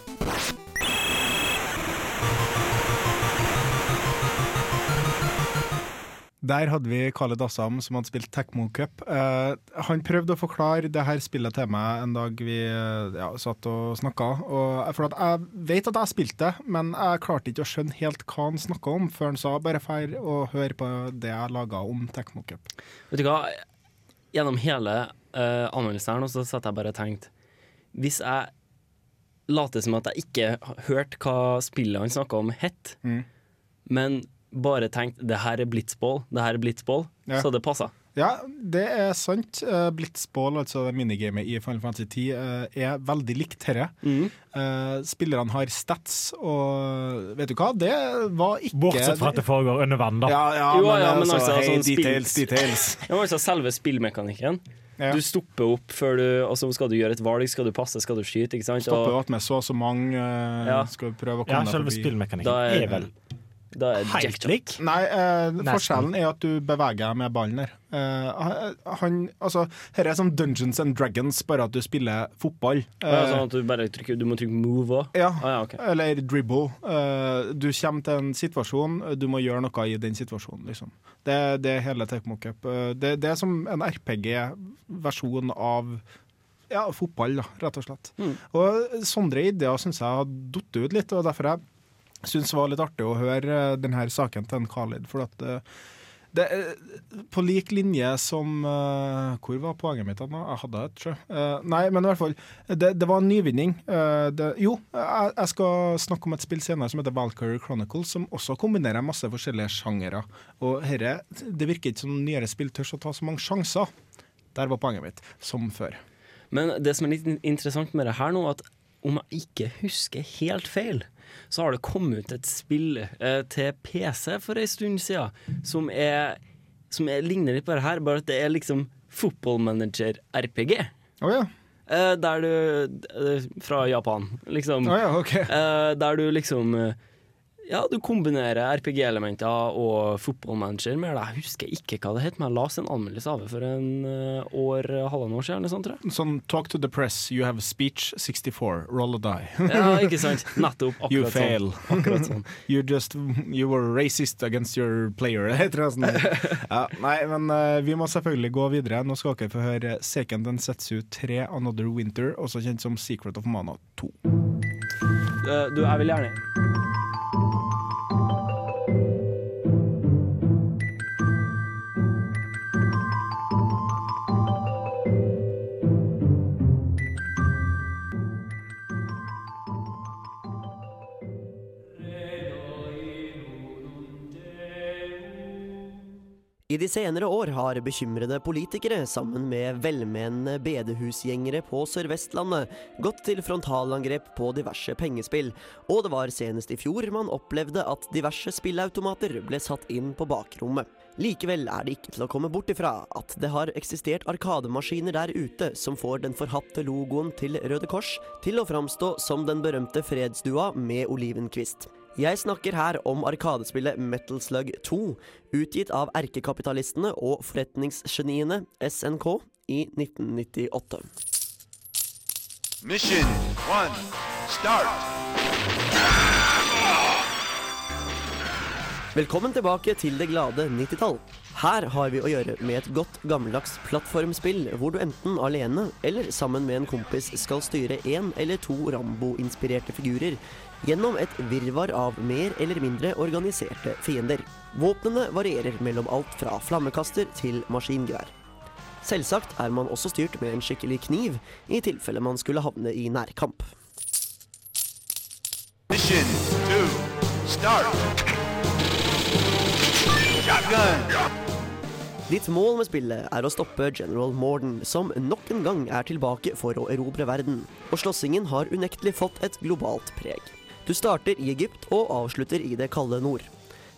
Der 6.50 6.70
hadde 6.72 6.90
vi 6.90 7.12
Khaled 7.14 7.42
Assam 7.44 7.78
som 7.84 7.98
hadde 7.98 8.10
spilt 8.10 8.30
Tecmo 8.34 8.70
Cup. 8.74 9.04
Eh, 9.06 9.54
han 9.86 10.04
prøvde 10.06 10.34
å 10.34 10.40
forklare 10.40 10.90
det 10.90 11.04
her 11.06 11.22
spillet 11.22 11.54
til 11.58 11.70
meg 11.70 12.06
en 12.06 12.16
dag 12.16 12.42
vi 12.42 12.58
eh, 12.64 13.18
ja, 13.20 13.28
satt 13.42 13.68
og 13.70 13.98
snakka. 14.00 14.30
For 14.96 15.10
at 15.10 15.18
jeg 15.20 15.44
vet 15.74 15.92
at 15.92 16.00
jeg 16.00 16.14
spilte 16.14 16.48
det, 16.48 16.68
men 16.78 16.94
jeg 16.96 17.24
klarte 17.26 17.52
ikke 17.52 17.66
å 17.66 17.70
skjønne 17.74 17.98
helt 18.00 18.26
hva 18.32 18.48
han 18.50 18.62
snakka 18.62 18.96
om, 19.02 19.10
før 19.14 19.34
han 19.34 19.42
sa 19.42 19.54
bare 19.62 19.84
feir 19.84 20.16
og 20.20 20.56
hør 20.56 20.78
på 20.80 20.90
det 21.22 21.34
jeg 21.34 21.56
laga 21.56 21.84
om 21.86 22.08
Tecmo 22.16 22.46
Cup. 22.48 22.74
Vet 23.12 23.22
du 23.22 23.28
hva? 23.28 23.44
Gjennom 24.34 24.58
hele 24.62 24.96
uh, 25.36 25.68
anmeldelsen 25.74 26.14
her 26.16 26.24
nå, 26.24 26.30
så 26.32 26.46
satt 26.48 26.66
jeg 26.70 26.76
bare 26.78 26.94
og 26.94 26.98
tenkte 26.98 27.30
Hvis 28.00 28.20
jeg 28.22 28.50
later 29.50 29.82
som 29.82 29.96
at 29.98 30.10
jeg 30.12 30.24
ikke 30.26 30.50
hørte 30.90 31.18
hva 31.24 31.38
spillet 31.66 32.00
han 32.04 32.10
snakka 32.14 32.38
om, 32.44 32.52
het, 32.62 32.96
Mm. 33.04 33.24
men 33.90 34.20
bare 34.54 34.90
tenkte 34.90 35.26
det 35.26 35.40
her 35.42 35.60
er 35.62 35.66
blitzball, 35.70 36.24
det 36.32 36.42
her 36.44 36.54
er 36.54 36.62
blitzball, 36.62 37.08
Ja. 37.28 37.42
så 37.42 37.52
det 37.52 37.62
passa. 37.66 37.90
Ja, 38.18 38.40
det 38.46 38.84
er 38.90 39.14
sant. 39.14 39.62
Uh, 39.64 39.92
Blitzball, 39.96 40.58
altså 40.58 40.82
det 40.88 40.96
minigamet 40.98 41.46
i 41.48 41.60
Final 41.62 41.80
Fantasy 41.80 42.06
10, 42.10 42.32
eh, 42.34 42.66
er 42.90 42.98
veldig 43.00 43.36
likt 43.38 43.60
dette. 43.66 43.86
Mm. 44.04 44.30
spillerne 45.06 45.50
har 45.54 45.66
stats, 45.72 46.34
og 46.36 47.38
vet 47.38 47.48
du 47.48 47.54
hva, 47.56 47.70
det 47.78 47.94
var 48.36 48.58
ikke 48.60 48.76
Bortsett 48.82 49.18
fra 49.22 49.30
at 49.30 49.36
det 49.40 49.46
foregår 49.46 49.84
under 49.86 49.98
vann, 50.02 50.20
da. 50.20 50.28
Ja, 50.34 50.42
ja, 50.58 50.70
Jo, 50.80 50.88
men, 50.90 51.02
ja, 51.06 51.14
men 51.16 51.30
altså, 51.30 51.54
altså, 51.54 51.78
spill- 51.80 51.96
details, 52.04 52.34
details. 52.34 52.98
Ja, 53.08 53.14
men 53.16 53.24
altså 53.24 53.40
selve 53.40 53.72
spillmekanikken. 53.72 54.60
Ja. 55.00 55.14
Du 55.16 55.22
stopper 55.24 55.64
opp 55.78 55.88
før 55.95 56.18
du 56.20 56.26
altså 56.50 56.68
Skal 56.76 56.89
du 56.89 56.95
gjøre 57.00 57.12
et 57.16 57.22
valg, 57.24 57.47
skal 57.47 57.66
du 57.66 57.72
passe, 57.72 58.02
skal 58.04 58.16
du 58.20 58.22
skyte, 58.28 58.58
ikke 58.60 58.66
sant? 58.68 58.84
Stopper 58.84 59.16
opp 59.16 59.30
med 59.30 59.39
så 59.39 59.56
og 59.58 59.64
så 59.64 59.74
mange, 59.74 60.12
Ja. 60.14 60.84
skal 60.86 61.14
prøve 61.14 61.45
å 61.45 61.47
komme 61.47 61.56
Ja, 61.56 61.64
komme 61.64 61.72
forbi. 61.72 61.89
selve 61.89 62.04
spillmekanikken 62.04 62.47
er- 62.52 62.84
er 62.84 62.88
vel 62.88 63.06
da 63.78 63.91
er 63.99 64.07
helt 64.15 64.45
lik. 64.49 64.78
Nei, 64.82 65.03
eh, 65.05 65.59
forskjellen 65.67 66.15
er 66.17 66.30
at 66.32 66.39
du 66.41 66.59
beveger 66.65 67.01
deg 67.03 67.17
med 67.22 67.34
ballen 67.36 67.59
der. 67.61 67.74
Eh, 67.89 68.55
han, 69.01 69.20
altså, 69.41 69.63
her 69.97 70.09
er 70.11 70.17
som 70.17 70.30
Dungeons 70.38 70.80
and 70.80 70.95
Dragons, 70.97 71.41
bare 71.45 71.65
at 71.65 71.74
du 71.74 71.80
spiller 71.82 72.28
fotball. 72.41 72.84
Ja, 73.01 73.09
Eh, 73.24 73.30
sånn 73.34 73.45
at 73.47 73.53
du 73.55 73.63
bare 73.63 73.88
trykker 73.89 74.17
Du 74.17 74.26
må 74.30 74.38
trykke 74.38 74.53
move 74.53 74.89
òg? 75.03 75.07
Ja, 75.17 75.30
Ah, 75.41 75.49
ja, 75.49 75.61
okay. 75.63 75.80
eller 75.91 76.15
dribble. 76.22 76.72
Eh, 76.86 77.53
du 77.53 77.70
kommer 77.74 78.03
til 78.03 78.13
en 78.24 78.34
situasjon, 78.34 78.99
du 79.17 79.28
må 79.28 79.41
gjøre 79.41 79.61
noe 79.65 79.88
i 79.89 79.97
den 79.97 80.13
situasjonen, 80.17 80.65
liksom. 80.67 80.91
Det, 81.26 81.61
det 81.61 81.78
er 81.78 81.82
hele 81.86 82.05
Tecmo 82.09 82.38
Cup. 82.38 82.65
Eh, 82.65 82.93
det, 82.93 83.20
det 83.22 83.32
er 83.32 83.36
som 83.36 83.67
en 83.67 83.82
RPG-versjon 83.86 85.51
av 85.55 85.99
ja, 86.70 86.84
fotball, 86.93 87.39
da, 87.39 87.45
rett 87.63 87.78
og 87.82 87.86
slett. 87.88 88.11
Mm. 88.22 88.36
Og 88.53 89.03
sånne 89.09 89.47
ideer 89.49 89.80
syns 89.82 90.01
jeg 90.03 90.05
har 90.20 90.28
datt 90.53 90.78
ut 90.78 90.93
litt, 90.93 91.13
og 91.17 91.26
derfor 91.26 91.49
jeg 91.55 91.63
syns 92.28 92.51
var 92.55 92.72
litt 92.72 92.84
artig 92.84 93.05
å 93.07 93.17
høre 93.20 93.78
denne 93.80 94.09
saken 94.11 94.47
til 94.49 94.61
en 94.61 94.70
Khalid. 94.70 95.07
For 95.11 95.24
at 95.28 95.45
eh, 95.45 95.80
det 96.36 96.45
er 96.53 96.65
på 97.34 97.41
lik 97.41 97.72
linje 97.74 98.09
som 98.22 98.61
eh, 98.67 99.38
Hvor 99.41 99.61
var 99.63 99.78
poenget 99.80 100.05
mitt? 100.05 100.20
Anna? 100.22 100.43
Jeg 100.51 100.61
hadde 100.63 100.84
et, 100.86 101.01
sjø. 101.03 101.13
Eh, 101.26 101.65
nei, 101.74 101.82
men 101.89 102.05
i 102.05 102.11
hvert 102.11 102.22
fall. 102.22 102.36
Det, 102.70 102.91
det 103.01 103.07
var 103.09 103.24
en 103.24 103.30
nyvinning. 103.32 103.74
Eh, 103.89 104.28
det, 104.38 104.51
jo, 104.61 104.76
jeg, 104.93 105.32
jeg 105.34 105.51
skal 105.55 105.97
snakke 106.05 106.30
om 106.30 106.38
et 106.38 106.45
spill 106.45 106.61
senere 106.63 106.91
som 106.93 107.01
heter 107.01 107.15
Valkyrie 107.17 107.61
Chronicles, 107.63 108.13
som 108.13 108.28
også 108.36 108.57
kombinerer 108.61 109.05
masse 109.05 109.30
forskjellige 109.32 109.74
sjangere. 109.80 110.22
Og 110.61 110.86
herre, 110.86 111.17
det 111.34 111.70
virker 111.72 111.93
ikke 111.93 112.05
som 112.05 112.22
nyere 112.22 112.49
spill 112.51 112.70
tør 112.74 112.93
å 112.99 113.01
ta 113.07 113.15
så 113.15 113.26
mange 113.26 113.41
sjanser. 113.43 113.89
Der 114.57 114.70
var 114.70 114.82
poenget 114.82 115.07
mitt, 115.07 115.24
som 115.41 115.72
før. 115.74 115.97
Men 116.53 116.76
det 116.82 116.95
som 116.97 117.07
er 117.07 117.17
litt 117.17 117.45
interessant 117.45 117.95
med 117.97 118.09
det 118.09 118.20
her 118.22 118.34
nå, 118.36 118.45
at 118.49 118.61
om 119.05 119.17
jeg 119.22 119.45
ikke 119.47 119.72
husker 119.80 120.26
helt 120.38 120.70
feil, 120.70 121.01
så 121.50 121.66
har 121.66 121.76
det 121.76 121.82
kommet 121.86 122.26
ut 122.26 122.36
et 122.36 122.50
spill 122.50 123.02
eh, 123.02 123.42
til 123.52 123.74
PC 123.86 124.40
for 124.44 124.60
ei 124.60 124.68
stund 124.70 125.02
siden 125.04 125.64
som, 125.66 125.90
er, 125.90 126.40
som 126.94 127.10
er, 127.12 127.26
ligner 127.26 127.58
litt 127.58 127.68
på 127.68 127.78
det 127.78 127.86
her, 127.86 128.02
bare 128.04 128.24
at 128.24 128.30
det 128.30 128.40
er 128.44 128.54
liksom 128.54 128.88
Football 129.10 129.64
Manager-RPG. 129.66 130.76
Oh, 131.26 131.32
ja. 131.34 131.46
Eh, 131.90 132.14
der 132.22 132.44
du 132.44 132.52
eh, 133.18 133.48
Fra 133.66 133.88
Japan, 133.90 134.28
liksom. 134.46 134.88
Oh, 134.88 135.00
ja, 135.00 135.10
okay. 135.18 135.42
Eh, 135.42 135.96
der 135.98 136.20
du 136.20 136.28
liksom 136.32 136.76
eh, 136.78 136.94
Ja, 137.70 137.84
du 137.91 137.99
kombinerer 138.01 138.57
RPG-elementer 138.80 139.76
og 139.78 140.15
fotballmanager 140.24 140.95
med 140.97 141.13
det. 141.13 141.22
Jeg 141.28 141.43
husker 141.43 141.74
ikke 141.76 141.99
hva 142.01 142.15
det 142.15 142.24
het, 142.24 142.39
men 142.41 142.47
jeg 142.49 142.55
la 142.57 142.63
en 142.82 142.88
anmeldelse 142.95 143.30
av 143.30 143.43
det 143.43 143.49
for 143.51 143.65
en 143.67 143.89
eh, 144.09 144.55
år, 144.57 144.88
halvannet 145.13 145.38
år 145.38 145.45
siden. 145.45 145.67
Sånn, 145.70 145.84
tror 145.86 145.99
jeg. 145.99 146.13
Sånn 146.15 146.32
talk 146.49 146.72
to 146.74 146.80
the 146.82 146.89
press, 146.89 147.20
you 147.30 147.45
have 147.45 147.61
speech 147.61 148.07
64, 148.17 148.88
roll 148.89 149.20
a 149.20 149.22
die. 149.22 149.51
Ja, 149.70 149.91
ikke 150.01 150.17
sant? 150.17 150.47
Nettopp. 150.57 150.97
Akkurat 151.05 151.13
You 151.13 151.28
sånn. 151.28 151.36
fail. 151.36 151.70
Akkurat 151.93 152.26
sånn. 152.32 152.41
you 152.74 152.82
just 152.82 153.13
You 153.53 153.70
were 153.70 153.93
racist 153.93 154.41
against 154.41 154.74
your 154.78 155.11
player. 155.22 155.53
sånn. 155.93 156.09
Ja, 156.09 156.88
nei, 157.05 157.15
men 157.30 157.53
uh, 157.53 157.78
vi 157.86 157.93
må 157.93 158.09
selvfølgelig 158.09 158.53
gå 158.57 158.67
videre. 158.80 159.03
Nå 159.05 159.13
skal 159.20 159.38
dere 159.38 159.53
få 159.53 159.61
høre 159.61 159.99
Seiken 160.01 160.41
Densetsu 160.47 161.03
3 161.13 161.43
Another 161.45 161.93
Winter, 161.93 162.34
også 162.41 162.65
kjent 162.65 162.82
som 162.82 162.97
Secret 162.97 163.38
of 163.38 163.45
Mana 163.45 163.78
2. 164.01 164.09
Uh, 164.26 165.70
du, 165.78 165.86
jeg 165.86 165.97
vil 166.01 166.15
gjerne 166.15 166.79
I 186.70 186.78
de 186.78 186.86
senere 186.86 187.26
år 187.26 187.49
har 187.49 187.80
bekymrede 187.82 188.38
politikere 188.45 188.99
sammen 189.09 189.47
med 189.49 189.80
velmenende 189.82 190.59
bedehusgjengere 190.61 191.63
på 191.65 191.80
Sør-Vestlandet 191.89 192.70
gått 193.01 193.24
til 193.26 193.41
frontalangrep 193.41 194.28
på 194.38 194.51
diverse 194.53 194.93
pengespill, 194.99 195.49
og 195.89 196.03
det 196.05 196.13
var 196.13 196.30
senest 196.30 196.70
i 196.70 196.78
fjor 196.78 197.09
man 197.15 197.34
opplevde 197.34 197.82
at 197.82 198.05
diverse 198.13 198.53
spillautomater 198.53 199.39
ble 199.49 199.57
satt 199.65 199.89
inn 199.89 200.13
på 200.13 200.30
bakrommet. 200.30 200.86
Likevel 201.17 201.65
er 201.74 201.89
det 201.89 201.97
ikke 201.97 202.13
til 202.13 202.28
å 202.28 202.32
komme 202.36 202.53
bort 202.53 202.70
ifra 202.70 202.99
at 203.17 203.34
det 203.41 203.49
har 203.49 203.74
eksistert 203.74 204.30
arkademaskiner 204.30 205.17
der 205.17 205.34
ute 205.34 205.74
som 205.74 205.97
får 205.97 206.22
den 206.28 206.38
forhatte 206.38 206.86
logoen 206.86 207.34
til 207.41 207.57
Røde 207.65 207.89
Kors 207.89 208.20
til 208.45 208.61
å 208.61 208.70
framstå 208.70 209.15
som 209.17 209.49
den 209.49 209.65
berømte 209.65 210.05
fredsdua 210.05 210.76
med 210.78 211.09
olivenkvist. 211.09 211.89
Jeg 212.20 212.36
snakker 212.36 212.76
her 212.76 212.97
om 213.07 213.22
arkadespillet 213.24 213.95
Metal 213.95 214.41
Slug 214.43 214.74
2, 214.84 214.97
utgitt 215.55 215.91
av 215.95 216.09
erkekapitalistene 216.20 217.13
og 217.15 217.45
forretningsgeniene 217.47 218.57
SNK 218.84 219.38
i 219.72 219.86
1998. 219.88 220.99
Mission 222.91 223.32
one, 223.72 224.03
start. 224.51 225.07
Velkommen 229.15 229.55
tilbake 229.55 229.95
til 229.95 230.20
det 230.20 230.28
glade 230.34 230.67
90-tall. 230.76 231.15
Her 231.59 231.88
har 231.91 232.11
vi 232.11 232.20
å 232.24 232.30
gjøre 232.30 232.53
med 232.59 232.78
et 232.78 232.91
godt 232.95 233.17
gammeldags 233.28 233.74
plattformspill 233.88 234.70
hvor 234.80 234.93
du 234.95 234.99
enten 235.01 235.39
alene 235.43 235.89
eller 236.07 236.30
sammen 236.36 236.67
med 236.67 236.82
en 236.82 236.88
kompis 236.88 237.32
skal 237.41 237.63
styre 237.63 237.97
én 238.07 238.30
eller 238.39 238.59
to 238.63 238.78
Rambo-inspirerte 238.93 239.95
figurer 239.97 240.38
gjennom 240.88 241.18
et 241.20 241.32
virvar 241.50 241.92
av 241.96 242.18
mer 242.22 242.54
eller 242.60 242.80
mindre 242.84 243.14
organiserte 243.20 243.96
fiender. 244.06 244.44
Våpnene 244.80 245.28
varierer 245.36 245.76
mellom 245.84 246.08
alt 246.14 246.32
fra 246.40 246.60
flammekaster 246.64 247.28
til 247.40 247.64
maskingevær. 247.74 248.30
Selvsagt 249.04 249.56
er 249.60 249.72
man 249.74 249.90
også 249.90 250.12
styrt 250.12 250.36
med 250.42 250.54
en 250.54 250.64
skikkelig 250.64 251.02
kniv 251.08 251.40
i 251.68 251.80
tilfelle 251.82 252.22
man 252.22 252.38
skulle 252.38 252.64
havne 252.64 252.94
i 252.94 253.08
nærkamp. 253.10 253.64
Mission 255.90 256.34
two, 256.70 256.86
start. 257.48 257.88
Shotgun. 260.46 261.48
Ditt 262.30 262.46
mål 262.54 262.76
med 262.78 262.86
spillet 262.86 263.26
er 263.34 263.46
å 263.46 263.50
stoppe 263.50 263.88
General 263.90 264.30
Morden, 264.38 264.76
som 264.86 265.10
nok 265.18 265.50
en 265.50 265.64
gang 265.66 265.80
er 265.90 266.06
tilbake 266.06 266.54
for 266.60 266.78
å 266.78 266.86
erobre 266.94 267.26
verden. 267.26 267.64
Og 267.90 268.04
slåssingen 268.04 268.46
har 268.52 268.70
unektelig 268.70 269.16
fått 269.18 269.42
et 269.42 269.58
globalt 269.64 270.14
preg. 270.20 270.44
Du 270.90 270.96
starter 270.98 271.38
i 271.38 271.52
Egypt 271.52 271.84
og 271.94 272.10
avslutter 272.10 272.64
i 272.66 272.74
det 272.74 272.88
kalde 272.90 273.20
nord. 273.22 273.44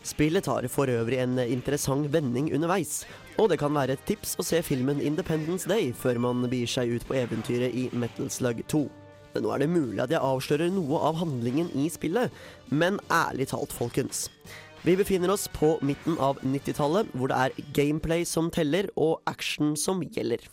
Spillet 0.04 0.44
tar 0.44 0.66
for 0.68 0.92
øvrig 0.92 1.22
en 1.24 1.40
interessant 1.40 2.10
vending 2.12 2.50
underveis, 2.52 3.06
og 3.40 3.48
det 3.48 3.62
kan 3.62 3.72
være 3.72 3.96
et 3.96 4.04
tips 4.10 4.34
å 4.36 4.44
se 4.44 4.60
filmen 4.66 5.00
Independence 5.00 5.70
Day 5.72 5.94
før 5.96 6.20
man 6.20 6.44
begir 6.52 6.68
seg 6.68 6.92
ut 6.92 7.06
på 7.08 7.16
eventyret 7.22 7.72
i 7.72 7.86
Metal 7.96 8.28
Slug 8.28 8.60
2. 8.68 8.82
Men 9.32 9.46
nå 9.46 9.54
er 9.56 9.64
det 9.64 9.70
mulig 9.72 10.02
at 10.04 10.12
jeg 10.12 10.20
avslører 10.20 10.74
noe 10.76 11.00
av 11.00 11.22
handlingen 11.22 11.72
i 11.80 11.88
spillet, 11.94 12.28
men 12.68 13.00
ærlig 13.08 13.48
talt, 13.54 13.72
folkens. 13.72 14.26
Vi 14.84 14.98
befinner 15.00 15.32
oss 15.32 15.48
på 15.48 15.78
midten 15.86 16.20
av 16.20 16.44
90-tallet, 16.44 17.16
hvor 17.16 17.32
det 17.32 17.40
er 17.40 17.72
gameplay 17.72 18.28
som 18.28 18.52
teller 18.52 18.92
og 19.00 19.22
action 19.32 19.78
som 19.80 20.04
gjelder. 20.04 20.44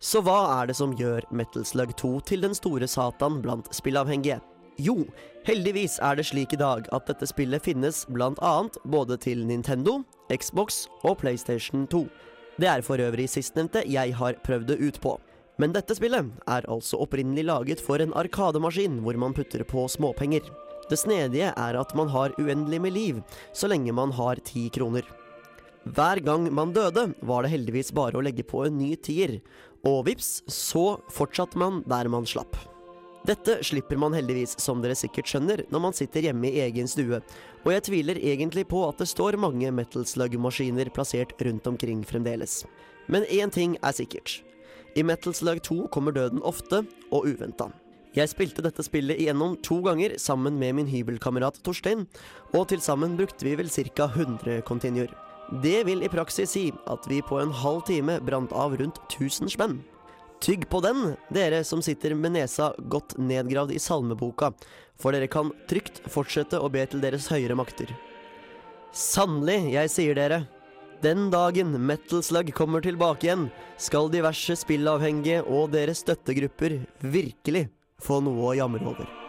Så 0.00 0.22
hva 0.24 0.62
er 0.62 0.70
det 0.70 0.78
som 0.78 0.94
gjør 0.96 1.26
Metal 1.28 1.64
Slug 1.68 1.90
2 2.00 2.10
til 2.30 2.40
den 2.40 2.54
store 2.56 2.86
satan 2.88 3.42
blant 3.44 3.66
spillavhengige? 3.76 4.38
Jo, 4.80 4.94
heldigvis 5.44 5.98
er 6.00 6.16
det 6.16 6.24
slik 6.30 6.54
i 6.56 6.60
dag 6.62 6.88
at 6.96 7.10
dette 7.10 7.28
spillet 7.28 7.60
finnes 7.66 8.06
annet 8.08 8.78
både 8.88 9.18
til 9.20 9.44
Nintendo, 9.44 9.98
Xbox 10.32 10.86
og 11.04 11.18
PlayStation 11.20 11.84
2. 11.86 12.06
Det 12.56 12.68
er 12.68 12.80
for 12.80 12.96
øvrig 12.96 13.28
sistnevnte 13.28 13.84
jeg 13.84 14.16
har 14.16 14.40
prøvd 14.40 14.72
det 14.72 14.80
ut 14.80 15.00
på. 15.04 15.18
Men 15.60 15.76
dette 15.76 15.92
spillet 15.92 16.32
er 16.48 16.64
altså 16.64 16.96
opprinnelig 16.96 17.44
laget 17.44 17.84
for 17.84 18.00
en 18.00 18.16
arkademaskin 18.16 19.02
hvor 19.04 19.20
man 19.20 19.36
putter 19.36 19.64
på 19.68 19.84
småpenger. 19.84 20.40
Det 20.88 20.96
snedige 20.96 21.52
er 21.52 21.76
at 21.76 21.92
man 21.94 22.08
har 22.08 22.32
uendelig 22.40 22.80
med 22.80 22.96
liv 22.96 23.22
så 23.52 23.68
lenge 23.68 23.92
man 23.92 24.16
har 24.16 24.40
ti 24.48 24.70
kroner. 24.72 25.04
Hver 25.88 26.20
gang 26.20 26.44
man 26.52 26.74
døde, 26.76 27.14
var 27.24 27.42
det 27.42 27.54
heldigvis 27.54 27.92
bare 27.96 28.18
å 28.18 28.20
legge 28.20 28.44
på 28.44 28.66
en 28.66 28.76
ny 28.76 28.92
tier, 29.00 29.38
og 29.86 30.04
vips, 30.08 30.40
så 30.50 30.98
fortsatte 31.12 31.58
man 31.60 31.82
der 31.88 32.10
man 32.12 32.28
slapp. 32.28 32.56
Dette 33.28 33.58
slipper 33.64 33.98
man 34.00 34.14
heldigvis, 34.16 34.54
som 34.62 34.80
dere 34.80 34.96
sikkert 34.96 35.28
skjønner, 35.28 35.66
når 35.68 35.82
man 35.84 35.96
sitter 35.96 36.24
hjemme 36.24 36.48
i 36.48 36.62
egen 36.64 36.88
stue, 36.88 37.20
og 37.60 37.72
jeg 37.74 37.84
tviler 37.90 38.16
egentlig 38.16 38.64
på 38.70 38.80
at 38.86 39.00
det 39.00 39.10
står 39.10 39.36
mange 39.40 39.68
Metal 39.76 40.06
Slug-maskiner 40.08 40.88
plassert 40.94 41.34
rundt 41.44 41.68
omkring 41.68 42.00
fremdeles. 42.08 42.62
Men 43.12 43.28
én 43.28 43.52
ting 43.52 43.76
er 43.84 43.92
sikkert. 43.92 44.40
I 44.96 45.04
Metal 45.04 45.36
Slug 45.36 45.60
2 45.68 45.86
kommer 45.92 46.16
døden 46.16 46.40
ofte 46.42 46.82
og 47.12 47.28
uventa. 47.28 47.68
Jeg 48.16 48.32
spilte 48.32 48.64
dette 48.64 48.82
spillet 48.82 49.20
igjennom 49.22 49.52
to 49.62 49.78
ganger 49.84 50.16
sammen 50.18 50.56
med 50.58 50.80
min 50.80 50.88
hybelkamerat 50.90 51.60
Torstein, 51.62 52.08
og 52.56 52.70
til 52.72 52.80
sammen 52.82 53.14
brukte 53.20 53.46
vi 53.46 53.54
vel 53.60 53.70
ca. 53.70 54.08
100 54.08 54.62
continuer. 54.66 55.12
Det 55.50 55.84
vil 55.84 56.04
i 56.06 56.08
praksis 56.08 56.52
si 56.54 56.68
at 56.86 57.06
vi 57.10 57.18
på 57.26 57.40
en 57.40 57.50
halv 57.50 57.82
time 57.88 58.20
brant 58.22 58.52
av 58.54 58.76
rundt 58.78 59.00
1000 59.08 59.50
spenn. 59.50 59.80
Tygg 60.40 60.68
på 60.70 60.78
den, 60.80 61.16
dere 61.34 61.64
som 61.66 61.82
sitter 61.82 62.14
med 62.14 62.36
nesa 62.38 62.70
godt 62.88 63.16
nedgravd 63.18 63.74
i 63.74 63.82
salmeboka, 63.82 64.52
for 64.96 65.12
dere 65.12 65.28
kan 65.28 65.50
trygt 65.68 66.00
fortsette 66.08 66.60
å 66.60 66.70
be 66.72 66.86
til 66.86 67.02
deres 67.02 67.26
høyere 67.28 67.58
makter. 67.58 67.90
Sannelig, 68.96 69.74
jeg 69.74 69.92
sier 69.92 70.16
dere, 70.16 70.44
den 71.02 71.28
dagen 71.34 71.74
Metal 71.82 72.22
Slug 72.24 72.54
kommer 72.56 72.84
tilbake 72.84 73.26
igjen, 73.28 73.48
skal 73.76 74.10
diverse 74.12 74.56
spillavhengige 74.62 75.42
og 75.48 75.74
deres 75.74 76.04
støttegrupper 76.06 76.78
virkelig 77.00 77.68
få 78.00 78.22
noe 78.24 78.52
å 78.52 78.56
jamre 78.56 78.86
over. 78.94 79.19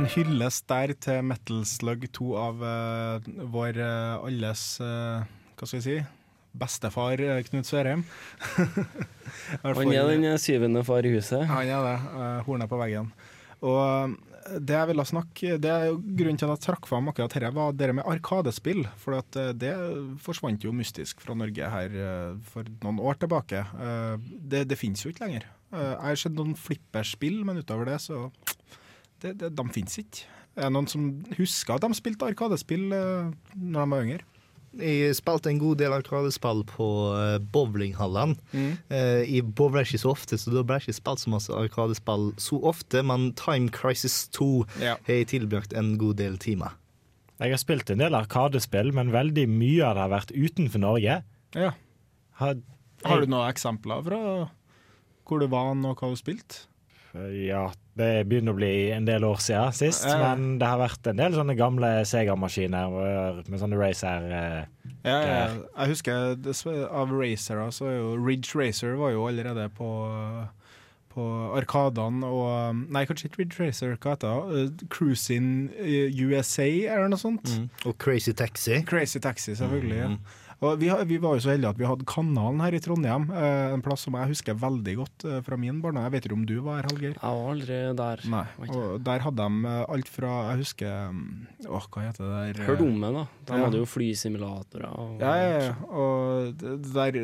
En 0.00 0.06
hyllest 0.08 0.64
der 0.70 0.94
til 0.96 1.18
Metal 1.28 1.58
Slug 1.68 2.06
2 2.16 2.26
av 2.40 2.62
uh, 2.64 3.26
vår 3.52 3.76
uh, 3.76 4.22
alles 4.24 4.62
uh, 4.80 5.26
Hva 5.58 5.66
skal 5.68 5.76
vi 5.76 5.82
si? 5.84 5.96
Bestefar 6.56 7.20
Knut 7.50 7.68
Sørheim. 7.68 8.06
Han 9.66 9.92
er 9.92 10.08
den 10.08 10.24
syvende 10.40 10.80
far 10.88 11.04
i 11.04 11.12
huset. 11.12 11.44
Han 11.50 11.68
er 11.68 11.84
det. 11.84 11.92
Uh, 12.14 12.38
Hornet 12.46 12.70
på 12.72 12.78
veggen. 12.80 13.10
Og 13.60 14.16
det 14.56 14.78
jeg 14.78 14.88
ville 14.88 15.04
snakke 15.04 15.58
Det 15.60 15.68
er 15.68 15.84
jo 15.90 15.98
grunnen 16.00 16.40
til 16.40 16.48
at 16.48 16.56
jeg 16.56 16.64
trakk 16.70 16.88
fram 16.88 17.12
akkurat 17.12 17.36
dette, 17.36 17.52
var 17.60 17.76
det 17.76 17.92
med 18.00 18.08
arkadespill. 18.08 18.86
For 19.02 19.20
at 19.20 19.36
det 19.60 19.74
forsvant 20.24 20.64
jo 20.64 20.72
mystisk 20.72 21.20
fra 21.20 21.36
Norge 21.36 21.74
her 21.76 21.98
for 22.54 22.72
noen 22.80 23.04
år 23.04 23.20
tilbake. 23.20 23.66
Det, 24.24 24.64
det 24.72 24.80
finnes 24.80 25.04
jo 25.04 25.12
ikke 25.12 25.28
lenger. 25.28 25.44
Jeg 25.76 26.00
har 26.08 26.24
sett 26.24 26.40
noen 26.40 26.56
flipperspill, 26.56 27.42
men 27.44 27.60
utover 27.60 27.92
det 27.92 28.00
så 28.08 28.30
det, 29.22 29.36
det, 29.40 29.52
De 29.56 29.66
finnes 29.74 30.00
ikke. 30.02 30.26
Er 30.58 30.66
det 30.66 30.74
noen 30.74 30.88
som 30.90 31.06
husker 31.36 31.76
at 31.76 31.84
de 31.84 31.96
spilte 31.96 32.26
arkadespill 32.26 32.90
uh, 32.90 33.30
når 33.54 33.80
de 33.80 33.94
var 33.94 34.04
yngre? 34.06 34.26
Jeg 34.80 35.16
spilte 35.18 35.50
en 35.50 35.58
god 35.58 35.80
del 35.80 35.94
arkadespill 35.96 36.60
på 36.68 36.88
uh, 37.10 37.38
bowlinghallene. 37.52 38.36
Mm. 38.52 38.74
Uh, 38.90 39.22
jeg 39.26 39.46
bowler 39.58 39.86
ikke 39.86 40.02
så 40.02 40.12
ofte, 40.14 40.38
så 40.38 40.52
da 40.54 40.62
ble 40.66 40.78
jeg 40.78 40.88
ikke 40.88 41.00
spilt 41.00 41.24
så 41.24 41.32
masse 41.32 41.54
arkadespill 41.54 42.30
så 42.38 42.60
ofte, 42.70 43.02
men 43.06 43.30
Time 43.38 43.70
Crisis 43.74 44.24
2 44.36 44.50
har 44.82 45.10
jeg 45.10 45.30
tilbrakt 45.34 45.74
en 45.74 45.96
god 45.98 46.20
del 46.22 46.38
timer. 46.42 46.76
Jeg 47.40 47.54
har 47.54 47.60
spilt 47.62 47.90
en 47.90 48.02
del 48.02 48.14
arkadespill, 48.14 48.92
men 48.94 49.14
veldig 49.14 49.46
mye 49.48 49.84
av 49.86 49.96
det 49.96 50.04
har 50.04 50.12
vært 50.12 50.34
utenfor 50.36 50.82
Norge. 50.82 51.20
Ja. 51.56 51.70
Har, 52.40 52.58
Har 53.06 53.22
du 53.22 53.30
noen 53.30 53.48
eksempler 53.48 54.02
fra 54.04 54.18
hvor 55.30 55.40
du 55.40 55.46
var 55.46 55.70
og 55.72 56.02
hva 56.02 56.10
du 56.10 56.18
spilte? 56.18 56.66
Ja, 57.34 57.70
det 58.00 58.10
begynner 58.30 58.54
å 58.54 58.58
bli 58.58 58.72
en 58.94 59.06
del 59.08 59.24
år 59.28 59.40
siden 59.44 59.74
sist, 59.76 60.06
Ja, 60.08 60.16
ja. 60.16 60.30
men 60.34 60.58
det 60.60 60.68
har 60.68 60.80
vært 60.80 61.10
en 61.10 61.20
del 61.20 61.36
sånne 61.36 61.56
gamle 61.58 61.90
Sega-maskiner 62.08 62.94
med 63.46 63.60
sånne 63.60 63.80
racer 63.80 64.30
eh, 64.30 64.62
Ja, 65.04 65.16
ja, 65.16 65.34
ja. 65.34 65.44
Jeg 65.82 65.92
husker 65.94 66.34
det, 66.40 66.56
av 66.88 67.12
racere, 67.14 67.68
så 67.76 67.90
er 67.90 67.98
jo 67.98 68.16
Ridge 68.18 68.56
Racer 68.58 68.96
var 69.00 69.14
jo 69.16 69.28
allerede 69.30 69.68
på 69.76 69.90
på 71.10 71.24
Arkadene 71.58 72.22
og 72.26 72.84
Nei, 72.94 73.02
kanskje 73.08 73.26
ikke 73.26 73.40
Ridge 73.42 73.56
Racer, 73.58 73.96
hva 73.98 74.12
heter 74.14 74.44
det? 74.52 74.60
Uh, 74.68 74.84
Cruising 74.94 75.48
eh, 75.74 76.06
USA, 76.22 76.68
eller 76.86 77.10
noe 77.10 77.18
sånt? 77.18 77.50
Og 77.82 77.96
Crazy 77.98 78.30
Taxi. 78.38 78.78
Crazy 78.86 79.18
Taxi, 79.18 79.56
selvfølgelig. 79.58 80.04
Mm. 80.06 80.20
ja. 80.20 80.49
Og 80.60 80.76
vi, 80.76 80.90
vi 81.08 81.16
var 81.16 81.38
jo 81.38 81.40
så 81.40 81.54
heldige 81.54 81.70
at 81.72 81.78
vi 81.80 81.86
hadde 81.88 82.04
Kanalen 82.04 82.60
her 82.60 82.74
i 82.76 82.80
Trondheim, 82.84 83.22
eh, 83.32 83.70
en 83.72 83.80
plass 83.84 84.02
som 84.04 84.16
jeg 84.18 84.28
husker 84.34 84.58
veldig 84.60 84.94
godt 84.98 85.24
eh, 85.24 85.38
fra 85.46 85.56
min 85.56 85.78
barndom. 85.80 86.04
Jeg 86.04 86.12
vet 86.12 86.26
ikke 86.28 86.36
om 86.36 86.42
du 86.44 86.58
var 86.66 86.82
her, 86.82 86.88
Hallgeir? 86.90 87.14
Jeg 87.14 87.38
var 87.38 87.52
aldri 87.54 87.78
der. 87.96 88.24
Nei. 88.34 88.42
Og 88.68 88.98
der 89.06 89.24
hadde 89.24 89.46
de 89.48 89.70
eh, 89.72 89.84
alt 89.96 90.10
fra 90.12 90.32
Jeg 90.50 90.60
husker 90.66 91.14
mm, 91.16 91.30
Åh, 91.64 91.86
hva 91.94 92.04
heter 92.04 92.26
det 92.28 92.42
der? 92.58 92.60
Hørte 92.68 92.84
om 92.90 93.00
det, 93.00 93.12
da. 93.16 93.24
De 93.48 93.56
Ja. 93.56 93.62
hadde 93.64 93.80
jo 93.80 93.88
flysimulatorer. 93.88 94.92
Og 95.00 95.24
Ja, 95.24 95.32
ja, 95.40 95.48
ja. 95.64 95.72
Og 95.88 96.52
det 96.60 96.76
der 96.92 97.18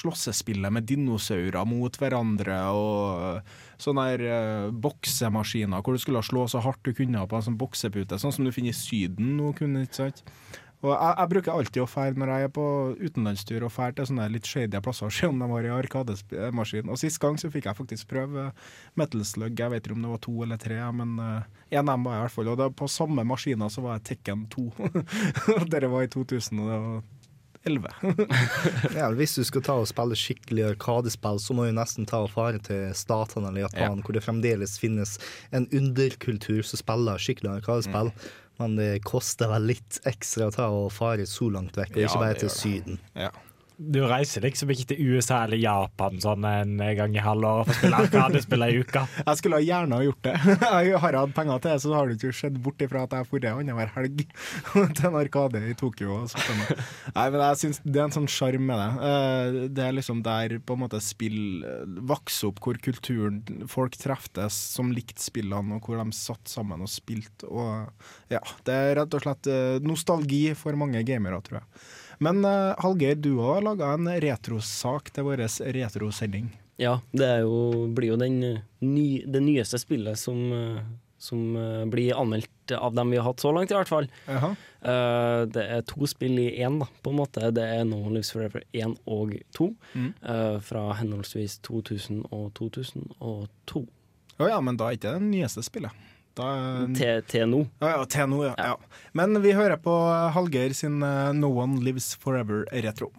slåssespillet 0.00 0.72
med 0.72 0.88
dinosaurer 0.88 1.68
mot 1.68 2.00
hverandre 2.00 2.58
og 2.72 3.44
sånne 3.84 4.06
der 4.16 4.72
boksemaskiner 4.72 5.82
hvor 5.84 5.96
du 5.96 6.00
skulle 6.00 6.22
slå 6.24 6.46
så 6.48 6.62
hardt 6.64 6.80
du 6.86 6.94
kunne 6.96 7.26
på 7.28 7.36
en 7.36 7.44
sånn 7.44 7.60
boksepute, 7.60 8.16
sånn 8.20 8.32
som 8.32 8.46
du 8.48 8.52
finner 8.54 8.72
i 8.72 8.78
Syden 8.78 9.34
nå, 9.36 9.52
kunne, 9.58 9.84
ikke 9.84 10.00
sant? 10.00 10.24
Og 10.84 10.92
jeg, 10.92 11.14
jeg 11.16 11.30
bruker 11.32 11.54
alltid 11.54 11.82
å 11.82 11.88
fære 11.88 12.20
når 12.20 12.32
jeg 12.32 12.48
er 12.48 12.52
på 12.58 12.66
utenlandstur 13.00 13.64
og 13.64 13.72
fære 13.72 13.96
til 13.96 14.10
sånne 14.10 14.28
litt 14.34 14.48
shady 14.48 14.82
plasser 14.84 15.08
og 15.08 15.14
se 15.18 15.30
om 15.30 15.40
de 15.40 15.48
har 15.50 15.70
en 15.70 15.78
arkademaskin. 15.78 16.92
Og 16.92 17.00
sist 17.00 17.20
gang 17.22 17.40
så 17.40 17.50
fikk 17.52 17.70
jeg 17.70 17.80
faktisk 17.80 18.10
prøve 18.12 18.50
Metal 19.00 19.24
Slug, 19.24 19.56
jeg 19.58 19.72
vet 19.72 19.88
ikke 19.88 19.96
om 19.96 20.04
det 20.04 20.12
var 20.12 20.22
to 20.28 20.36
eller 20.44 20.60
tre, 20.60 20.78
men 21.00 21.16
uh, 21.20 21.64
en 21.72 21.88
av 21.88 21.94
dem 21.94 22.06
var 22.06 22.16
jeg 22.16 22.22
i 22.22 22.26
hvert 22.26 22.36
fall. 22.36 22.52
Og 22.52 22.60
det, 22.60 22.70
på 22.78 22.90
samme 22.92 23.26
maskiner 23.26 23.72
så 23.72 23.84
var 23.84 23.98
jeg 23.98 24.08
Tekken 24.12 24.46
2. 24.52 24.68
Dere 24.84 25.68
Dette 25.72 25.92
var 25.92 26.06
i 26.06 26.12
2011. 26.12 27.02
Ja, 28.98 29.08
hvis 29.16 29.34
du 29.38 29.44
skal 29.48 29.62
ta 29.64 29.78
og 29.80 29.88
spille 29.88 30.16
skikkelig 30.18 30.66
arkadespill, 30.74 31.38
så 31.40 31.56
må 31.56 31.64
du 31.64 31.72
nesten 31.72 32.04
ta 32.08 32.20
og 32.26 32.32
fare 32.34 32.60
til 32.60 32.92
statene 32.96 33.48
eller 33.48 33.64
Japan, 33.64 34.02
hvor 34.04 34.16
det 34.16 34.24
fremdeles 34.24 34.76
finnes 34.80 35.16
en 35.48 35.64
underkultur 35.72 36.60
som 36.60 36.82
spiller 36.82 37.22
skikkelig 37.24 37.62
arkadespill. 37.62 38.12
Men 38.60 38.76
det 38.78 39.02
koster 39.06 39.50
vel 39.50 39.66
litt 39.72 39.98
ekstra 40.06 40.48
å 40.50 40.54
ta 40.54 40.68
og 40.70 40.92
fare 40.94 41.26
så 41.26 41.48
langt 41.50 41.78
vekk, 41.78 41.96
og 41.96 42.02
Ja, 42.04 42.10
ikke 42.10 42.22
bare 42.22 42.38
til 42.44 42.52
Syden. 42.54 43.00
Ja. 43.18 43.32
Du 43.76 43.98
reiser 44.06 44.44
liksom 44.44 44.70
ikke 44.70 44.84
til 44.92 45.14
USA 45.16 45.40
eller 45.44 45.58
Japan 45.58 46.20
sånn 46.22 46.44
en 46.46 46.76
gang 46.94 47.16
i 47.16 47.22
halvåret 47.22 47.66
for 47.66 47.74
å 47.74 47.78
spille 47.80 47.98
arkadespill 48.04 48.62
ei 48.66 48.76
uke. 48.84 49.02
Jeg 49.26 49.40
skulle 49.40 49.58
gjerne 49.64 49.98
ha 49.98 50.04
gjort 50.06 50.20
det. 50.28 50.34
Jeg 50.86 51.00
har 51.02 51.18
hatt 51.18 51.32
penger 51.34 51.58
til 51.64 51.72
det, 51.72 51.80
så 51.82 51.94
har 51.96 52.06
det 52.06 52.14
ikke 52.20 52.30
skjedd 52.38 52.60
bort 52.62 52.84
ifra 52.86 53.02
at 53.02 53.16
jeg 53.16 53.24
har 53.26 53.42
dratt 53.42 53.58
annenhver 53.64 53.90
helg 53.96 54.22
til 54.94 55.08
en 55.08 55.18
arkade 55.18 55.62
i 55.66 55.74
Tokyo. 55.78 56.20
Nei, 56.22 57.26
men 57.34 57.40
jeg 57.40 57.60
synes 57.64 57.80
Det 57.82 57.98
er 57.98 58.04
en 58.06 58.14
sånn 58.14 58.30
sjarm 58.30 58.68
med 58.70 58.78
det. 58.78 59.10
Eh, 59.10 59.58
Det 59.74 59.84
er 59.88 59.98
liksom 59.98 60.22
der 60.26 60.56
på 60.62 60.76
en 60.78 60.82
måte 60.84 61.02
spill 61.02 61.66
eh, 61.66 61.98
vokser 62.14 62.52
opp, 62.52 62.62
hvor 62.64 62.78
kulturen 62.84 63.42
Folk 63.70 63.98
treftes 63.98 64.54
som 64.76 64.94
likte 64.94 65.22
spillene, 65.24 65.80
og 65.80 65.88
hvor 65.90 65.98
de 65.98 66.14
satt 66.14 66.46
sammen 66.50 66.84
og 66.86 66.90
spilte. 66.92 67.50
Og 67.50 67.90
ja, 68.32 68.40
Det 68.66 68.78
er 68.78 68.96
rett 69.02 69.18
og 69.18 69.26
slett 69.26 69.50
eh, 69.50 69.82
nostalgi 69.82 70.44
for 70.58 70.78
mange 70.78 71.02
gamere, 71.06 71.42
tror 71.42 71.62
jeg. 71.64 71.68
Men 72.22 72.44
uh, 72.44 72.74
Hallgeir, 72.82 73.16
du 73.18 73.36
har 73.42 73.64
laga 73.64 73.94
en 73.94 74.10
retrosak 74.22 75.10
til 75.14 75.26
vår 75.26 75.46
retrosending. 75.74 76.52
Ja, 76.80 76.98
det 77.14 77.26
er 77.26 77.40
jo, 77.46 77.86
blir 77.94 78.14
jo 78.14 78.18
den 78.18 78.40
eh, 78.42 78.62
ny, 78.82 79.22
det 79.30 79.44
nyeste 79.44 79.78
spillet 79.78 80.18
som, 80.18 80.40
eh, 80.50 80.80
som 81.22 81.44
blir 81.86 82.16
anmeldt 82.18 82.74
av 82.74 82.96
dem 82.98 83.12
vi 83.12 83.20
har 83.20 83.28
hatt 83.28 83.44
så 83.44 83.52
langt, 83.54 83.70
i 83.70 83.76
hvert 83.76 83.92
fall. 83.92 84.08
Eh, 84.26 85.40
det 85.54 85.64
er 85.76 85.84
to 85.86 86.08
spill 86.10 86.34
i 86.42 86.48
én, 86.58 86.80
da, 86.82 86.88
på 87.02 87.12
en 87.12 87.20
måte. 87.20 87.52
Det 87.54 87.62
er 87.62 87.84
No 87.86 88.00
One 88.02 88.18
Lives 88.18 88.32
Forever 88.34 88.66
1 88.72 88.98
og 89.06 89.36
2, 89.56 89.70
Mm. 89.94 90.10
Uh, 90.26 90.58
fra 90.60 90.88
henholdsvis 90.98 91.60
2000 91.62 92.24
og 92.34 92.50
2002. 92.58 93.84
Å 94.42 94.48
ja, 94.50 94.58
men 94.60 94.76
da 94.76 94.88
er 94.90 94.98
ikke 94.98 95.14
det 95.14 95.22
det 95.22 95.30
nyeste 95.30 95.62
spillet. 95.62 95.94
Da, 96.34 96.46
Til, 96.98 97.22
til. 97.30 97.52
Ja, 97.78 97.92
ja, 97.92 98.04
TNO, 98.10 98.40
ja, 98.42 98.54
ja. 98.58 98.72
ja. 98.72 99.02
Men 99.14 99.38
vi 99.42 99.52
hører 99.54 99.78
på 99.78 99.92
Hallgeir 100.34 100.74
sin 100.74 100.98
eh, 101.06 101.30
No 101.36 101.52
One 101.62 101.78
Lives 101.84 102.16
Forever 102.18 102.64
retro. 102.82 103.12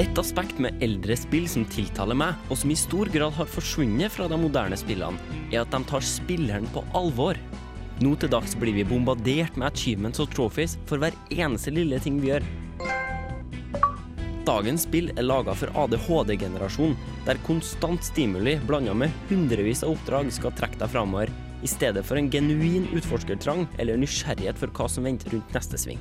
Et 0.00 0.20
aspekt 0.20 0.60
med 0.60 0.76
eldre 0.84 1.16
spill 1.16 1.48
som 1.48 1.64
tiltaler 1.72 2.18
meg, 2.20 2.36
og 2.52 2.60
som 2.60 2.72
i 2.72 2.76
stor 2.76 3.08
grad 3.14 3.32
har 3.38 3.48
forsvunnet 3.48 4.12
fra 4.12 4.28
de 4.28 4.36
moderne 4.40 4.76
spillene, 4.76 5.40
er 5.48 5.62
at 5.62 5.72
de 5.72 5.80
tar 5.88 6.04
spilleren 6.04 6.68
på 6.74 6.84
alvor. 6.92 7.40
Nå 8.04 8.12
til 8.20 8.32
dags 8.32 8.52
blir 8.60 8.76
vi 8.76 8.84
bombardert 8.84 9.56
med 9.56 9.70
achievements 9.72 10.20
og 10.20 10.28
trophies 10.36 10.76
for 10.88 11.00
hver 11.00 11.16
eneste 11.32 11.72
lille 11.72 11.96
ting 12.04 12.20
vi 12.20 12.34
gjør. 12.34 12.44
Dagens 14.46 14.86
spill 14.86 15.10
er 15.20 15.26
laga 15.26 15.52
for 15.52 15.68
ADHD-generasjonen, 15.76 16.96
der 17.26 17.38
konstant 17.44 18.04
stimuli 18.06 18.54
blanda 18.66 18.94
med 18.96 19.12
hundrevis 19.28 19.84
av 19.84 19.92
oppdrag 19.92 20.30
skal 20.32 20.54
trekke 20.56 20.80
deg 20.80 20.92
framover, 20.94 21.32
i 21.60 21.68
stedet 21.68 22.06
for 22.08 22.16
en 22.16 22.30
genuin 22.32 22.86
utforskertrang 22.96 23.66
eller 23.76 24.00
nysgjerrighet 24.00 24.56
for 24.56 24.72
hva 24.72 24.88
som 24.88 25.04
venter 25.04 25.34
rundt 25.34 25.52
neste 25.52 25.80
sving. 25.80 26.00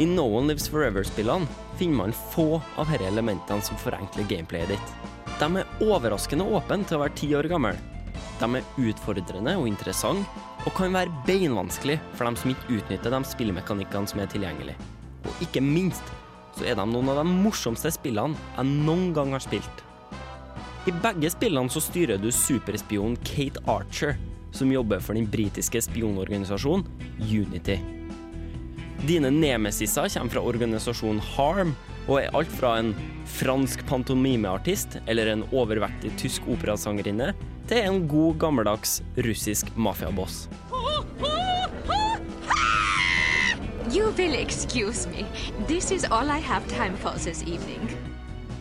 I 0.00 0.08
No 0.08 0.26
One 0.28 0.48
Lives 0.48 0.68
Forever-spillene 0.68 1.48
finner 1.76 2.00
man 2.00 2.16
få 2.32 2.62
av 2.76 2.88
disse 2.88 3.08
elementene 3.08 3.64
som 3.64 3.76
forenkler 3.80 4.28
gameplayet 4.28 4.72
ditt. 4.72 4.96
De 5.36 5.60
er 5.60 5.84
overraskende 5.84 6.44
åpne 6.56 6.84
til 6.88 6.96
å 6.96 7.04
være 7.04 7.16
ti 7.20 7.30
år 7.36 7.52
gamle. 7.52 7.76
De 8.40 8.48
er 8.58 8.68
utfordrende 8.80 9.56
og 9.60 9.68
interessante, 9.68 10.45
og 10.66 10.74
kan 10.74 10.94
være 10.94 11.14
beinvanskelig 11.26 11.96
for 12.18 12.26
dem 12.26 12.36
som 12.38 12.52
ikke 12.52 12.80
utnytter 12.80 13.14
de 13.14 13.22
spillmekanikkene 13.30 14.10
som 14.10 14.22
er 14.22 14.30
tilgjengelige. 14.30 14.76
Og 15.26 15.42
ikke 15.46 15.62
minst 15.62 16.14
så 16.56 16.66
er 16.66 16.78
de 16.78 16.86
noen 16.88 17.10
av 17.12 17.20
de 17.20 17.26
morsomste 17.28 17.92
spillene 17.94 18.38
jeg 18.56 18.78
noen 18.86 19.12
gang 19.16 19.34
har 19.36 19.44
spilt. 19.44 19.82
I 20.86 20.94
begge 21.02 21.30
spillene 21.34 21.70
så 21.72 21.82
styrer 21.82 22.18
du 22.22 22.30
superspionen 22.34 23.18
Kate 23.26 23.62
Archer, 23.70 24.14
som 24.54 24.70
jobber 24.72 25.02
for 25.02 25.18
den 25.18 25.26
britiske 25.30 25.82
spionorganisasjonen 25.88 26.86
Unity. 27.20 27.80
Dine 29.06 29.30
nemesiser 29.30 30.08
kommer 30.14 30.32
fra 30.32 30.44
organisasjonen 30.46 31.20
Harm, 31.34 31.74
og 32.06 32.20
er 32.20 32.32
alt 32.38 32.52
fra 32.54 32.76
en 32.78 32.92
fransk 33.36 33.82
pantomimeartist 33.88 35.00
eller 35.10 35.32
en 35.32 35.42
overvektig 35.50 36.12
tysk 36.22 36.46
operasangerinne 36.54 37.32
til 37.66 37.82
en 37.82 38.04
god, 38.08 38.36
gammeldags 38.38 39.00
russisk 39.26 39.72
mafiaboss. 39.76 40.46
You 43.92 44.10
will 44.18 44.34
excuse 44.34 45.08
me. 45.08 45.24
This 45.68 45.90
is 45.92 46.04
all 46.10 46.30
I 46.30 46.40
have 46.40 46.66
time 46.68 46.96
for 46.96 47.10
this 47.18 47.42
evening. 47.42 47.90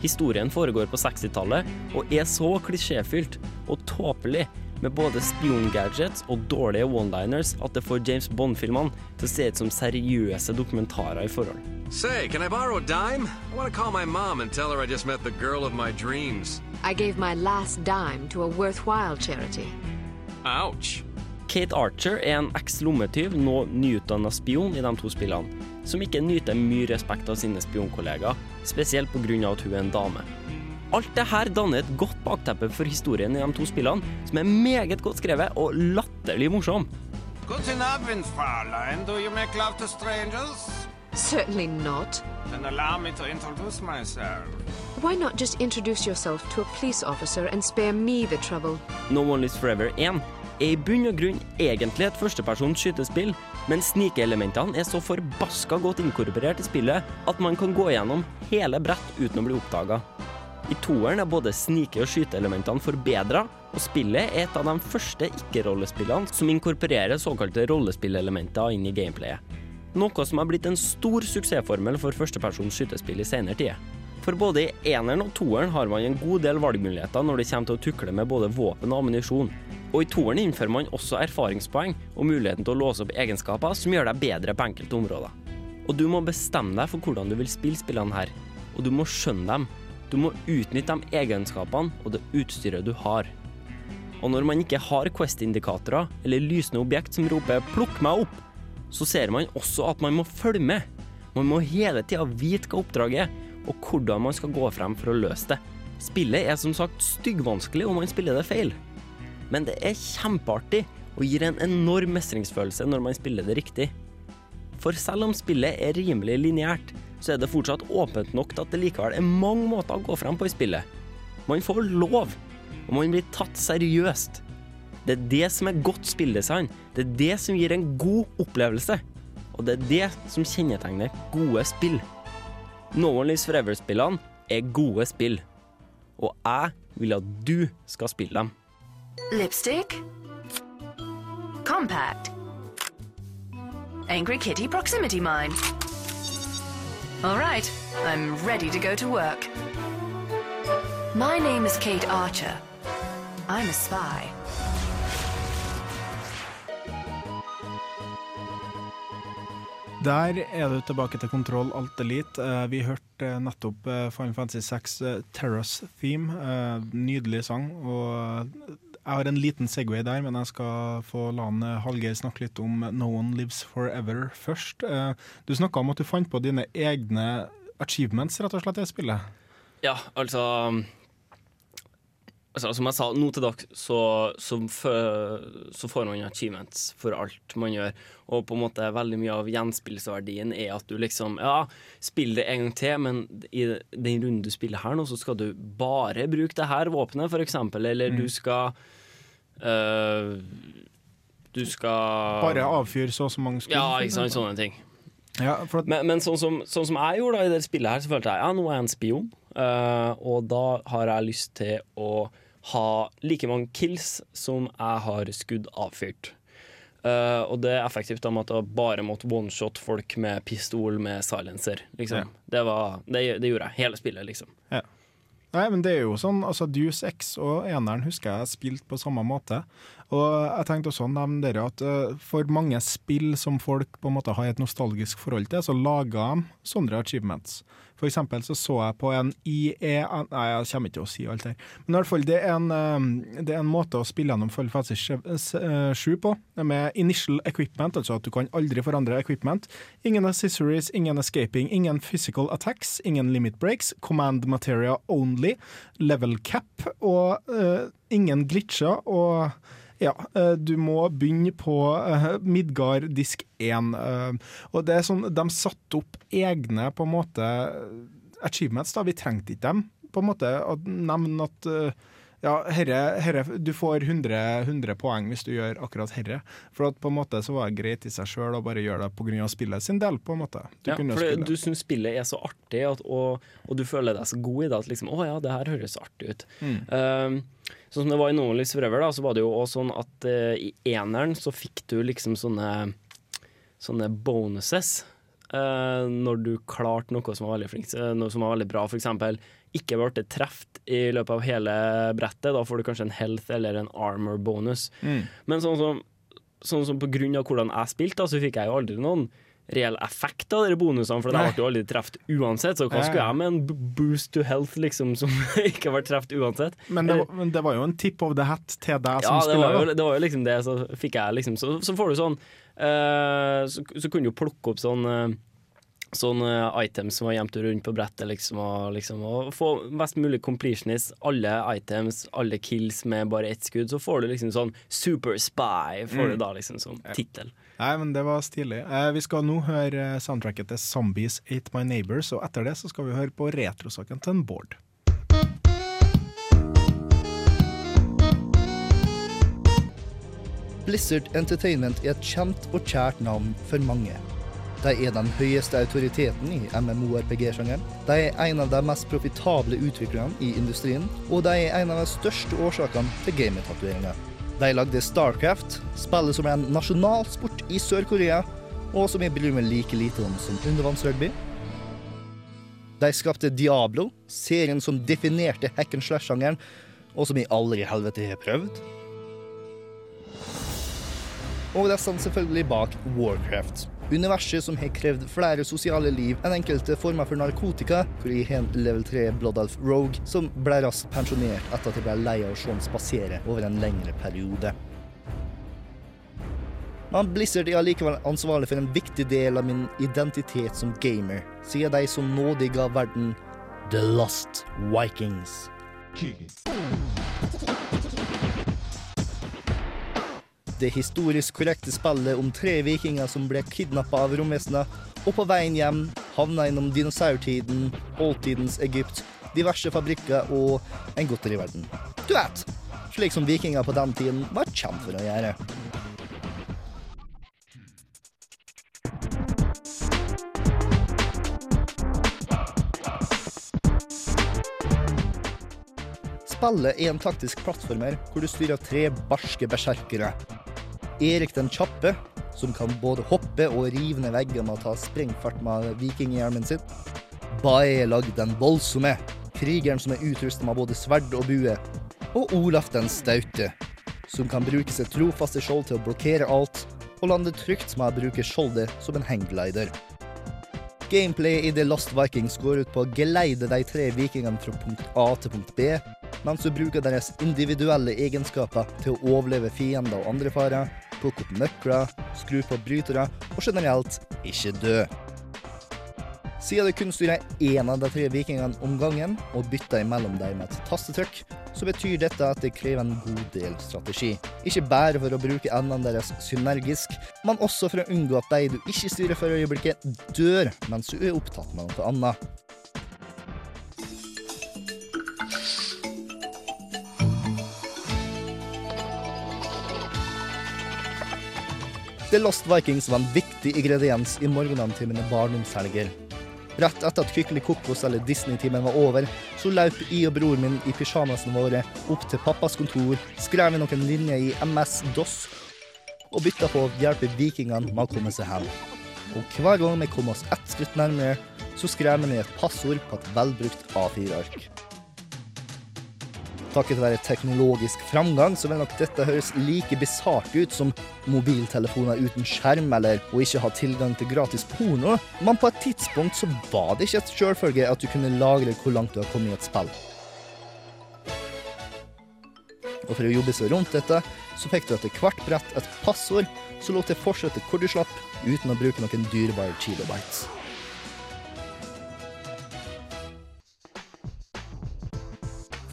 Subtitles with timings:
[0.02, 1.66] Historien foregår på 60-tallet
[1.98, 4.46] og er så klisjéfylt og tåpelig
[4.82, 9.62] med både spiongadgets og dårlige one-liners at det får James Bond-filmene til å se ut
[9.62, 11.62] som seriøse dokumentarer i forhold.
[11.90, 13.30] Say, can I borrow a dime?
[13.54, 15.74] I want to call my mom and tell her I just met the girl of
[15.74, 16.62] my dreams.
[16.84, 19.68] I gave my last dime to a worthwhile charity.
[20.46, 21.04] Ouch.
[21.48, 26.58] Kate Archer er en eks-lommetyv, nå nyutdanna spion i de to spillene, som ikke nyter
[26.58, 28.36] mye respekt av sine spionkollegaer,
[28.68, 29.52] spesielt pga.
[29.52, 30.26] at hun er en dame.
[30.96, 34.48] Alt det her danner et godt bakteppe for historien i de to spillene, som er
[34.48, 36.88] meget godt skrevet og latterlig morsom.
[37.50, 39.04] Guten Abend, Fräulein.
[39.06, 40.88] Do you make love to strangers?
[41.14, 42.24] Certainly not.
[42.52, 44.48] Then allow me to introduce myself.
[45.04, 48.80] Why not just introduce yourself to a police officer and spare me the trouble?
[49.10, 50.22] No One Lives Forever 1
[50.62, 53.36] er i bunn og grunn egentlig et førstepersons skytespill,
[53.68, 58.80] men snikeelementene er så forbaska godt inkorporert i spillet at man kan gå gjennom hele
[58.80, 60.00] brett uten å bli oppdaga.
[60.66, 65.28] I toeren er både snike- og skyteelementene forbedra, og spillet er et av de første
[65.30, 69.44] ikke-rollespillene som inkorporerer såkalte rollespillelementer inn i gameplayet.
[69.96, 73.94] Noe som har blitt en stor suksessformel for førstepersons skytespill i senere tid.
[74.26, 77.70] For både i eneren og toeren har man en god del valgmuligheter når det kommer
[77.70, 79.54] til å tukle med både våpen og ammunisjon.
[79.94, 83.94] Og i toeren innfører man også erfaringspoeng og muligheten til å låse opp egenskaper som
[83.94, 85.42] gjør deg bedre på enkelte områder.
[85.86, 88.34] Og du må bestemme deg for hvordan du vil spille spillene her,
[88.74, 89.70] og du må skjønne dem.
[90.12, 93.28] Du må utnytte de egenskapene og det utstyret du har.
[94.24, 98.42] Og når man ikke har Quest-indikatorer eller lysende objekt som roper 'plukk meg opp',
[98.90, 100.82] så ser man også at man må følge med.
[101.36, 103.32] Man må hele tida vite hva oppdraget er,
[103.68, 105.60] og hvordan man skal gå frem for å løse det.
[106.00, 108.74] Spillet er som sagt styggvanskelig om man spiller det feil.
[109.52, 110.86] Men det er kjempeartig
[111.16, 113.90] og gir en enorm mestringsfølelse når man spiller det riktig.
[114.82, 116.94] For selv om spillet er rimelig lineært,
[117.26, 120.18] så er det fortsatt åpent nok til at det likevel er mange måter å gå
[120.20, 120.86] frem på i spillet.
[121.50, 122.34] Man får lov,
[122.86, 124.44] og man blir tatt seriøst.
[125.06, 126.70] Det er det som er godt spilldesign.
[126.96, 128.98] Det er det som gir en god opplevelse.
[129.56, 132.00] Og det er det som kjennetegner gode spill.
[132.96, 134.18] No One Lives Forever-spillene
[134.52, 135.40] er gode spill.
[136.18, 138.52] Og jeg vil at du skal spille dem.
[139.34, 139.98] Lipstick?
[141.66, 142.32] Compact?
[144.10, 145.85] Angry Kitty proximity mine?
[147.24, 147.70] All right,
[148.06, 149.48] I'm ready to go to work.
[151.16, 152.56] My name is Kate Archer.
[153.48, 154.32] I'm a spy.
[160.06, 162.42] Der er du tilbake til Kontroll Alt Elite.
[162.44, 165.02] Eh, Vi hørte eh, nettopp eh, Final Fantasy 6
[165.34, 166.36] Terrace Theme.
[166.94, 167.72] Nydelig sang.
[167.86, 168.46] Og
[169.06, 172.60] jeg har en liten Segway der, men jeg skal få la eh, Hallgeir snakke litt
[172.60, 174.84] om No One Lives Forever først.
[174.84, 175.14] Eh,
[175.46, 177.48] Du snakka om at du fant på dine egne
[177.80, 179.22] achievements rett og slett i spillet.
[179.84, 180.42] Ja, altså
[182.56, 184.00] altså, Som jeg sa, nå til dags så,
[184.42, 184.58] så,
[185.76, 187.94] så får man achievements for alt man gjør.
[188.34, 191.66] Og på en måte veldig mye av gjenspillsverdien er at du liksom Ja,
[192.04, 195.38] spill det en gang til, men i den runden du spiller her nå, så skal
[195.38, 197.86] du bare bruke det her våpenet, eksempel.
[197.92, 198.18] Eller Mm.
[198.24, 198.74] du skal
[199.64, 200.36] øh,
[201.56, 203.78] Du skal Bare avfyr så og så mange skudd.
[203.78, 204.36] Ja, ikke sant.
[204.36, 204.76] Sånne ting.
[205.40, 208.04] Ja, at, Men, men sånn, som, sånn som jeg gjorde da i det spillet her,
[208.04, 209.28] så følte jeg ja, nå er jeg en spion.
[209.56, 212.28] Uh, og da har jeg lyst til å
[212.72, 212.88] ha
[213.24, 216.34] like mange kills som jeg har skudd avfyrt.
[217.06, 220.98] Uh, og det er effektivt da med at jeg bare måtte one-shot folk med pistol
[221.04, 221.84] med silencer.
[222.00, 222.24] Liksom.
[222.24, 222.44] Ja.
[222.56, 224.50] Det, var, det, det gjorde jeg hele spillet, liksom.
[224.74, 224.82] Ja.
[225.56, 229.00] Nei, men det er jo sånn, altså Deuce X og eneren husker jeg spilt på
[229.00, 229.62] samme måte.
[230.12, 234.12] Og jeg tenkte også å nevne dere at eh, for mange spill som folk på
[234.12, 237.62] en måte har et nostalgisk forhold til, så laga de sånne achievements.
[237.96, 241.26] For eksempel så så jeg på en IE Nei, jeg kommer ikke til å si
[241.30, 241.56] alt her.
[241.86, 244.52] Men i hvert fall, det er en, eh, det er en måte å spille gjennom
[244.52, 245.16] Full Fantasy
[245.96, 246.34] 7 på,
[246.64, 249.70] med initial equipment, altså at du kan aldri forandre equipment.
[250.04, 255.56] Ingen accessories, ingen escaping, ingen physical attacks, ingen limit breaks, command materia only,
[256.00, 259.02] level cap og uh, ingen glitcher.
[259.08, 259.52] og
[260.06, 263.94] ja, eh, du må begynne på eh, Midgard disk 1.
[264.00, 267.52] eh, og det er sånn, de satte opp egne på en måte
[268.46, 269.06] achievements, da.
[269.08, 269.86] Vi trengte ikke dem.
[270.14, 270.52] På en måte
[270.86, 271.70] nevne at
[272.46, 274.38] ja, herre, herre, du får 100,
[274.68, 276.42] 100 poeng hvis du gjør akkurat herre.
[276.76, 279.08] For at på en måte så var det greit i seg sjøl å bare gjøre
[279.08, 279.48] det pga.
[279.50, 280.62] spillet sin del, på en måte.
[280.84, 281.48] Du Ja, for spille.
[281.50, 284.70] du syns spillet er så artig, at, og, og du føler deg så god i
[284.70, 286.46] det at liksom, å ja, det her høres artig ut.
[286.62, 286.78] Mm.
[286.94, 289.80] Uh, sånn som det var i Noen Lives Forever, da, så var det jo også
[289.82, 292.94] sånn at uh, i eneren så fikk du liksom sånne,
[293.82, 295.00] sånne bonuses.
[295.50, 298.86] Uh, når du klarte noe som var veldig flink, eh, noe som var veldig bra,
[298.90, 299.38] eksempel
[299.76, 301.78] ikke ble truffet i løpet av hele
[302.18, 304.90] brettet, da får du kanskje en health eller en armor bonus.
[305.02, 305.26] Mm.
[305.50, 306.04] Men sånn som,
[306.62, 309.28] sånn som på grunn av hvordan jeg spilte, så fikk jeg jo aldri noen
[309.74, 312.78] reell effekt av de bonusene, for jeg ble jo aldri truffet uansett.
[312.78, 315.32] Så hva skulle jeg med en boost to health liksom, som
[315.70, 316.78] ikke ble truffet uansett?
[316.88, 319.32] Men det, var, men det var jo en tip of the hat til deg Ja,
[319.32, 319.66] som det spiller.
[319.66, 320.60] var, jo, det var jo liksom det.
[320.68, 324.76] Så fikk jeg liksom Så, så får du sånn uh, så, så kunne du plukke
[324.76, 325.36] opp sånn eh,
[326.16, 330.42] Sånne items som var gjemt rundt på brettet, liksom, og, liksom, og få mest mulig
[330.46, 331.12] completionist.
[331.28, 333.90] Alle items, alle kills med bare ett skudd.
[333.92, 336.32] Så får du liksom sånn Super Spy, får Mm.
[336.32, 337.52] du da liksom som tittel.
[337.80, 338.80] Nei, men det var stilig.
[338.88, 342.78] Eh, vi skal nå høre eh, soundtracket til Zombies Ate My Neighbors, og etter det
[342.80, 344.78] så skal vi høre på retrosaken til en Bård.
[350.86, 354.14] Blizzard Entertainment er et kjent og kjært navn for mange.
[354.86, 357.82] De er den høyeste autoriteten i MMORPG-sjangeren.
[358.06, 362.04] De er en av de mest profitable utviklerne i industrien, og de er en av
[362.04, 364.20] de største årsakene til gamertatoveringer.
[364.62, 368.44] De lagde Starcraft, spillet som er en nasjonalsport i Sør-Korea,
[368.94, 371.32] og som jeg bryr meg like lite om som undervannsrugby.
[373.02, 376.62] De skapte Diablo, serien som definerte hack and slash-sjangeren,
[377.16, 378.80] og som jeg aldri i helvete har prøvd.
[381.76, 383.90] Og de står selvfølgelig bak Warcraft.
[384.12, 388.62] Universet som har krevd flere sosiale liv enn enkelte former for narkotika, hvor jeg har
[388.62, 392.36] en level 3 Blood Elf Rogue som ble raskt pensjonert etter at jeg ble lei
[392.44, 394.76] av å se han spasere over en lengre periode.
[397.10, 401.96] Men Blizzard er allikevel ansvarlig for en viktig del av min identitet som gamer, siden
[401.96, 403.34] de som nådig ga verden
[403.90, 405.66] The Lost Vikings.
[410.76, 414.90] Det historisk korrekte spillet om tre vikinger som ble kidnappa av romvesener,
[415.24, 416.02] og på veien hjem
[416.36, 419.24] havna innom dinosaurtiden, oldtidens Egypt,
[419.56, 420.84] diverse fabrikker og
[421.16, 421.88] en godteriverden.
[422.28, 422.66] Du vet,
[423.16, 425.56] slik som vikinger på den tiden var kjent for å gjøre.
[436.52, 440.34] Spillet er en taktisk plattformer hvor du styrer tre barske berserkere.
[441.24, 442.16] Erik den kjappe,
[442.56, 446.82] som kan både hoppe og rive ned vegger med å ta sprengfart med vikinghjelmen sin.
[447.64, 449.14] Baelag den voldsomme,
[449.56, 451.78] krigeren som er utrustet med både sverd og bue.
[452.36, 453.70] Og Olaf den staute,
[454.28, 456.84] som kan bruke sitt trofaste skjold til å blokkere alt,
[457.22, 459.94] og lande trygt med å bruke skjoldet som en hangglider.
[461.08, 465.06] Gameplay i The Lost Vikings går ut på å geleide de tre vikingene fra punkt
[465.16, 465.94] A til punkt B,
[466.44, 470.90] mens du bruker deres individuelle egenskaper til å overleve fiender og andre farer,
[471.22, 475.00] plukke opp nøkler, skru på brytere og generelt ikke dø.
[476.66, 480.58] Siden du kun styrer én av de tre vikingene om gangen og bytter imellom dem
[480.58, 481.44] med et tastetrykk,
[481.78, 484.32] så betyr dette at det krever en god del strategi.
[484.66, 487.14] Ikke bare for å bruke endene deres synergisk,
[487.46, 491.20] men også for å unngå at de du ikke styrer for øyeblikket, dør mens du
[491.20, 492.65] er opptatt med noe annet.
[502.36, 506.10] The Lost Vikings var en viktig ingrediens i mine barndomshelger.
[506.76, 510.76] Rett etter at Kykeli Kokos eller Disney-timen var over, så løp jeg og broren min
[510.84, 515.38] i pysjamasene våre opp til pappas kontor, skrev vi noen linjer i MS-DOS
[516.34, 518.68] og bytta på å hjelpe vikingene med å komme seg hjem.
[519.40, 521.40] Og hver gang vi kom oss ett skritt nærmere,
[521.80, 524.68] så skrev vi ned et passord på et velbrukt A4-ark.
[526.76, 530.90] Takket være teknologisk framgang så vil nok dette høres like bisart ut som
[531.32, 536.36] mobiltelefoner uten skjerm eller å ikke ha tilgang til gratis porno, men på et tidspunkt
[536.36, 539.54] så var det ikke et selvfølge at du kunne lagre hvor langt du har kommet
[539.54, 539.94] i et spill.
[543.06, 544.20] Og for å jobbe seg rundt dette,
[544.60, 546.50] så fikk du etter hvert brett et passord
[546.84, 548.12] som lot deg fortsette hvor du slapp,
[548.44, 550.44] uten å bruke noen dyrebare kilobytes.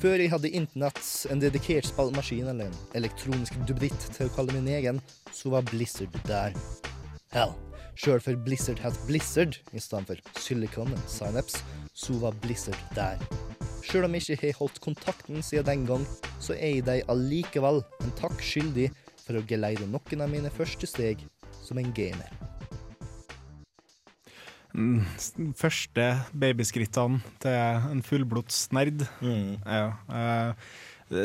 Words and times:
Før 0.02 0.18
jeg 0.18 0.32
hadde 0.32 0.50
internett, 0.50 0.98
en 1.30 1.38
dedikert 1.38 1.86
spillmaskin 1.86 2.48
eller 2.50 2.66
en 2.66 2.78
elektronisk 2.98 3.54
duppeditt 3.68 4.08
til 4.16 4.26
å 4.26 4.32
kalle 4.34 4.56
min 4.56 4.66
egen, 4.74 4.98
så 5.30 5.52
var 5.52 5.62
Blizzard 5.68 6.16
der. 6.26 6.56
Hell, 7.30 7.52
sjøl 7.94 8.18
for 8.24 8.40
Blizzard 8.42 8.82
het 8.82 8.98
Blizzard 9.06 9.60
i 9.70 9.78
stedet 9.84 10.08
for 10.10 10.42
Silicon 10.42 10.90
og 10.90 11.06
Synapse, 11.06 11.62
så 11.94 12.18
var 12.18 12.34
Blizzard 12.42 12.82
der. 12.98 13.22
Sjøl 13.86 14.08
om 14.08 14.18
jeg 14.18 14.34
ikke 14.34 14.48
har 14.48 14.58
holdt 14.64 14.82
kontakten 14.82 15.38
siden 15.38 15.70
den 15.70 15.86
gang, 15.92 16.08
så 16.42 16.58
er 16.58 16.80
jeg 16.80 16.88
deg 16.90 17.06
allikevel 17.12 17.84
en 18.02 18.16
takk 18.18 18.42
skyldig 18.42 18.88
for 19.22 19.38
å 19.38 19.46
geleide 19.46 19.86
noen 19.86 20.26
av 20.26 20.34
mine 20.34 20.50
første 20.50 20.90
steg 20.90 21.22
som 21.62 21.78
en 21.78 21.94
gamer. 21.94 22.51
Mm, 24.72 25.02
Første 25.58 26.06
babyskrittene 26.32 27.20
til 27.42 27.92
en 27.92 28.00
fullblods 28.06 28.64
nerd. 28.72 29.04
Ja, 29.20 29.84
eh, 30.08 30.72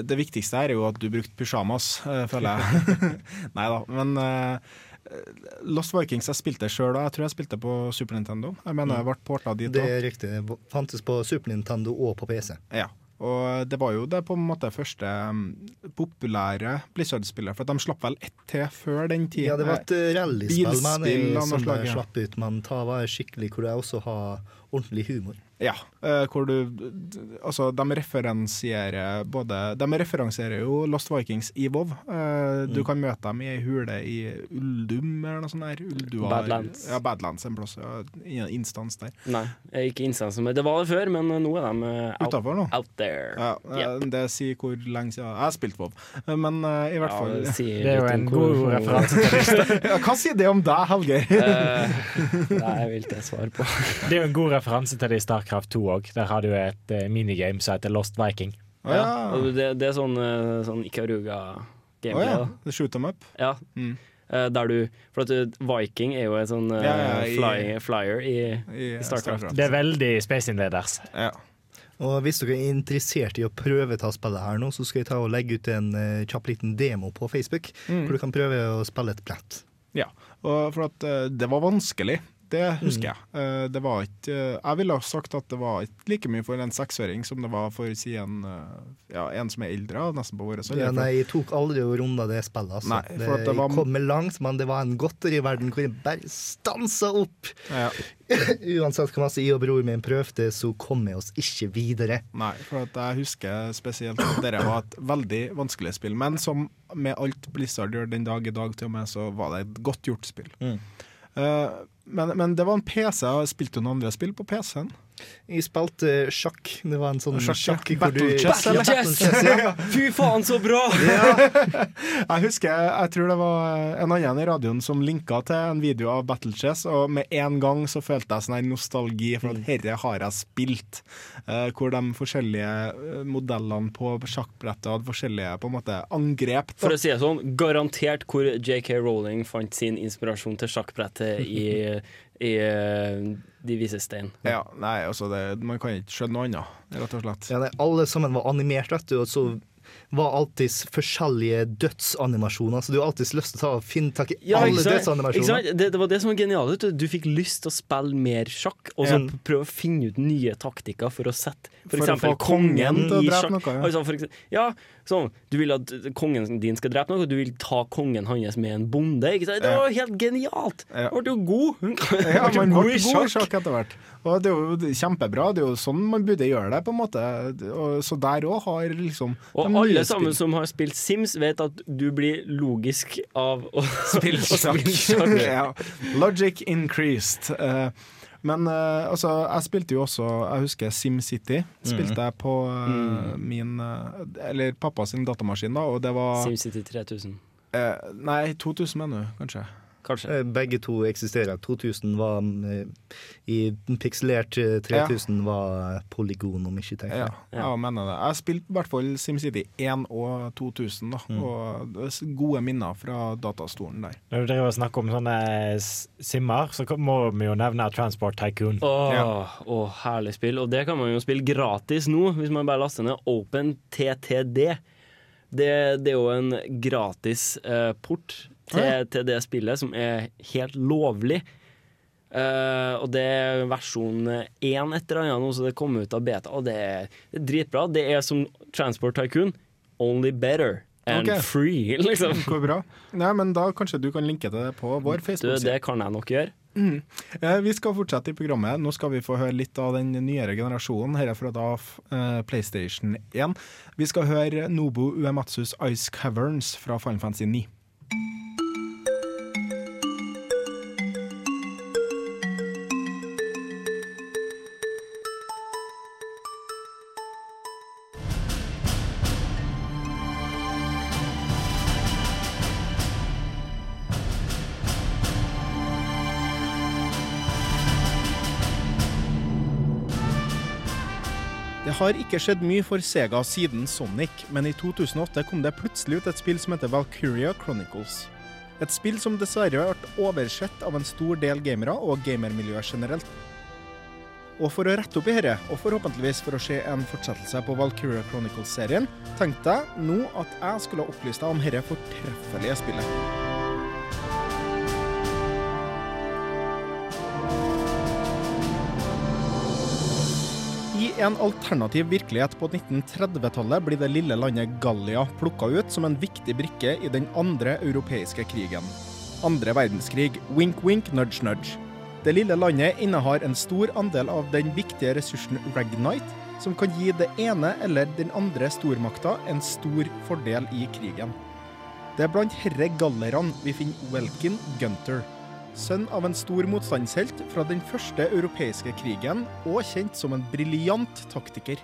det, 0.04 0.18
viktigste 0.20 0.60
her 0.60 0.74
er 0.74 0.76
jo 0.76 0.88
at 0.90 1.00
du 1.00 1.08
brukte 1.12 1.36
pysjamas, 1.40 2.02
eh, 2.06 2.26
føler 2.32 2.60
jeg. 2.60 3.14
Nei 3.58 3.68
da, 3.72 3.80
men 3.88 4.14
eh, 4.20 4.76
Lost 5.64 5.96
Vikings 5.96 6.28
jeg 6.28 6.40
spilte 6.42 6.70
sjøl, 6.72 6.98
og 6.98 7.06
jeg 7.06 7.16
tror 7.16 7.28
jeg 7.28 7.36
spilte 7.38 7.60
på 7.64 7.76
Super 7.96 8.18
Nintendo. 8.18 8.54
Jeg 8.66 8.76
mener 8.76 9.00
jeg 9.00 9.08
ble 9.08 9.18
porta 9.28 9.56
dit 9.56 9.72
Det 9.72 9.86
er 9.88 10.04
riktig. 10.04 10.32
Det 10.36 10.58
fantes 10.74 11.04
på 11.06 11.22
Super 11.28 11.54
Nintendo 11.54 11.96
og 11.96 12.18
på 12.20 12.28
PC. 12.30 12.58
Ja. 12.76 12.90
Og 13.18 13.66
det 13.66 13.80
var 13.82 13.96
jo 13.96 14.06
det 14.10 14.20
på 14.28 14.36
en 14.38 14.44
måte 14.46 14.70
første 14.74 15.10
um, 15.30 15.48
populære 15.98 16.76
Blizzard-spillet, 16.94 17.58
for 17.58 17.66
de 17.66 17.82
slapp 17.82 18.04
vel 18.06 18.18
ett 18.22 18.36
til 18.50 18.68
før 18.74 19.10
den 19.10 19.26
tid. 19.34 19.48
Ja, 19.50 19.58
det 19.58 19.66
var 19.66 19.82
et 19.82 19.94
eh, 19.96 20.12
rallyspill 20.18 20.70
Bilspill 20.70 21.42
som 21.42 21.66
slapp 21.66 22.20
ut, 22.20 22.38
men 22.38 22.62
ta 22.66 22.84
var 22.88 23.10
skikkelig 23.10 23.50
hvor 23.56 23.70
jeg 23.70 23.82
også 23.82 24.04
har 24.06 24.46
ordentlig 24.70 25.08
humor. 25.10 25.42
Ja, 25.60 25.74
eh, 26.06 26.28
hvor 26.30 26.46
du 26.46 26.54
Altså, 27.42 27.72
de 27.74 27.84
referensierer 27.98 29.24
både 29.26 29.58
De 29.80 29.88
referanserer 29.98 30.60
jo 30.62 30.84
Lost 30.86 31.10
Vikings 31.10 31.52
i 31.56 31.68
WoW. 31.74 31.90
Eh, 32.08 32.68
Du 32.68 32.82
Mm. 32.82 32.86
kan 32.86 33.00
møte 33.02 33.22
dem 33.24 33.42
i 33.42 33.48
ei 33.48 33.62
hule 33.64 33.96
i 34.06 34.18
Uldum 34.54 35.26
eller 35.26 35.42
noe 35.42 35.50
sånt 35.50 35.64
der. 35.66 35.82
Uldua, 35.84 36.30
Badlands. 36.30 36.88
Ja, 36.90 37.00
Badlands 37.00 37.46
en 37.46 37.56
plass. 37.56 37.78
Ja, 38.26 38.46
instans 38.48 38.98
der. 38.98 39.10
Nei, 39.26 39.46
ikke 39.90 40.06
instans 40.06 40.36
Det 40.38 40.64
var 40.64 40.84
det 40.86 40.90
før, 40.92 41.10
men 41.10 41.28
nå 41.44 41.52
er 41.58 41.66
de 41.74 41.90
eh, 41.90 42.16
out, 42.22 42.28
Utenfor 42.34 42.56
nå? 42.56 42.68
out 42.74 42.88
there. 42.98 43.34
Ja, 43.38 43.56
yep. 43.98 44.10
Det 44.12 44.30
sier 44.30 44.56
hvor 44.56 44.76
lenge 44.78 45.12
siden 45.14 45.26
Jeg 45.28 45.38
har 45.42 45.52
spilt 45.52 45.78
WoW, 45.80 45.92
men 46.28 46.64
uh, 46.66 46.86
i 46.94 46.98
hvert 47.00 47.12
Ja, 47.12 47.18
fall 47.18 47.34
det 47.44 47.56
sier 47.56 47.84
Det 47.84 47.94
er 47.94 47.98
jo 47.98 48.08
en 48.14 48.26
god 48.26 48.74
referanse 48.76 49.16
til 49.18 49.38
lista. 49.40 49.80
ja, 49.90 49.98
Hva 49.98 50.16
sier 50.16 50.36
det 50.38 50.48
om 50.48 50.62
deg, 50.62 50.86
Helge? 50.88 51.20
uh, 51.32 51.88
Nei, 52.62 52.76
jeg 52.82 52.90
vil 52.92 53.04
ikke 53.08 53.22
svare 53.26 53.50
på. 53.50 53.64
Det 54.10 54.14
er 54.14 54.22
jo 54.22 54.28
en 54.30 54.34
god 54.38 54.52
referanse 54.58 54.98
til 54.98 55.10
det 55.10 55.18
i 55.18 55.26
Starcraft 55.48 55.70
2 55.72 55.82
òg. 55.96 56.12
Der 56.14 56.26
har 56.28 56.42
du 56.44 56.50
et 56.54 56.92
eh, 56.92 57.08
minigame 57.10 57.62
som 57.64 57.76
heter 57.78 57.90
Lost 57.94 58.18
Viking. 58.20 58.54
Ja, 58.88 59.32
og 59.36 59.50
det, 59.56 59.74
det 59.80 59.88
er 59.90 59.96
sånn, 59.98 60.16
eh, 60.20 60.62
sånn 60.68 60.84
Ikaruga-gameplay. 60.88 62.36
Oh, 62.38 62.48
ja, 62.66 62.72
shoot 62.72 62.92
them 62.92 63.06
up. 63.06 63.24
Ja. 63.40 63.56
Eh, 64.30 64.50
Der 64.52 64.68
du 64.68 64.90
For 65.16 65.24
at 65.24 65.58
Viking 65.60 66.14
er 66.16 66.26
jo 66.28 66.36
en 66.36 66.48
sånn 66.48 66.70
Ja, 66.72 66.96
ja, 66.98 67.20
i- 67.26 67.36
fly, 67.38 67.80
flyer 67.80 68.20
i, 68.22 68.38
i 68.76 68.88
i 69.00 69.04
Starcraft. 69.04 69.54
Det 69.56 69.66
er 69.66 69.72
veldig 69.72 70.22
Space 70.24 70.50
Invaders. 70.52 71.00
Ja. 71.16 71.32
Og 72.00 72.20
hvis 72.22 72.40
dere 72.44 72.54
er 72.60 72.70
interessert 72.76 73.40
i 73.40 73.44
å 73.48 73.50
prøve 73.50 73.98
ta 73.98 74.12
spillet 74.14 74.44
her 74.44 74.60
nå, 74.62 74.68
så 74.72 74.86
skal 74.86 75.00
jeg 75.02 75.08
ta 75.10 75.18
og 75.18 75.32
legge 75.34 75.56
ut 75.58 75.68
en 75.74 75.88
uh, 75.96 76.26
kjapp 76.30 76.46
liten 76.52 76.76
demo 76.78 77.10
på 77.12 77.28
Facebook, 77.32 77.72
Mm. 77.90 78.04
hvor 78.06 78.12
du 78.14 78.20
kan 78.22 78.32
prøve 78.32 78.60
å 78.78 78.84
spille 78.86 79.16
et 79.16 79.24
brett. 79.26 79.64
Ja, 79.98 80.06
og 80.44 80.76
for 80.76 80.84
at 80.92 81.04
uh, 81.08 81.28
det 81.28 81.50
var 81.50 81.64
vanskelig. 81.64 82.20
Det 82.50 82.64
husker 82.82 83.10
jeg. 83.10 83.18
Eh, 83.34 83.68
Det 83.74 83.82
var 83.84 84.04
ikke 84.06 84.32
eh, 84.34 84.60
Jeg 84.64 84.78
ville 84.80 84.96
ha 84.96 85.04
sagt 85.04 85.36
at 85.36 85.48
det 85.52 85.58
var 85.60 85.82
ikke 85.84 86.08
like 86.14 86.30
mye 86.32 86.46
for 86.48 86.60
en 86.64 86.72
seksåring 86.72 87.26
som 87.28 87.42
det 87.44 87.50
var 87.52 87.70
for 87.76 87.92
si 88.00 88.16
en, 88.16 88.38
eh, 88.48 88.78
ja, 89.16 89.26
en 89.42 89.50
som 89.50 89.64
er 89.68 89.74
eldre, 89.76 90.06
nesten 90.16 90.40
på 90.40 90.48
vår 90.48 90.62
alder. 90.64 90.80
Ja, 90.86 90.92
nei, 90.96 91.10
jeg 91.20 91.28
tok 91.32 91.52
aldri 91.58 91.84
og 91.84 91.98
runda 92.00 92.28
det 92.30 92.44
spillet. 92.48 92.78
Altså. 92.80 92.90
Nei, 92.94 93.02
det, 93.18 93.28
at 93.28 93.46
det 93.46 93.56
var- 93.58 93.70
Jeg 93.70 93.76
kom 93.78 94.00
langt, 94.08 94.40
men 94.42 94.58
det 94.58 94.68
var 94.68 94.82
en 94.86 94.96
godteriverden 94.98 95.72
hvor 95.74 95.84
jeg 95.84 95.94
bare 96.04 96.28
stansa 96.32 97.12
opp. 97.24 97.52
Ja. 97.70 97.90
Uansett 98.82 99.12
hva 99.16 99.24
masse 99.28 99.42
jeg 99.44 99.56
og 99.56 99.62
broren 99.64 99.88
min 99.88 100.02
prøvde, 100.04 100.50
så 100.52 100.74
kom 100.78 101.06
vi 101.08 101.14
oss 101.16 101.32
ikke 101.40 101.70
videre. 101.74 102.22
Nei, 102.38 102.54
for 102.68 102.84
at 102.88 102.96
jeg 103.00 103.22
husker 103.22 103.72
spesielt 103.76 104.20
at 104.20 104.42
dette 104.44 104.64
var 104.68 104.84
et 104.84 104.98
veldig 105.00 105.44
vanskelig 105.58 105.94
spill. 106.00 106.16
Men 106.20 106.38
som 106.42 106.70
med 106.96 107.16
alt 107.20 107.48
Blizzard 107.56 107.92
gjør 107.96 108.10
den 108.12 108.24
dag 108.28 108.46
i 108.48 108.52
dag, 108.56 108.76
til 108.76 108.88
og 108.90 108.92
med, 108.98 109.08
så 109.12 109.30
var 109.36 109.56
det 109.56 109.66
et 109.68 109.84
godt 109.84 110.02
gjort 110.08 110.28
spill. 110.28 110.50
Mm. 110.64 110.80
Eh, 111.38 111.78
men, 112.06 112.34
men 112.40 112.56
det 112.58 112.66
var 112.68 112.80
en 112.80 112.86
PC. 112.86 113.26
Jeg 113.26 113.52
spilte 113.54 113.80
jo 113.80 113.86
noen 113.86 114.00
andre 114.00 114.14
spill 114.16 114.34
på 114.36 114.46
PC-en. 114.48 114.90
Jeg 115.48 115.64
spilte 115.66 116.14
sjakk. 116.34 116.74
Det 116.84 117.00
var 117.00 117.16
en 117.16 117.22
sånn 117.24 117.40
Sjakk, 117.40 117.56
ja. 117.56 117.62
sjakk 117.62 117.88
du 117.88 117.96
Battle 118.02 118.30
chess, 118.42 118.66
Ja. 118.68 118.74
Battle 118.82 119.14
chess, 119.16 119.44
ja. 119.48 119.74
Fy 119.94 120.10
faen, 120.16 120.44
så 120.48 120.60
bra! 120.64 120.82
Jeg 122.32 122.44
husker, 122.44 122.72
jeg 122.88 123.12
tror 123.14 123.30
det 123.32 123.38
var 123.40 123.96
en 124.04 124.14
annen 124.14 124.42
i 124.42 124.46
radioen 124.48 124.80
som 124.84 125.02
linka 125.04 125.40
til 125.48 125.58
en 125.58 125.82
video 125.84 126.10
av 126.12 126.26
Battle 126.28 126.54
Chess, 126.58 126.86
og 126.90 127.12
med 127.14 127.32
en 127.34 127.60
gang 127.64 127.86
så 127.90 128.02
følte 128.04 128.36
jeg 128.36 128.48
sånn 128.48 128.58
her 128.58 128.68
nostalgi 128.68 129.32
for 129.42 129.54
at 129.54 129.64
herre 129.68 129.98
har 130.04 130.26
jeg 130.26 130.38
spilt. 130.38 131.02
Eh, 131.46 131.70
hvor 131.78 131.94
de 131.94 132.02
forskjellige 132.18 132.72
eh, 132.92 133.22
modellene 133.28 133.94
på 133.96 134.16
sjakkbrettet 134.28 134.92
hadde 134.92 135.08
forskjellige 135.08 135.58
på 135.62 135.72
en 135.72 135.78
måte 135.78 136.00
angrep. 136.14 136.74
da. 136.74 136.80
For 136.84 136.96
å 136.96 137.00
si 137.00 137.12
det 137.12 137.20
sånn, 137.24 137.44
garantert 137.60 138.28
hvor 138.30 138.50
JK 138.58 138.98
Rowling 139.00 139.46
fant 139.48 139.78
sin 139.78 140.00
inspirasjon 140.02 140.58
til 140.60 140.72
sjakkbrettet 140.72 141.44
i, 141.46 141.68
i 142.50 142.54
eh, 142.62 143.32
De 143.68 143.76
vises 143.80 144.04
stein. 144.08 144.32
Ja, 144.48 144.64
nei, 144.80 144.98
altså 145.10 145.28
det, 145.32 145.42
Man 145.62 145.80
kan 145.84 145.98
ikke 146.00 146.16
skjønne 146.22 146.34
noe 146.38 146.48
annet, 146.48 146.78
rett 146.96 147.18
og 147.20 147.26
slett. 147.26 147.50
Ja, 147.52 147.60
nei, 147.66 147.72
alle 147.84 148.06
sammen 148.10 148.34
var 148.38 148.48
animert, 148.50 148.92
vet 148.96 149.10
du, 149.12 149.20
og 149.22 149.28
så 149.32 149.50
var 150.12 150.34
alltid 150.36 150.72
forskjellige 150.92 151.62
dødsanimasjoner, 151.80 152.82
så 152.84 152.92
du 152.92 152.98
har 153.00 153.08
alltid 153.10 153.30
lyst 153.38 153.54
til 153.56 153.60
å 153.60 153.62
ta 153.62 153.70
og 153.78 153.86
finne 153.88 154.12
tak 154.16 154.34
i 154.36 154.38
Ja, 154.52 154.60
alle 154.66 154.84
dødsanimasjoner. 154.84 155.70
Det, 155.80 155.88
det 155.94 156.00
var 156.02 156.10
det 156.12 156.20
som 156.24 156.32
var 156.32 156.38
genialt. 156.40 156.84
Du 156.84 156.92
Du 156.92 157.06
fikk 157.12 157.28
lyst 157.28 157.64
til 157.64 157.72
å 157.72 157.76
spille 157.76 158.16
mer 158.16 158.52
sjakk, 158.52 158.92
og 158.98 159.08
så 159.08 159.18
Ja. 159.20 159.40
prøve 159.48 159.64
å 159.64 159.70
finne 159.70 160.10
ut 160.12 160.18
nye 160.20 160.56
taktikker 160.60 161.12
for 161.12 161.24
å 161.32 161.34
sette 161.36 161.72
få 161.88 162.36
kongen 162.40 162.96
til 163.08 163.16
å 163.16 163.22
i 163.24 163.28
drepe 163.30 163.42
sjakk. 163.42 163.52
noe, 163.52 163.74
ja. 163.78 163.84
Altså, 163.88 164.04
for 164.06 164.14
eksempel, 164.18 164.44
ja, 164.52 164.66
sånn, 165.10 165.32
du 165.52 165.58
vil 165.62 165.74
at 165.76 165.92
kongen 166.18 166.60
din 166.64 166.78
skal 166.80 166.94
drepe 166.94 167.14
noe, 167.14 167.26
og 167.26 167.32
du 167.32 167.38
vil 167.40 167.54
ta 167.62 167.84
kongen 167.94 168.28
hans 168.30 168.58
med 168.60 168.76
en 168.76 168.88
bonde. 168.92 169.32
Det 169.40 169.60
var 169.64 169.94
helt 169.94 170.18
genialt! 170.22 170.86
Ja. 170.92 171.10
Ble 171.14 171.34
jo 171.34 171.38
god! 171.48 171.86
Ja, 172.38 172.50
man 172.54 172.74
ble 172.74 172.94
ble 172.94 173.00
god 173.02 173.26
i 173.26 173.32
sjakk 173.32 173.54
etter 173.60 173.74
hvert. 173.74 173.94
Og 174.28 174.44
det 174.44 174.52
er 174.52 174.58
jo 174.58 174.92
kjempebra. 175.00 175.52
Det 175.56 175.64
er 175.64 175.70
jo 175.72 175.78
sånn 175.80 176.02
man 176.12 176.26
burde 176.28 176.48
gjøre 176.48 176.72
det, 176.74 176.82
på 176.86 176.94
en 176.94 177.00
måte. 177.00 177.24
Og, 177.72 178.00
så 178.06 178.18
der 178.20 178.48
òg 178.48 178.66
har 178.66 178.94
liksom 178.98 179.38
Og 179.56 179.80
alle 179.84 180.04
sammen 180.08 180.36
som 180.38 180.56
har 180.58 180.68
spilt 180.70 180.98
Sims, 180.98 181.38
vet 181.40 181.62
at 181.64 181.82
du 181.86 182.10
blir 182.16 182.44
logisk 182.50 183.20
av 183.38 183.66
å 183.72 183.86
spille 184.14 184.44
sjakk. 184.44 184.84
ja. 185.44 185.70
Logic 186.20 186.64
increased. 186.68 187.52
Eh, 187.56 187.90
men 188.44 188.68
uh, 188.68 189.10
altså, 189.12 189.30
jeg 189.54 189.64
spilte 189.64 189.94
jo 189.96 190.02
også 190.02 190.28
Jeg 190.54 190.60
husker 190.62 190.90
SimCity. 190.90 191.62
Spilte 191.84 192.22
jeg 192.22 192.34
på 192.38 192.54
uh, 192.68 192.88
Mm. 192.88 193.40
min 193.40 193.80
eh, 193.80 194.50
Eller 194.50 194.72
pappas 194.74 195.12
datamaskin, 195.12 195.74
da, 195.74 195.82
og 195.82 196.02
det 196.04 196.14
var 196.16 196.44
SimCity 196.44 196.82
3000. 196.84 197.36
eh, 197.74 197.96
Nei, 198.14 198.54
2000 198.54 198.98
mener 199.02 199.18
du, 199.26 199.28
kanskje. 199.40 199.66
Kanskje. 200.08 200.40
Eh, 200.40 200.44
Begge 200.44 200.80
to 200.84 201.02
eksisterer. 201.08 201.58
2000 201.64 202.16
var 202.18 202.40
eh, 202.72 202.86
i 203.46 203.60
pikselert, 204.00 204.58
eh, 204.58 204.80
3000 204.84 205.42
var 205.46 206.02
polygon, 206.14 206.66
om 206.70 206.80
ikke 206.80 206.98
tenker. 207.04 207.26
Ja, 207.26 207.30
ja. 207.52 207.66
jeg 207.66 207.82
mener 207.84 208.08
det. 208.08 208.18
Jeg 208.22 208.40
spilte 208.42 208.72
i 208.72 208.78
hvert 208.78 208.92
fall 208.92 209.12
SimCity 209.20 209.66
1 209.78 210.08
og 210.10 210.50
2000, 210.60 211.12
da. 211.14 211.22
Mm. 211.28 211.44
Og 211.44 211.94
det 211.96 212.08
er 212.08 212.34
gode 212.40 212.64
minner 212.66 212.98
fra 212.98 213.36
datastolen 213.44 214.08
der. 214.08 214.18
Når 214.32 214.44
du 214.44 214.52
driver 214.54 214.72
og 214.72 214.78
snakker 214.80 215.04
om 215.04 215.14
sånne 215.18 215.38
simmer, 216.32 216.76
så 216.76 216.88
må 216.98 217.20
vi 217.32 217.50
jo 217.50 217.56
nevne 217.60 217.90
Transport 217.94 218.40
Tycoon. 218.40 218.80
Åh, 218.86 219.58
åh, 219.68 220.04
herlig 220.04 220.38
spill. 220.38 220.62
Og 220.64 220.72
det 220.72 220.86
kan 220.88 221.00
man 221.00 221.12
jo 221.12 221.24
spille 221.24 221.46
gratis 221.48 222.08
nå, 222.12 222.32
hvis 222.38 222.54
man 222.54 222.68
bare 222.68 222.86
laster 222.86 223.08
ned 223.08 223.28
OpenTTD. 223.28 224.62
Det, 225.48 225.72
det 226.04 226.12
er 226.12 226.18
jo 226.18 226.28
en 226.34 226.80
gratis 226.84 227.56
eh, 227.64 227.94
port 228.04 228.36
til, 228.72 228.84
ja. 228.84 229.06
til 229.08 229.26
det 229.28 229.40
spillet, 229.46 229.82
som 229.84 229.94
er 229.98 230.30
helt 230.54 230.76
lovlig. 230.76 231.42
Uh, 232.28 233.00
og 233.00 233.08
det 233.14 233.24
er 233.24 233.62
versjon 233.72 234.26
én 234.28 234.96
etter 234.98 235.22
annen 235.22 235.46
nå, 235.46 235.54
så 235.56 235.70
det 235.70 235.78
kom 235.80 235.96
ut 235.96 236.12
av 236.14 236.26
beta, 236.28 236.52
og 236.52 236.66
det 236.68 236.76
er, 236.76 237.08
det 237.32 237.40
er 237.40 237.48
dritbra. 237.54 237.86
Det 237.88 238.04
er 238.12 238.26
som 238.26 238.44
Transport 238.76 239.16
Tycoon, 239.16 239.56
only 240.04 240.34
better 240.36 240.84
and 241.08 241.30
okay. 241.30 241.42
free, 241.42 241.98
liksom. 242.10 242.44
Går 242.46 242.64
bra. 242.66 242.82
Nei, 243.18 243.32
men 243.40 243.54
da 243.56 243.70
kanskje 243.76 244.02
du 244.04 244.12
kan 244.12 244.28
linke 244.28 244.52
til 244.52 244.60
det 244.60 244.76
på 244.80 244.98
vår 245.00 245.24
Facebook-side. 245.24 245.66
det 245.72 245.82
kan 245.86 246.04
jeg 246.04 246.16
nok 246.18 246.34
gjøre. 246.36 246.54
Mm. 246.78 247.02
Eh, 247.42 247.60
Vi 247.66 247.74
skal 247.74 247.96
fortsette 247.98 248.32
i 248.32 248.38
programmet. 248.38 248.78
Nå 248.82 248.92
skal 248.94 249.16
vi 249.16 249.24
få 249.26 249.40
høre 249.40 249.56
litt 249.56 249.80
av 249.82 249.96
den 249.98 250.12
nyere 250.14 250.54
generasjonen. 250.58 251.18
Her 251.18 251.32
er 251.32 251.40
fra 251.40 251.52
da 251.54 251.72
eh, 251.74 252.42
PlayStation 252.48 253.18
1. 253.34 253.58
Vi 253.98 254.10
skal 254.10 254.30
høre 254.30 254.68
Nobu 254.70 255.10
Uematsus 255.16 255.74
Ice 255.90 256.12
Caverns 256.14 256.76
fra 256.78 257.00
Final 257.02 257.24
Fantasy 257.24 257.50
9. 257.50 257.66
har 282.08 282.20
ikke 282.22 282.40
skjedd 282.40 282.64
mye 282.64 282.84
for 282.86 283.04
Sega 283.04 283.42
siden 283.44 283.88
Sonic, 283.90 284.46
men 284.56 284.70
i 284.70 284.74
2008 284.80 285.44
kom 285.50 285.64
det 285.64 285.76
plutselig 285.76 286.22
ut 286.22 286.30
et 286.32 286.40
spill 286.40 286.60
som 286.62 286.76
heter 286.76 286.92
Valkyria 286.94 287.54
Chronicles. 287.60 288.26
Et 288.80 288.94
spill 288.94 289.18
som 289.20 289.36
dessverre 289.42 289.90
vært 289.90 290.08
oversett 290.22 290.86
av 290.86 290.96
en 290.96 291.08
stor 291.08 291.40
del 291.42 291.60
gamere 291.66 291.96
og 291.98 292.22
gamermiljøet 292.26 292.94
generelt. 292.94 293.28
Og 294.58 294.72
for 294.74 294.90
å 294.90 294.96
rette 294.98 295.20
opp 295.20 295.28
i 295.30 295.36
dette, 295.36 295.58
og 295.70 295.82
forhåpentligvis 295.84 296.40
for 296.46 296.58
å 296.58 296.62
se 296.62 296.80
en 296.90 297.04
fortsettelse 297.12 297.62
på 297.66 297.76
Valkyria 297.78 298.24
Chronicles-serien, 298.32 299.10
tenkte 299.38 299.76
jeg 299.78 300.08
nå 300.08 300.24
at 300.40 300.56
jeg 300.62 300.86
skulle 300.88 301.10
opplyse 301.12 301.44
deg 301.44 301.52
om 301.52 301.62
dette 301.62 301.84
fortreffelige 301.92 302.80
spillet. 302.82 303.46
I 311.18 311.22
en 311.26 311.38
alternativ 311.42 312.12
virkelighet 312.12 312.54
på 312.60 312.68
1930-tallet 312.70 313.82
blir 313.82 313.98
det 313.98 314.12
lille 314.12 314.36
landet 314.38 314.76
Gallia 314.84 315.24
plukka 315.40 315.66
ut 315.66 315.90
som 315.90 316.06
en 316.06 316.18
viktig 316.22 316.54
brikke 316.60 316.92
i 317.02 317.10
den 317.10 317.26
andre 317.34 317.80
europeiske 317.82 318.44
krigen. 318.52 318.86
Andre 319.42 319.74
verdenskrig. 319.74 320.38
Wink, 320.54 320.84
wink, 320.86 321.10
nudge, 321.18 321.42
nudge. 321.42 321.80
Det 322.22 322.36
lille 322.38 322.54
landet 322.54 323.02
innehar 323.02 323.42
en 323.42 323.58
stor 323.58 323.90
andel 323.98 324.30
av 324.30 324.46
den 324.54 324.70
viktige 324.78 325.16
ressursen 325.18 325.58
Ragnite, 325.74 326.30
som 326.62 326.78
kan 326.78 326.94
gi 327.00 327.10
det 327.18 327.32
ene 327.42 327.74
eller 327.82 328.06
den 328.20 328.30
andre 328.38 328.70
stormakta 328.70 329.40
en 329.50 329.62
stor 329.62 330.06
fordel 330.30 330.70
i 330.70 330.86
krigen. 331.00 331.34
Det 332.14 332.28
er 332.28 332.34
blant 332.36 332.54
herre 332.62 332.92
gallerne 333.02 333.58
vi 333.66 333.74
finner 333.74 334.14
Welkin 334.14 334.62
Gunter, 334.78 335.26
sønn 335.78 336.08
av 336.14 336.26
en 336.28 336.36
stor 336.36 336.68
motstandshelt 336.70 337.46
fra 337.54 337.66
den 337.68 337.84
første 337.92 338.30
europeiske 338.34 338.96
krigen, 339.02 339.46
og 339.66 339.84
kjent 339.86 340.18
som 340.18 340.34
en 340.36 340.46
briljant 340.54 341.24
taktiker. 341.34 341.80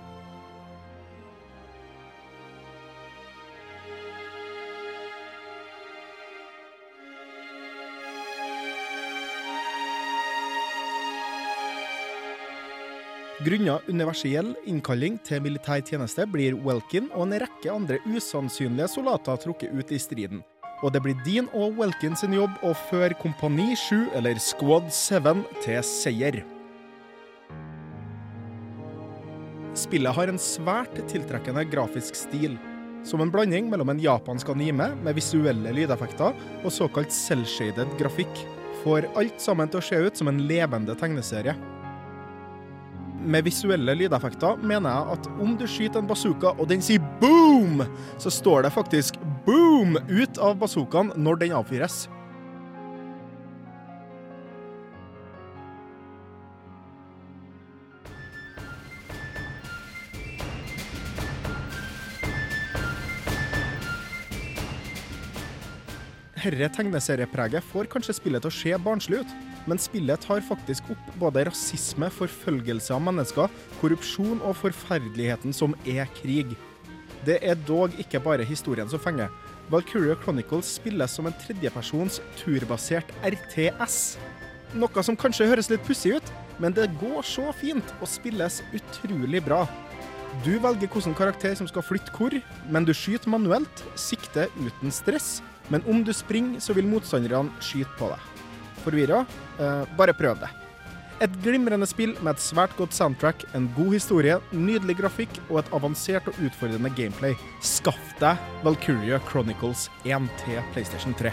Grunnet 13.44 13.90
universell 13.92 14.54
innkalling 14.70 15.18
til 15.28 15.42
militær 15.44 15.82
tjeneste 15.84 16.24
blir 16.32 16.56
Welkin 16.64 17.10
og 17.12 17.26
en 17.26 17.42
rekke 17.44 17.74
andre 17.74 17.98
usannsynlige 18.08 18.88
soldater 18.94 19.42
trukket 19.42 19.74
ut 19.74 19.92
i 19.92 20.00
striden. 20.00 20.44
Og 20.84 20.92
det 20.92 21.00
blir 21.00 21.16
din 21.24 21.48
og 21.56 21.78
Welkin 21.80 22.18
sin 22.20 22.36
jobb 22.36 22.58
å 22.68 22.74
føre 22.90 23.16
Kompani 23.16 23.72
7, 23.80 24.12
eller 24.20 24.40
Squad 24.44 24.90
7, 24.92 25.16
til 25.64 25.80
seier. 25.88 26.42
Spillet 29.80 30.14
har 30.14 30.30
en 30.30 30.42
svært 30.42 31.00
tiltrekkende 31.10 31.64
grafisk 31.72 32.20
stil, 32.20 32.60
som 33.08 33.24
en 33.24 33.32
blanding 33.32 33.72
mellom 33.72 33.90
en 33.94 34.02
japansk 34.04 34.52
anime 34.54 34.92
med 35.04 35.16
visuelle 35.18 35.72
lydeffekter 35.76 36.36
og 36.62 36.72
såkalt 36.72 37.16
cell-shaded 37.16 37.96
grafikk, 38.00 38.44
får 38.84 39.08
alt 39.20 39.40
sammen 39.42 39.72
til 39.72 39.80
å 39.80 39.88
se 39.88 40.02
ut 40.04 40.20
som 40.20 40.30
en 40.30 40.44
levende 40.50 40.96
tegneserie. 41.00 41.56
Med 43.24 43.48
visuelle 43.48 43.96
lydeffekter 43.96 44.60
mener 44.60 44.92
jeg 44.92 45.18
at 45.18 45.30
om 45.40 45.56
du 45.60 45.64
skyter 45.64 46.04
en 46.04 46.10
bazooka 46.10 46.52
og 46.58 46.68
den 46.68 46.84
sier 46.84 47.04
boom, 47.24 47.86
så 48.20 48.32
står 48.32 48.68
det 48.68 48.76
faktisk 48.76 49.20
boom 49.46 49.98
ut 50.08 50.38
av 50.42 50.58
bazookaen 50.62 51.14
når 51.20 51.42
den 51.44 51.56
avfyres. 51.58 52.06
Herre 66.44 66.68
tegneseriepreget 66.76 67.64
får 67.72 67.88
kanskje 67.88 68.18
spillet 68.18 68.44
til 68.44 68.52
å 68.52 68.56
se 68.58 68.74
barnslig 68.84 69.22
ut, 69.24 69.36
men 69.64 69.80
spillet 69.80 70.26
tar 70.28 70.44
faktisk 70.44 70.90
opp 70.92 71.14
både 71.22 71.46
rasisme, 71.48 72.10
forfølgelse 72.12 72.92
av 72.92 73.00
mennesker, 73.06 73.48
korrupsjon 73.80 74.44
og 74.44 74.58
forferdeligheten 74.60 75.56
som 75.56 75.78
er 75.88 76.10
krig. 76.20 76.52
Det 77.24 77.38
er 77.40 77.60
dog 77.68 77.94
ikke 78.02 78.20
bare 78.20 78.44
historien 78.44 78.90
som 78.92 79.00
fenger. 79.00 79.32
Valkyria 79.72 80.16
Chronicles 80.24 80.74
spilles 80.76 81.14
som 81.16 81.28
en 81.30 81.36
tredjepersons 81.46 82.20
turbasert 82.42 83.12
RTS. 83.24 84.18
Noe 84.76 85.04
som 85.06 85.16
kanskje 85.20 85.48
høres 85.48 85.70
litt 85.72 85.86
pussig 85.88 86.18
ut, 86.18 86.34
men 86.60 86.76
det 86.76 86.90
går 87.00 87.24
så 87.26 87.54
fint 87.56 87.94
og 88.02 88.10
spilles 88.12 88.60
utrolig 88.76 89.44
bra. 89.46 89.64
Du 90.44 90.58
velger 90.58 90.90
hvilken 90.90 91.16
karakter 91.16 91.54
som 91.56 91.70
skal 91.70 91.86
flytte 91.86 92.12
hvor, 92.18 92.34
men 92.74 92.88
du 92.88 92.92
skyter 92.98 93.32
manuelt, 93.32 93.86
sikter 93.96 94.50
uten 94.58 94.92
stress. 94.92 95.38
Men 95.72 95.86
om 95.88 96.02
du 96.04 96.12
springer, 96.12 96.60
så 96.60 96.76
vil 96.76 96.90
motstanderne 96.90 97.54
skyte 97.64 97.94
på 98.00 98.10
deg. 98.12 98.28
Forvirra? 98.84 99.24
Eh, 99.62 99.96
bare 99.96 100.18
prøv 100.18 100.42
det. 100.42 100.50
Et 101.24 101.36
glimrende 101.40 101.88
spill 101.88 102.18
med 102.20 102.34
et 102.34 102.44
svært 102.44 102.74
godt 102.76 102.96
soundtrack, 102.98 103.46
en 103.56 103.70
god 103.78 103.94
historie, 103.96 104.36
nydelig 104.52 104.98
grafikk 105.00 105.40
og 105.46 105.62
et 105.62 105.72
avansert 105.78 106.28
og 106.28 106.42
utfordrende 106.44 106.92
gameplay. 106.98 107.38
Skaff 107.64 108.12
deg 108.20 108.44
Valkyria 108.66 109.22
Chronicles 109.30 109.88
1 110.04 110.28
til 110.44 110.60
PlayStation 110.76 111.16
3. 111.24 111.32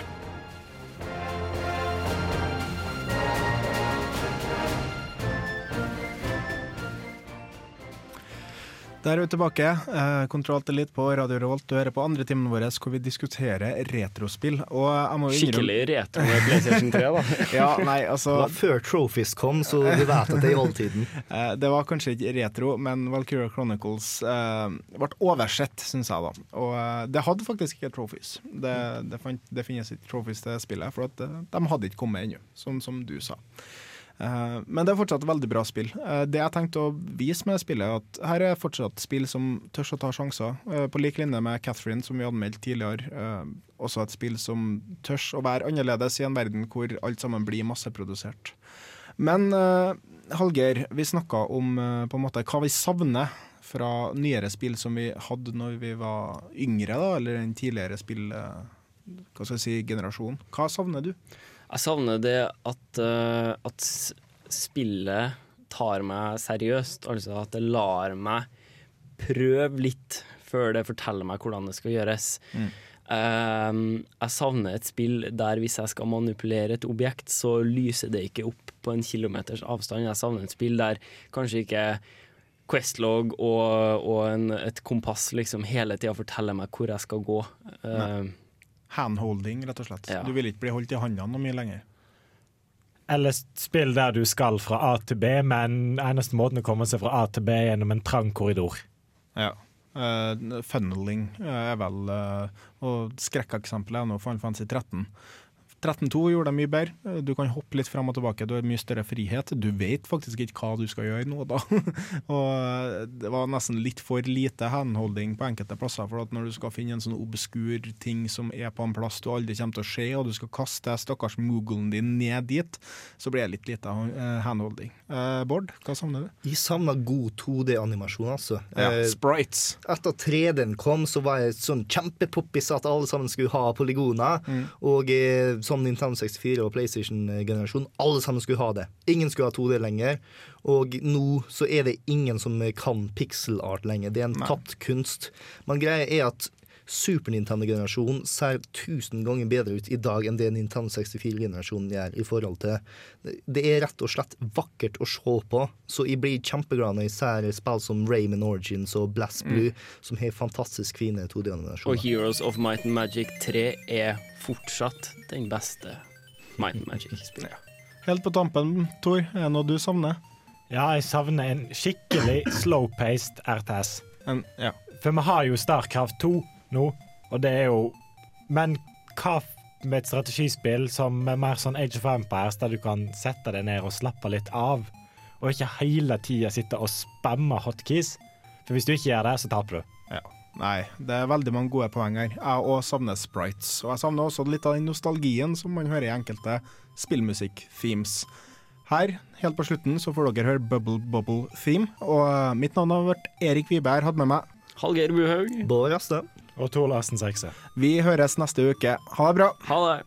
Der 9.00 9.16
er 9.16 9.22
vi 9.24 9.28
tilbake. 9.32 9.64
Eh, 9.96 10.26
Kontroll 10.28 10.60
til 10.68 10.76
litt 10.76 10.90
på 10.92 11.06
Radio 11.16 11.38
Revolt. 11.40 11.64
Du 11.70 11.72
hører 11.72 11.88
på 11.94 12.02
andre 12.04 12.24
timen 12.28 12.50
vår 12.52 12.66
hvor 12.76 12.92
vi 12.92 12.98
diskuterer 13.00 13.78
retrospill. 13.88 14.58
Og 14.68 14.88
jeg 14.92 15.20
må 15.22 15.30
innrømme- 15.30 15.38
Skikkelig 15.40 15.76
retro 15.88 16.24
med 16.28 16.42
PlayStation 16.44 16.90
3, 16.92 17.00
da. 17.14 17.22
ja, 17.56 17.68
nei, 17.88 17.96
altså 18.04 18.34
Det 18.34 18.42
var 18.42 18.52
før 18.58 18.82
Trophies 18.84 19.32
kom, 19.40 19.62
så 19.64 19.80
du 19.80 19.88
vet 20.04 20.12
at 20.12 20.28
det 20.34 20.50
er 20.50 20.52
i 20.52 20.60
oldtiden. 20.60 21.06
Eh, 21.30 21.54
Det 21.56 21.70
var 21.72 21.88
kanskje 21.88 22.12
ikke 22.12 22.34
retro, 22.42 22.74
men 22.76 23.06
Valkyria 23.12 23.48
Chronicles 23.54 24.10
eh, 24.22 24.68
ble 25.00 25.08
oversett, 25.24 25.80
syns 25.80 26.10
jeg. 26.12 26.20
da. 26.28 26.46
Og 26.60 26.74
eh, 26.76 27.06
det 27.16 27.24
hadde 27.24 27.46
faktisk 27.48 27.80
ikke 27.80 27.94
trophies. 27.96 28.34
Det, 28.44 28.76
det, 29.08 29.20
fant, 29.24 29.40
det 29.48 29.64
finnes 29.64 29.88
ikke 29.96 30.10
trophies 30.12 30.44
til 30.44 30.60
spillet, 30.60 30.92
for 30.92 31.08
at, 31.08 31.24
eh, 31.24 31.38
de 31.56 31.64
hadde 31.72 31.88
ikke 31.88 32.02
kommet 32.04 32.28
ennå, 32.28 32.42
som, 32.52 32.82
som 32.84 33.00
du 33.08 33.16
sa. 33.24 33.40
Eh, 34.20 34.56
men 34.66 34.84
det 34.84 34.92
er 34.92 34.98
fortsatt 34.98 35.24
veldig 35.28 35.48
bra 35.50 35.62
spill. 35.66 35.88
Eh, 35.96 36.24
det 36.28 36.42
jeg 36.42 36.54
tenkte 36.54 36.84
å 36.84 36.92
vise 36.92 37.46
med 37.48 37.60
spillet, 37.62 37.86
er 37.86 38.00
at 38.02 38.20
her 38.32 38.44
er 38.50 38.60
fortsatt 38.60 39.00
spill 39.00 39.26
som 39.30 39.54
tør 39.76 39.94
å 39.96 40.00
ta 40.04 40.12
sjanser. 40.14 40.58
Eh, 40.68 40.86
på 40.92 41.00
lik 41.00 41.20
linje 41.20 41.40
med 41.44 41.62
Catherine, 41.64 42.04
som 42.04 42.20
vi 42.20 42.28
anmeldte 42.28 42.62
tidligere. 42.68 43.08
også 43.80 44.02
et 44.02 44.12
spill 44.12 44.36
som 44.36 44.82
tør 45.02 45.38
å 45.38 45.40
være 45.40 45.64
annerledes 45.70 46.18
i 46.20 46.24
en 46.26 46.34
verden 46.36 46.66
hvor 46.68 46.92
alt 47.02 47.20
sammen 47.20 47.46
blir 47.48 47.64
masseprodusert. 47.64 48.52
Men 49.16 49.48
Halger, 50.36 50.84
vi 50.90 51.04
snakka 51.04 51.48
om 51.48 51.76
på 52.10 52.16
en 52.18 52.22
måte 52.22 52.44
hva 52.44 52.60
vi 52.60 52.68
savner 52.68 53.32
fra 53.64 54.12
nyere 54.12 54.50
spill 54.50 54.76
som 54.76 54.94
vi 54.94 55.08
hadde 55.16 55.56
når 55.56 55.78
vi 55.80 55.94
var 55.96 56.44
yngre, 56.52 56.92
da, 56.92 57.16
eller 57.16 57.40
den 57.40 57.54
tidligere 57.54 57.96
spill... 57.96 58.28
hva 58.28 59.46
skal 59.46 59.56
jeg 59.56 59.64
si, 59.64 59.78
generasjon. 59.88 60.36
Hva 60.52 60.68
savner 60.68 61.08
du? 61.08 61.14
Jeg 61.70 61.82
savner 61.84 62.18
det 62.22 62.38
at, 62.66 62.98
eh, 62.98 63.52
at 63.54 63.88
spillet 64.50 65.38
tar 65.70 66.02
meg 66.06 66.40
seriøst. 66.42 67.06
Altså 67.10 67.40
at 67.44 67.54
det 67.54 67.62
lar 67.62 68.16
meg 68.18 68.48
prøve 69.20 69.78
litt 69.78 70.22
før 70.50 70.74
det 70.74 70.86
forteller 70.88 71.28
meg 71.28 71.42
hvordan 71.42 71.68
det 71.70 71.76
skal 71.78 71.94
gjøres. 71.94 72.32
Eh, 73.10 73.76
jeg 73.76 74.34
savner 74.34 74.78
et 74.78 74.88
spill 74.88 75.28
der 75.30 75.62
hvis 75.62 75.78
jeg 75.82 75.94
skal 75.94 76.10
manipulere 76.10 76.78
et 76.78 76.88
objekt, 76.88 77.30
så 77.30 77.60
lyser 77.66 78.10
det 78.10 78.26
ikke 78.30 78.48
opp 78.50 78.74
på 78.82 78.96
en 78.96 79.06
kilometers 79.06 79.62
avstand. 79.62 80.08
Jeg 80.08 80.18
savner 80.18 80.46
et 80.46 80.56
spill 80.56 80.80
der 80.80 81.00
kanskje 81.34 81.64
ikke 81.66 81.86
Questlog 82.70 83.32
og, 83.42 84.04
og 84.06 84.20
en, 84.28 84.52
et 84.54 84.78
kompass 84.86 85.32
liksom 85.34 85.64
hele 85.66 85.96
tida 85.98 86.12
forteller 86.14 86.54
meg 86.54 86.70
hvor 86.70 86.92
jeg 86.92 87.02
skal 87.02 87.24
gå. 87.26 87.40
Eh, 87.82 88.30
Handholding, 88.96 89.62
rett 89.68 89.80
og 89.82 89.90
slett. 89.90 90.10
Du 90.26 90.32
vil 90.34 90.50
ikke 90.50 90.66
bli 90.66 90.74
holdt 90.74 90.92
i 90.94 91.00
hånda 91.00 91.28
noe 91.30 91.42
mye 91.42 91.56
lenger. 91.56 91.82
Eller 93.10 93.34
spill 93.34 93.94
der 93.96 94.14
du 94.14 94.22
skal 94.28 94.60
fra 94.62 94.78
A 94.92 94.92
til 95.02 95.18
B, 95.18 95.32
men 95.42 95.98
eneste 95.98 96.38
måten 96.38 96.60
å 96.60 96.66
komme 96.66 96.86
seg 96.86 97.02
fra 97.02 97.22
A 97.22 97.26
til 97.30 97.42
B 97.46 97.56
gjennom 97.56 97.90
en 97.94 98.02
trang 98.06 98.30
korridor. 98.36 98.78
Ja. 99.38 99.52
Uh, 99.90 100.60
funneling 100.62 101.24
er 101.42 101.72
vel 101.74 102.10
uh, 102.14 102.66
Og 102.86 103.16
skrekkeksempelet 103.18 104.04
er 104.04 104.06
nå 104.06 104.20
Final 104.22 104.38
Fantasy 104.38 104.68
13. 104.68 105.02
13.2 105.80 106.20
gjorde 106.34 106.50
det 106.50 106.56
mye 106.58 106.68
bedre. 106.70 106.92
Eh, 107.08 107.20
Du 107.24 107.34
kan 107.34 107.48
hoppe 107.48 107.78
litt 107.80 107.88
fram 107.88 108.08
og 108.10 108.16
tilbake, 108.18 108.46
du 108.46 108.54
har 108.56 108.66
mye 108.66 108.80
større 108.80 109.04
frihet. 109.06 109.52
Du 109.58 109.70
vet 109.72 110.06
faktisk 110.08 110.40
ikke 110.44 110.58
hva 110.60 110.74
du 110.80 110.86
skal 110.90 111.06
gjøre 111.08 111.28
nå, 111.30 111.44
da. 111.48 111.60
og 112.34 112.48
eh, 112.52 113.06
det 113.22 113.30
var 113.32 113.48
nesten 113.50 113.80
litt 113.84 114.00
for 114.04 114.20
lite 114.26 114.68
handholding 114.72 115.36
på 115.40 115.46
enkelte 115.48 115.78
plasser. 115.80 116.08
For 116.10 116.22
at 116.24 116.34
når 116.36 116.50
du 116.50 116.52
skal 116.56 116.72
finne 116.74 116.96
en 116.98 117.04
sånn 117.04 117.16
obskur 117.16 117.88
ting 118.02 118.26
som 118.32 118.52
er 118.56 118.72
på 118.74 118.84
en 118.86 118.94
plass 118.96 119.20
du 119.24 119.30
aldri 119.32 119.56
kommer 119.58 119.78
til 119.78 119.84
å 119.86 119.90
se, 119.94 120.08
og 120.18 120.28
du 120.28 120.34
skal 120.36 120.52
kaste 120.60 120.96
stakkars 121.00 121.38
mooglen 121.40 121.88
din 121.92 122.14
ned 122.20 122.48
dit, 122.50 122.80
så 123.20 123.32
blir 123.32 123.46
det 123.46 123.54
litt 123.56 123.70
lite 123.72 123.88
eh, 124.10 124.40
handholding. 124.44 124.92
Eh, 125.10 125.42
Bård, 125.48 125.72
hva 125.86 125.96
savner 125.98 126.26
du? 126.28 126.48
Jeg 126.50 126.60
savner 126.60 126.98
god 127.06 127.32
2D-animasjon, 127.40 128.30
altså. 128.36 128.60
Ja, 128.76 128.90
Eh, 128.90 129.04
sprites. 129.06 129.76
Etter 129.88 130.12
3D-en 130.18 130.72
kom, 130.80 131.04
så 131.06 131.20
var 131.22 131.38
jeg 131.44 131.54
sånn 131.58 131.84
kjempepoppis 131.90 132.70
at 132.74 132.86
alle 132.90 133.06
sammen 133.06 133.28
skulle 133.30 133.52
ha 133.52 133.70
polygoner. 133.76 134.40
Mm. 134.50 134.64
Og 134.90 135.10
eh, 135.14 135.52
som 135.70 135.84
Nintendo 135.86 136.18
64 136.18 136.64
og 136.64 136.72
PlayStation-generasjonen. 136.74 137.88
alle 138.02 138.22
sammen 138.24 138.42
skulle 138.42 138.60
ha 138.60 138.72
det. 138.76 138.86
Ingen 139.06 139.30
skulle 139.30 139.50
ha 139.50 139.56
2D 139.56 139.78
lenger. 139.80 140.18
Og 140.68 140.96
nå 141.02 141.42
så 141.48 141.68
er 141.70 141.86
det 141.86 142.00
ingen 142.10 142.38
som 142.42 142.58
kan 142.76 143.08
pixel 143.16 143.60
art 143.64 143.86
lenger. 143.88 144.10
Det 144.10 144.24
er 144.24 144.32
en 144.32 144.40
tapt 144.42 144.78
kunst. 144.82 145.30
Men 145.70 145.80
greia 145.82 146.06
er 146.06 146.26
at 146.30 146.50
Super 146.90 147.30
Nintendo-generasjonen 147.30 148.24
ser 148.26 148.58
tusen 148.74 149.22
ganger 149.24 149.46
bedre 149.46 149.76
ut 149.78 149.88
i 149.94 149.98
dag 150.02 150.26
enn 150.26 150.38
det 150.40 150.48
Nintendo 150.50 150.90
64-generasjonen 150.90 151.92
gjør. 151.94 152.16
i 152.18 152.24
forhold 152.26 152.58
til 152.64 152.78
Det 153.46 153.62
er 153.62 153.80
rett 153.84 154.02
og 154.02 154.10
slett 154.10 154.34
vakkert 154.56 154.98
å 154.98 155.06
se 155.06 155.36
på, 155.52 155.60
så 155.86 156.06
jeg 156.08 156.18
blir 156.18 156.42
kjempeglad 156.42 156.98
når 156.98 157.06
jeg 157.06 157.14
ser 157.14 157.48
spill 157.54 157.80
som 157.80 158.02
Rayman 158.10 158.42
Origins 158.42 158.96
og 158.98 159.14
Blast 159.14 159.46
Blue, 159.46 159.70
som 160.02 160.18
har 160.18 160.34
fantastisk 160.34 160.98
fine 160.98 161.28
2D-animasjoner. 161.30 161.86
Og 161.86 162.02
Heroes 162.02 162.42
of 162.42 162.58
Might 162.58 162.84
and 162.84 162.94
Magic 162.98 163.30
3 163.46 163.66
er 163.86 164.18
fortsatt 164.42 165.12
den 165.30 165.46
beste 165.48 165.94
Might 166.58 166.74
and 166.74 166.90
Magic-spillet. 166.90 167.54
Helt 168.08 168.24
på 168.24 168.34
tampen, 168.34 168.88
Tor, 169.04 169.22
er 169.22 169.46
det 169.46 169.54
noe 169.54 169.62
du 169.68 169.78
savner? 169.78 170.18
Ja, 170.70 170.90
jeg 170.98 171.06
savner 171.06 171.54
en 171.54 171.68
skikkelig 171.70 172.42
slow-paced 172.64 173.44
RTS. 173.46 174.00
En, 174.26 174.42
ja. 174.58 174.74
For 175.04 175.14
vi 175.14 175.30
har 175.30 175.46
jo 175.46 175.58
Starcraft 175.58 176.18
2 176.22 176.40
nå, 176.74 176.90
og 177.30 177.42
det 177.42 177.50
er 177.62 177.68
jo 177.70 177.90
Men 178.50 178.74
hva 179.20 179.38
med 179.84 180.00
et 180.00 180.08
strategispill 180.10 180.88
som 180.90 181.22
er 181.30 181.38
mer 181.40 181.60
sånn 181.60 181.78
Age 181.78 182.00
of 182.00 182.08
Empires, 182.10 182.58
der 182.58 182.72
du 182.72 182.80
kan 182.82 183.06
sette 183.16 183.52
deg 183.54 183.64
ned 183.68 183.84
og 183.86 183.94
slappe 183.94 184.28
litt 184.32 184.50
av, 184.56 184.82
og 185.40 185.52
ikke 185.52 185.68
hele 185.78 186.18
tida 186.20 186.50
sitte 186.52 186.76
og 186.76 186.90
spamme 186.90 187.60
hotkeys? 187.62 188.16
For 188.66 188.76
hvis 188.76 188.88
du 188.88 188.92
ikke 188.96 189.12
gjør 189.12 189.30
det, 189.30 189.36
så 189.40 189.50
taper 189.54 189.78
du. 189.78 189.96
Ja. 190.10 190.20
Nei, 190.58 190.82
det 190.98 191.14
er 191.14 191.30
veldig 191.30 191.52
mange 191.54 191.70
gode 191.72 191.88
poeng 191.94 192.18
her. 192.18 192.32
Jeg 192.34 192.68
òg 192.74 192.82
savner 192.84 193.16
sprites. 193.16 193.80
Og 193.84 193.92
jeg 193.94 194.02
savner 194.02 194.26
også 194.26 194.44
litt 194.50 194.66
av 194.66 194.76
den 194.76 194.88
nostalgien 194.90 195.54
som 195.56 195.72
man 195.78 195.88
hører 195.88 196.08
i 196.08 196.12
enkelte 196.12 196.58
spillmusikk-themes. 197.00 198.24
Her, 198.90 199.14
helt 199.38 199.56
på 199.56 199.68
slutten, 199.68 200.00
så 200.02 200.12
får 200.12 200.32
dere 200.34 200.56
høre 200.56 200.64
Bubble 200.72 200.98
Bubble 200.98 201.46
Theme. 201.54 201.86
Og 202.02 202.58
mitt 202.58 202.74
navn 202.76 202.92
har 202.92 203.06
vært 203.12 203.30
Erik 203.46 203.70
Wiberg, 203.70 204.04
hadde 204.08 204.20
med 204.20 204.32
meg. 204.32 204.56
Hallgeir 204.82 205.14
Buhaug. 205.14 205.54
Bård 205.70 205.94
Raste. 205.94 206.24
Og 206.60 206.70
Tor 206.74 206.90
Larsen 206.92 207.18
Sekse. 207.20 207.50
Vi 207.80 207.96
høres 208.04 208.36
neste 208.40 208.70
uke. 208.70 208.96
Ha 209.16 209.28
det 209.32 209.40
bra. 209.40 209.50
Ha 209.70 209.80
det. 209.88 209.98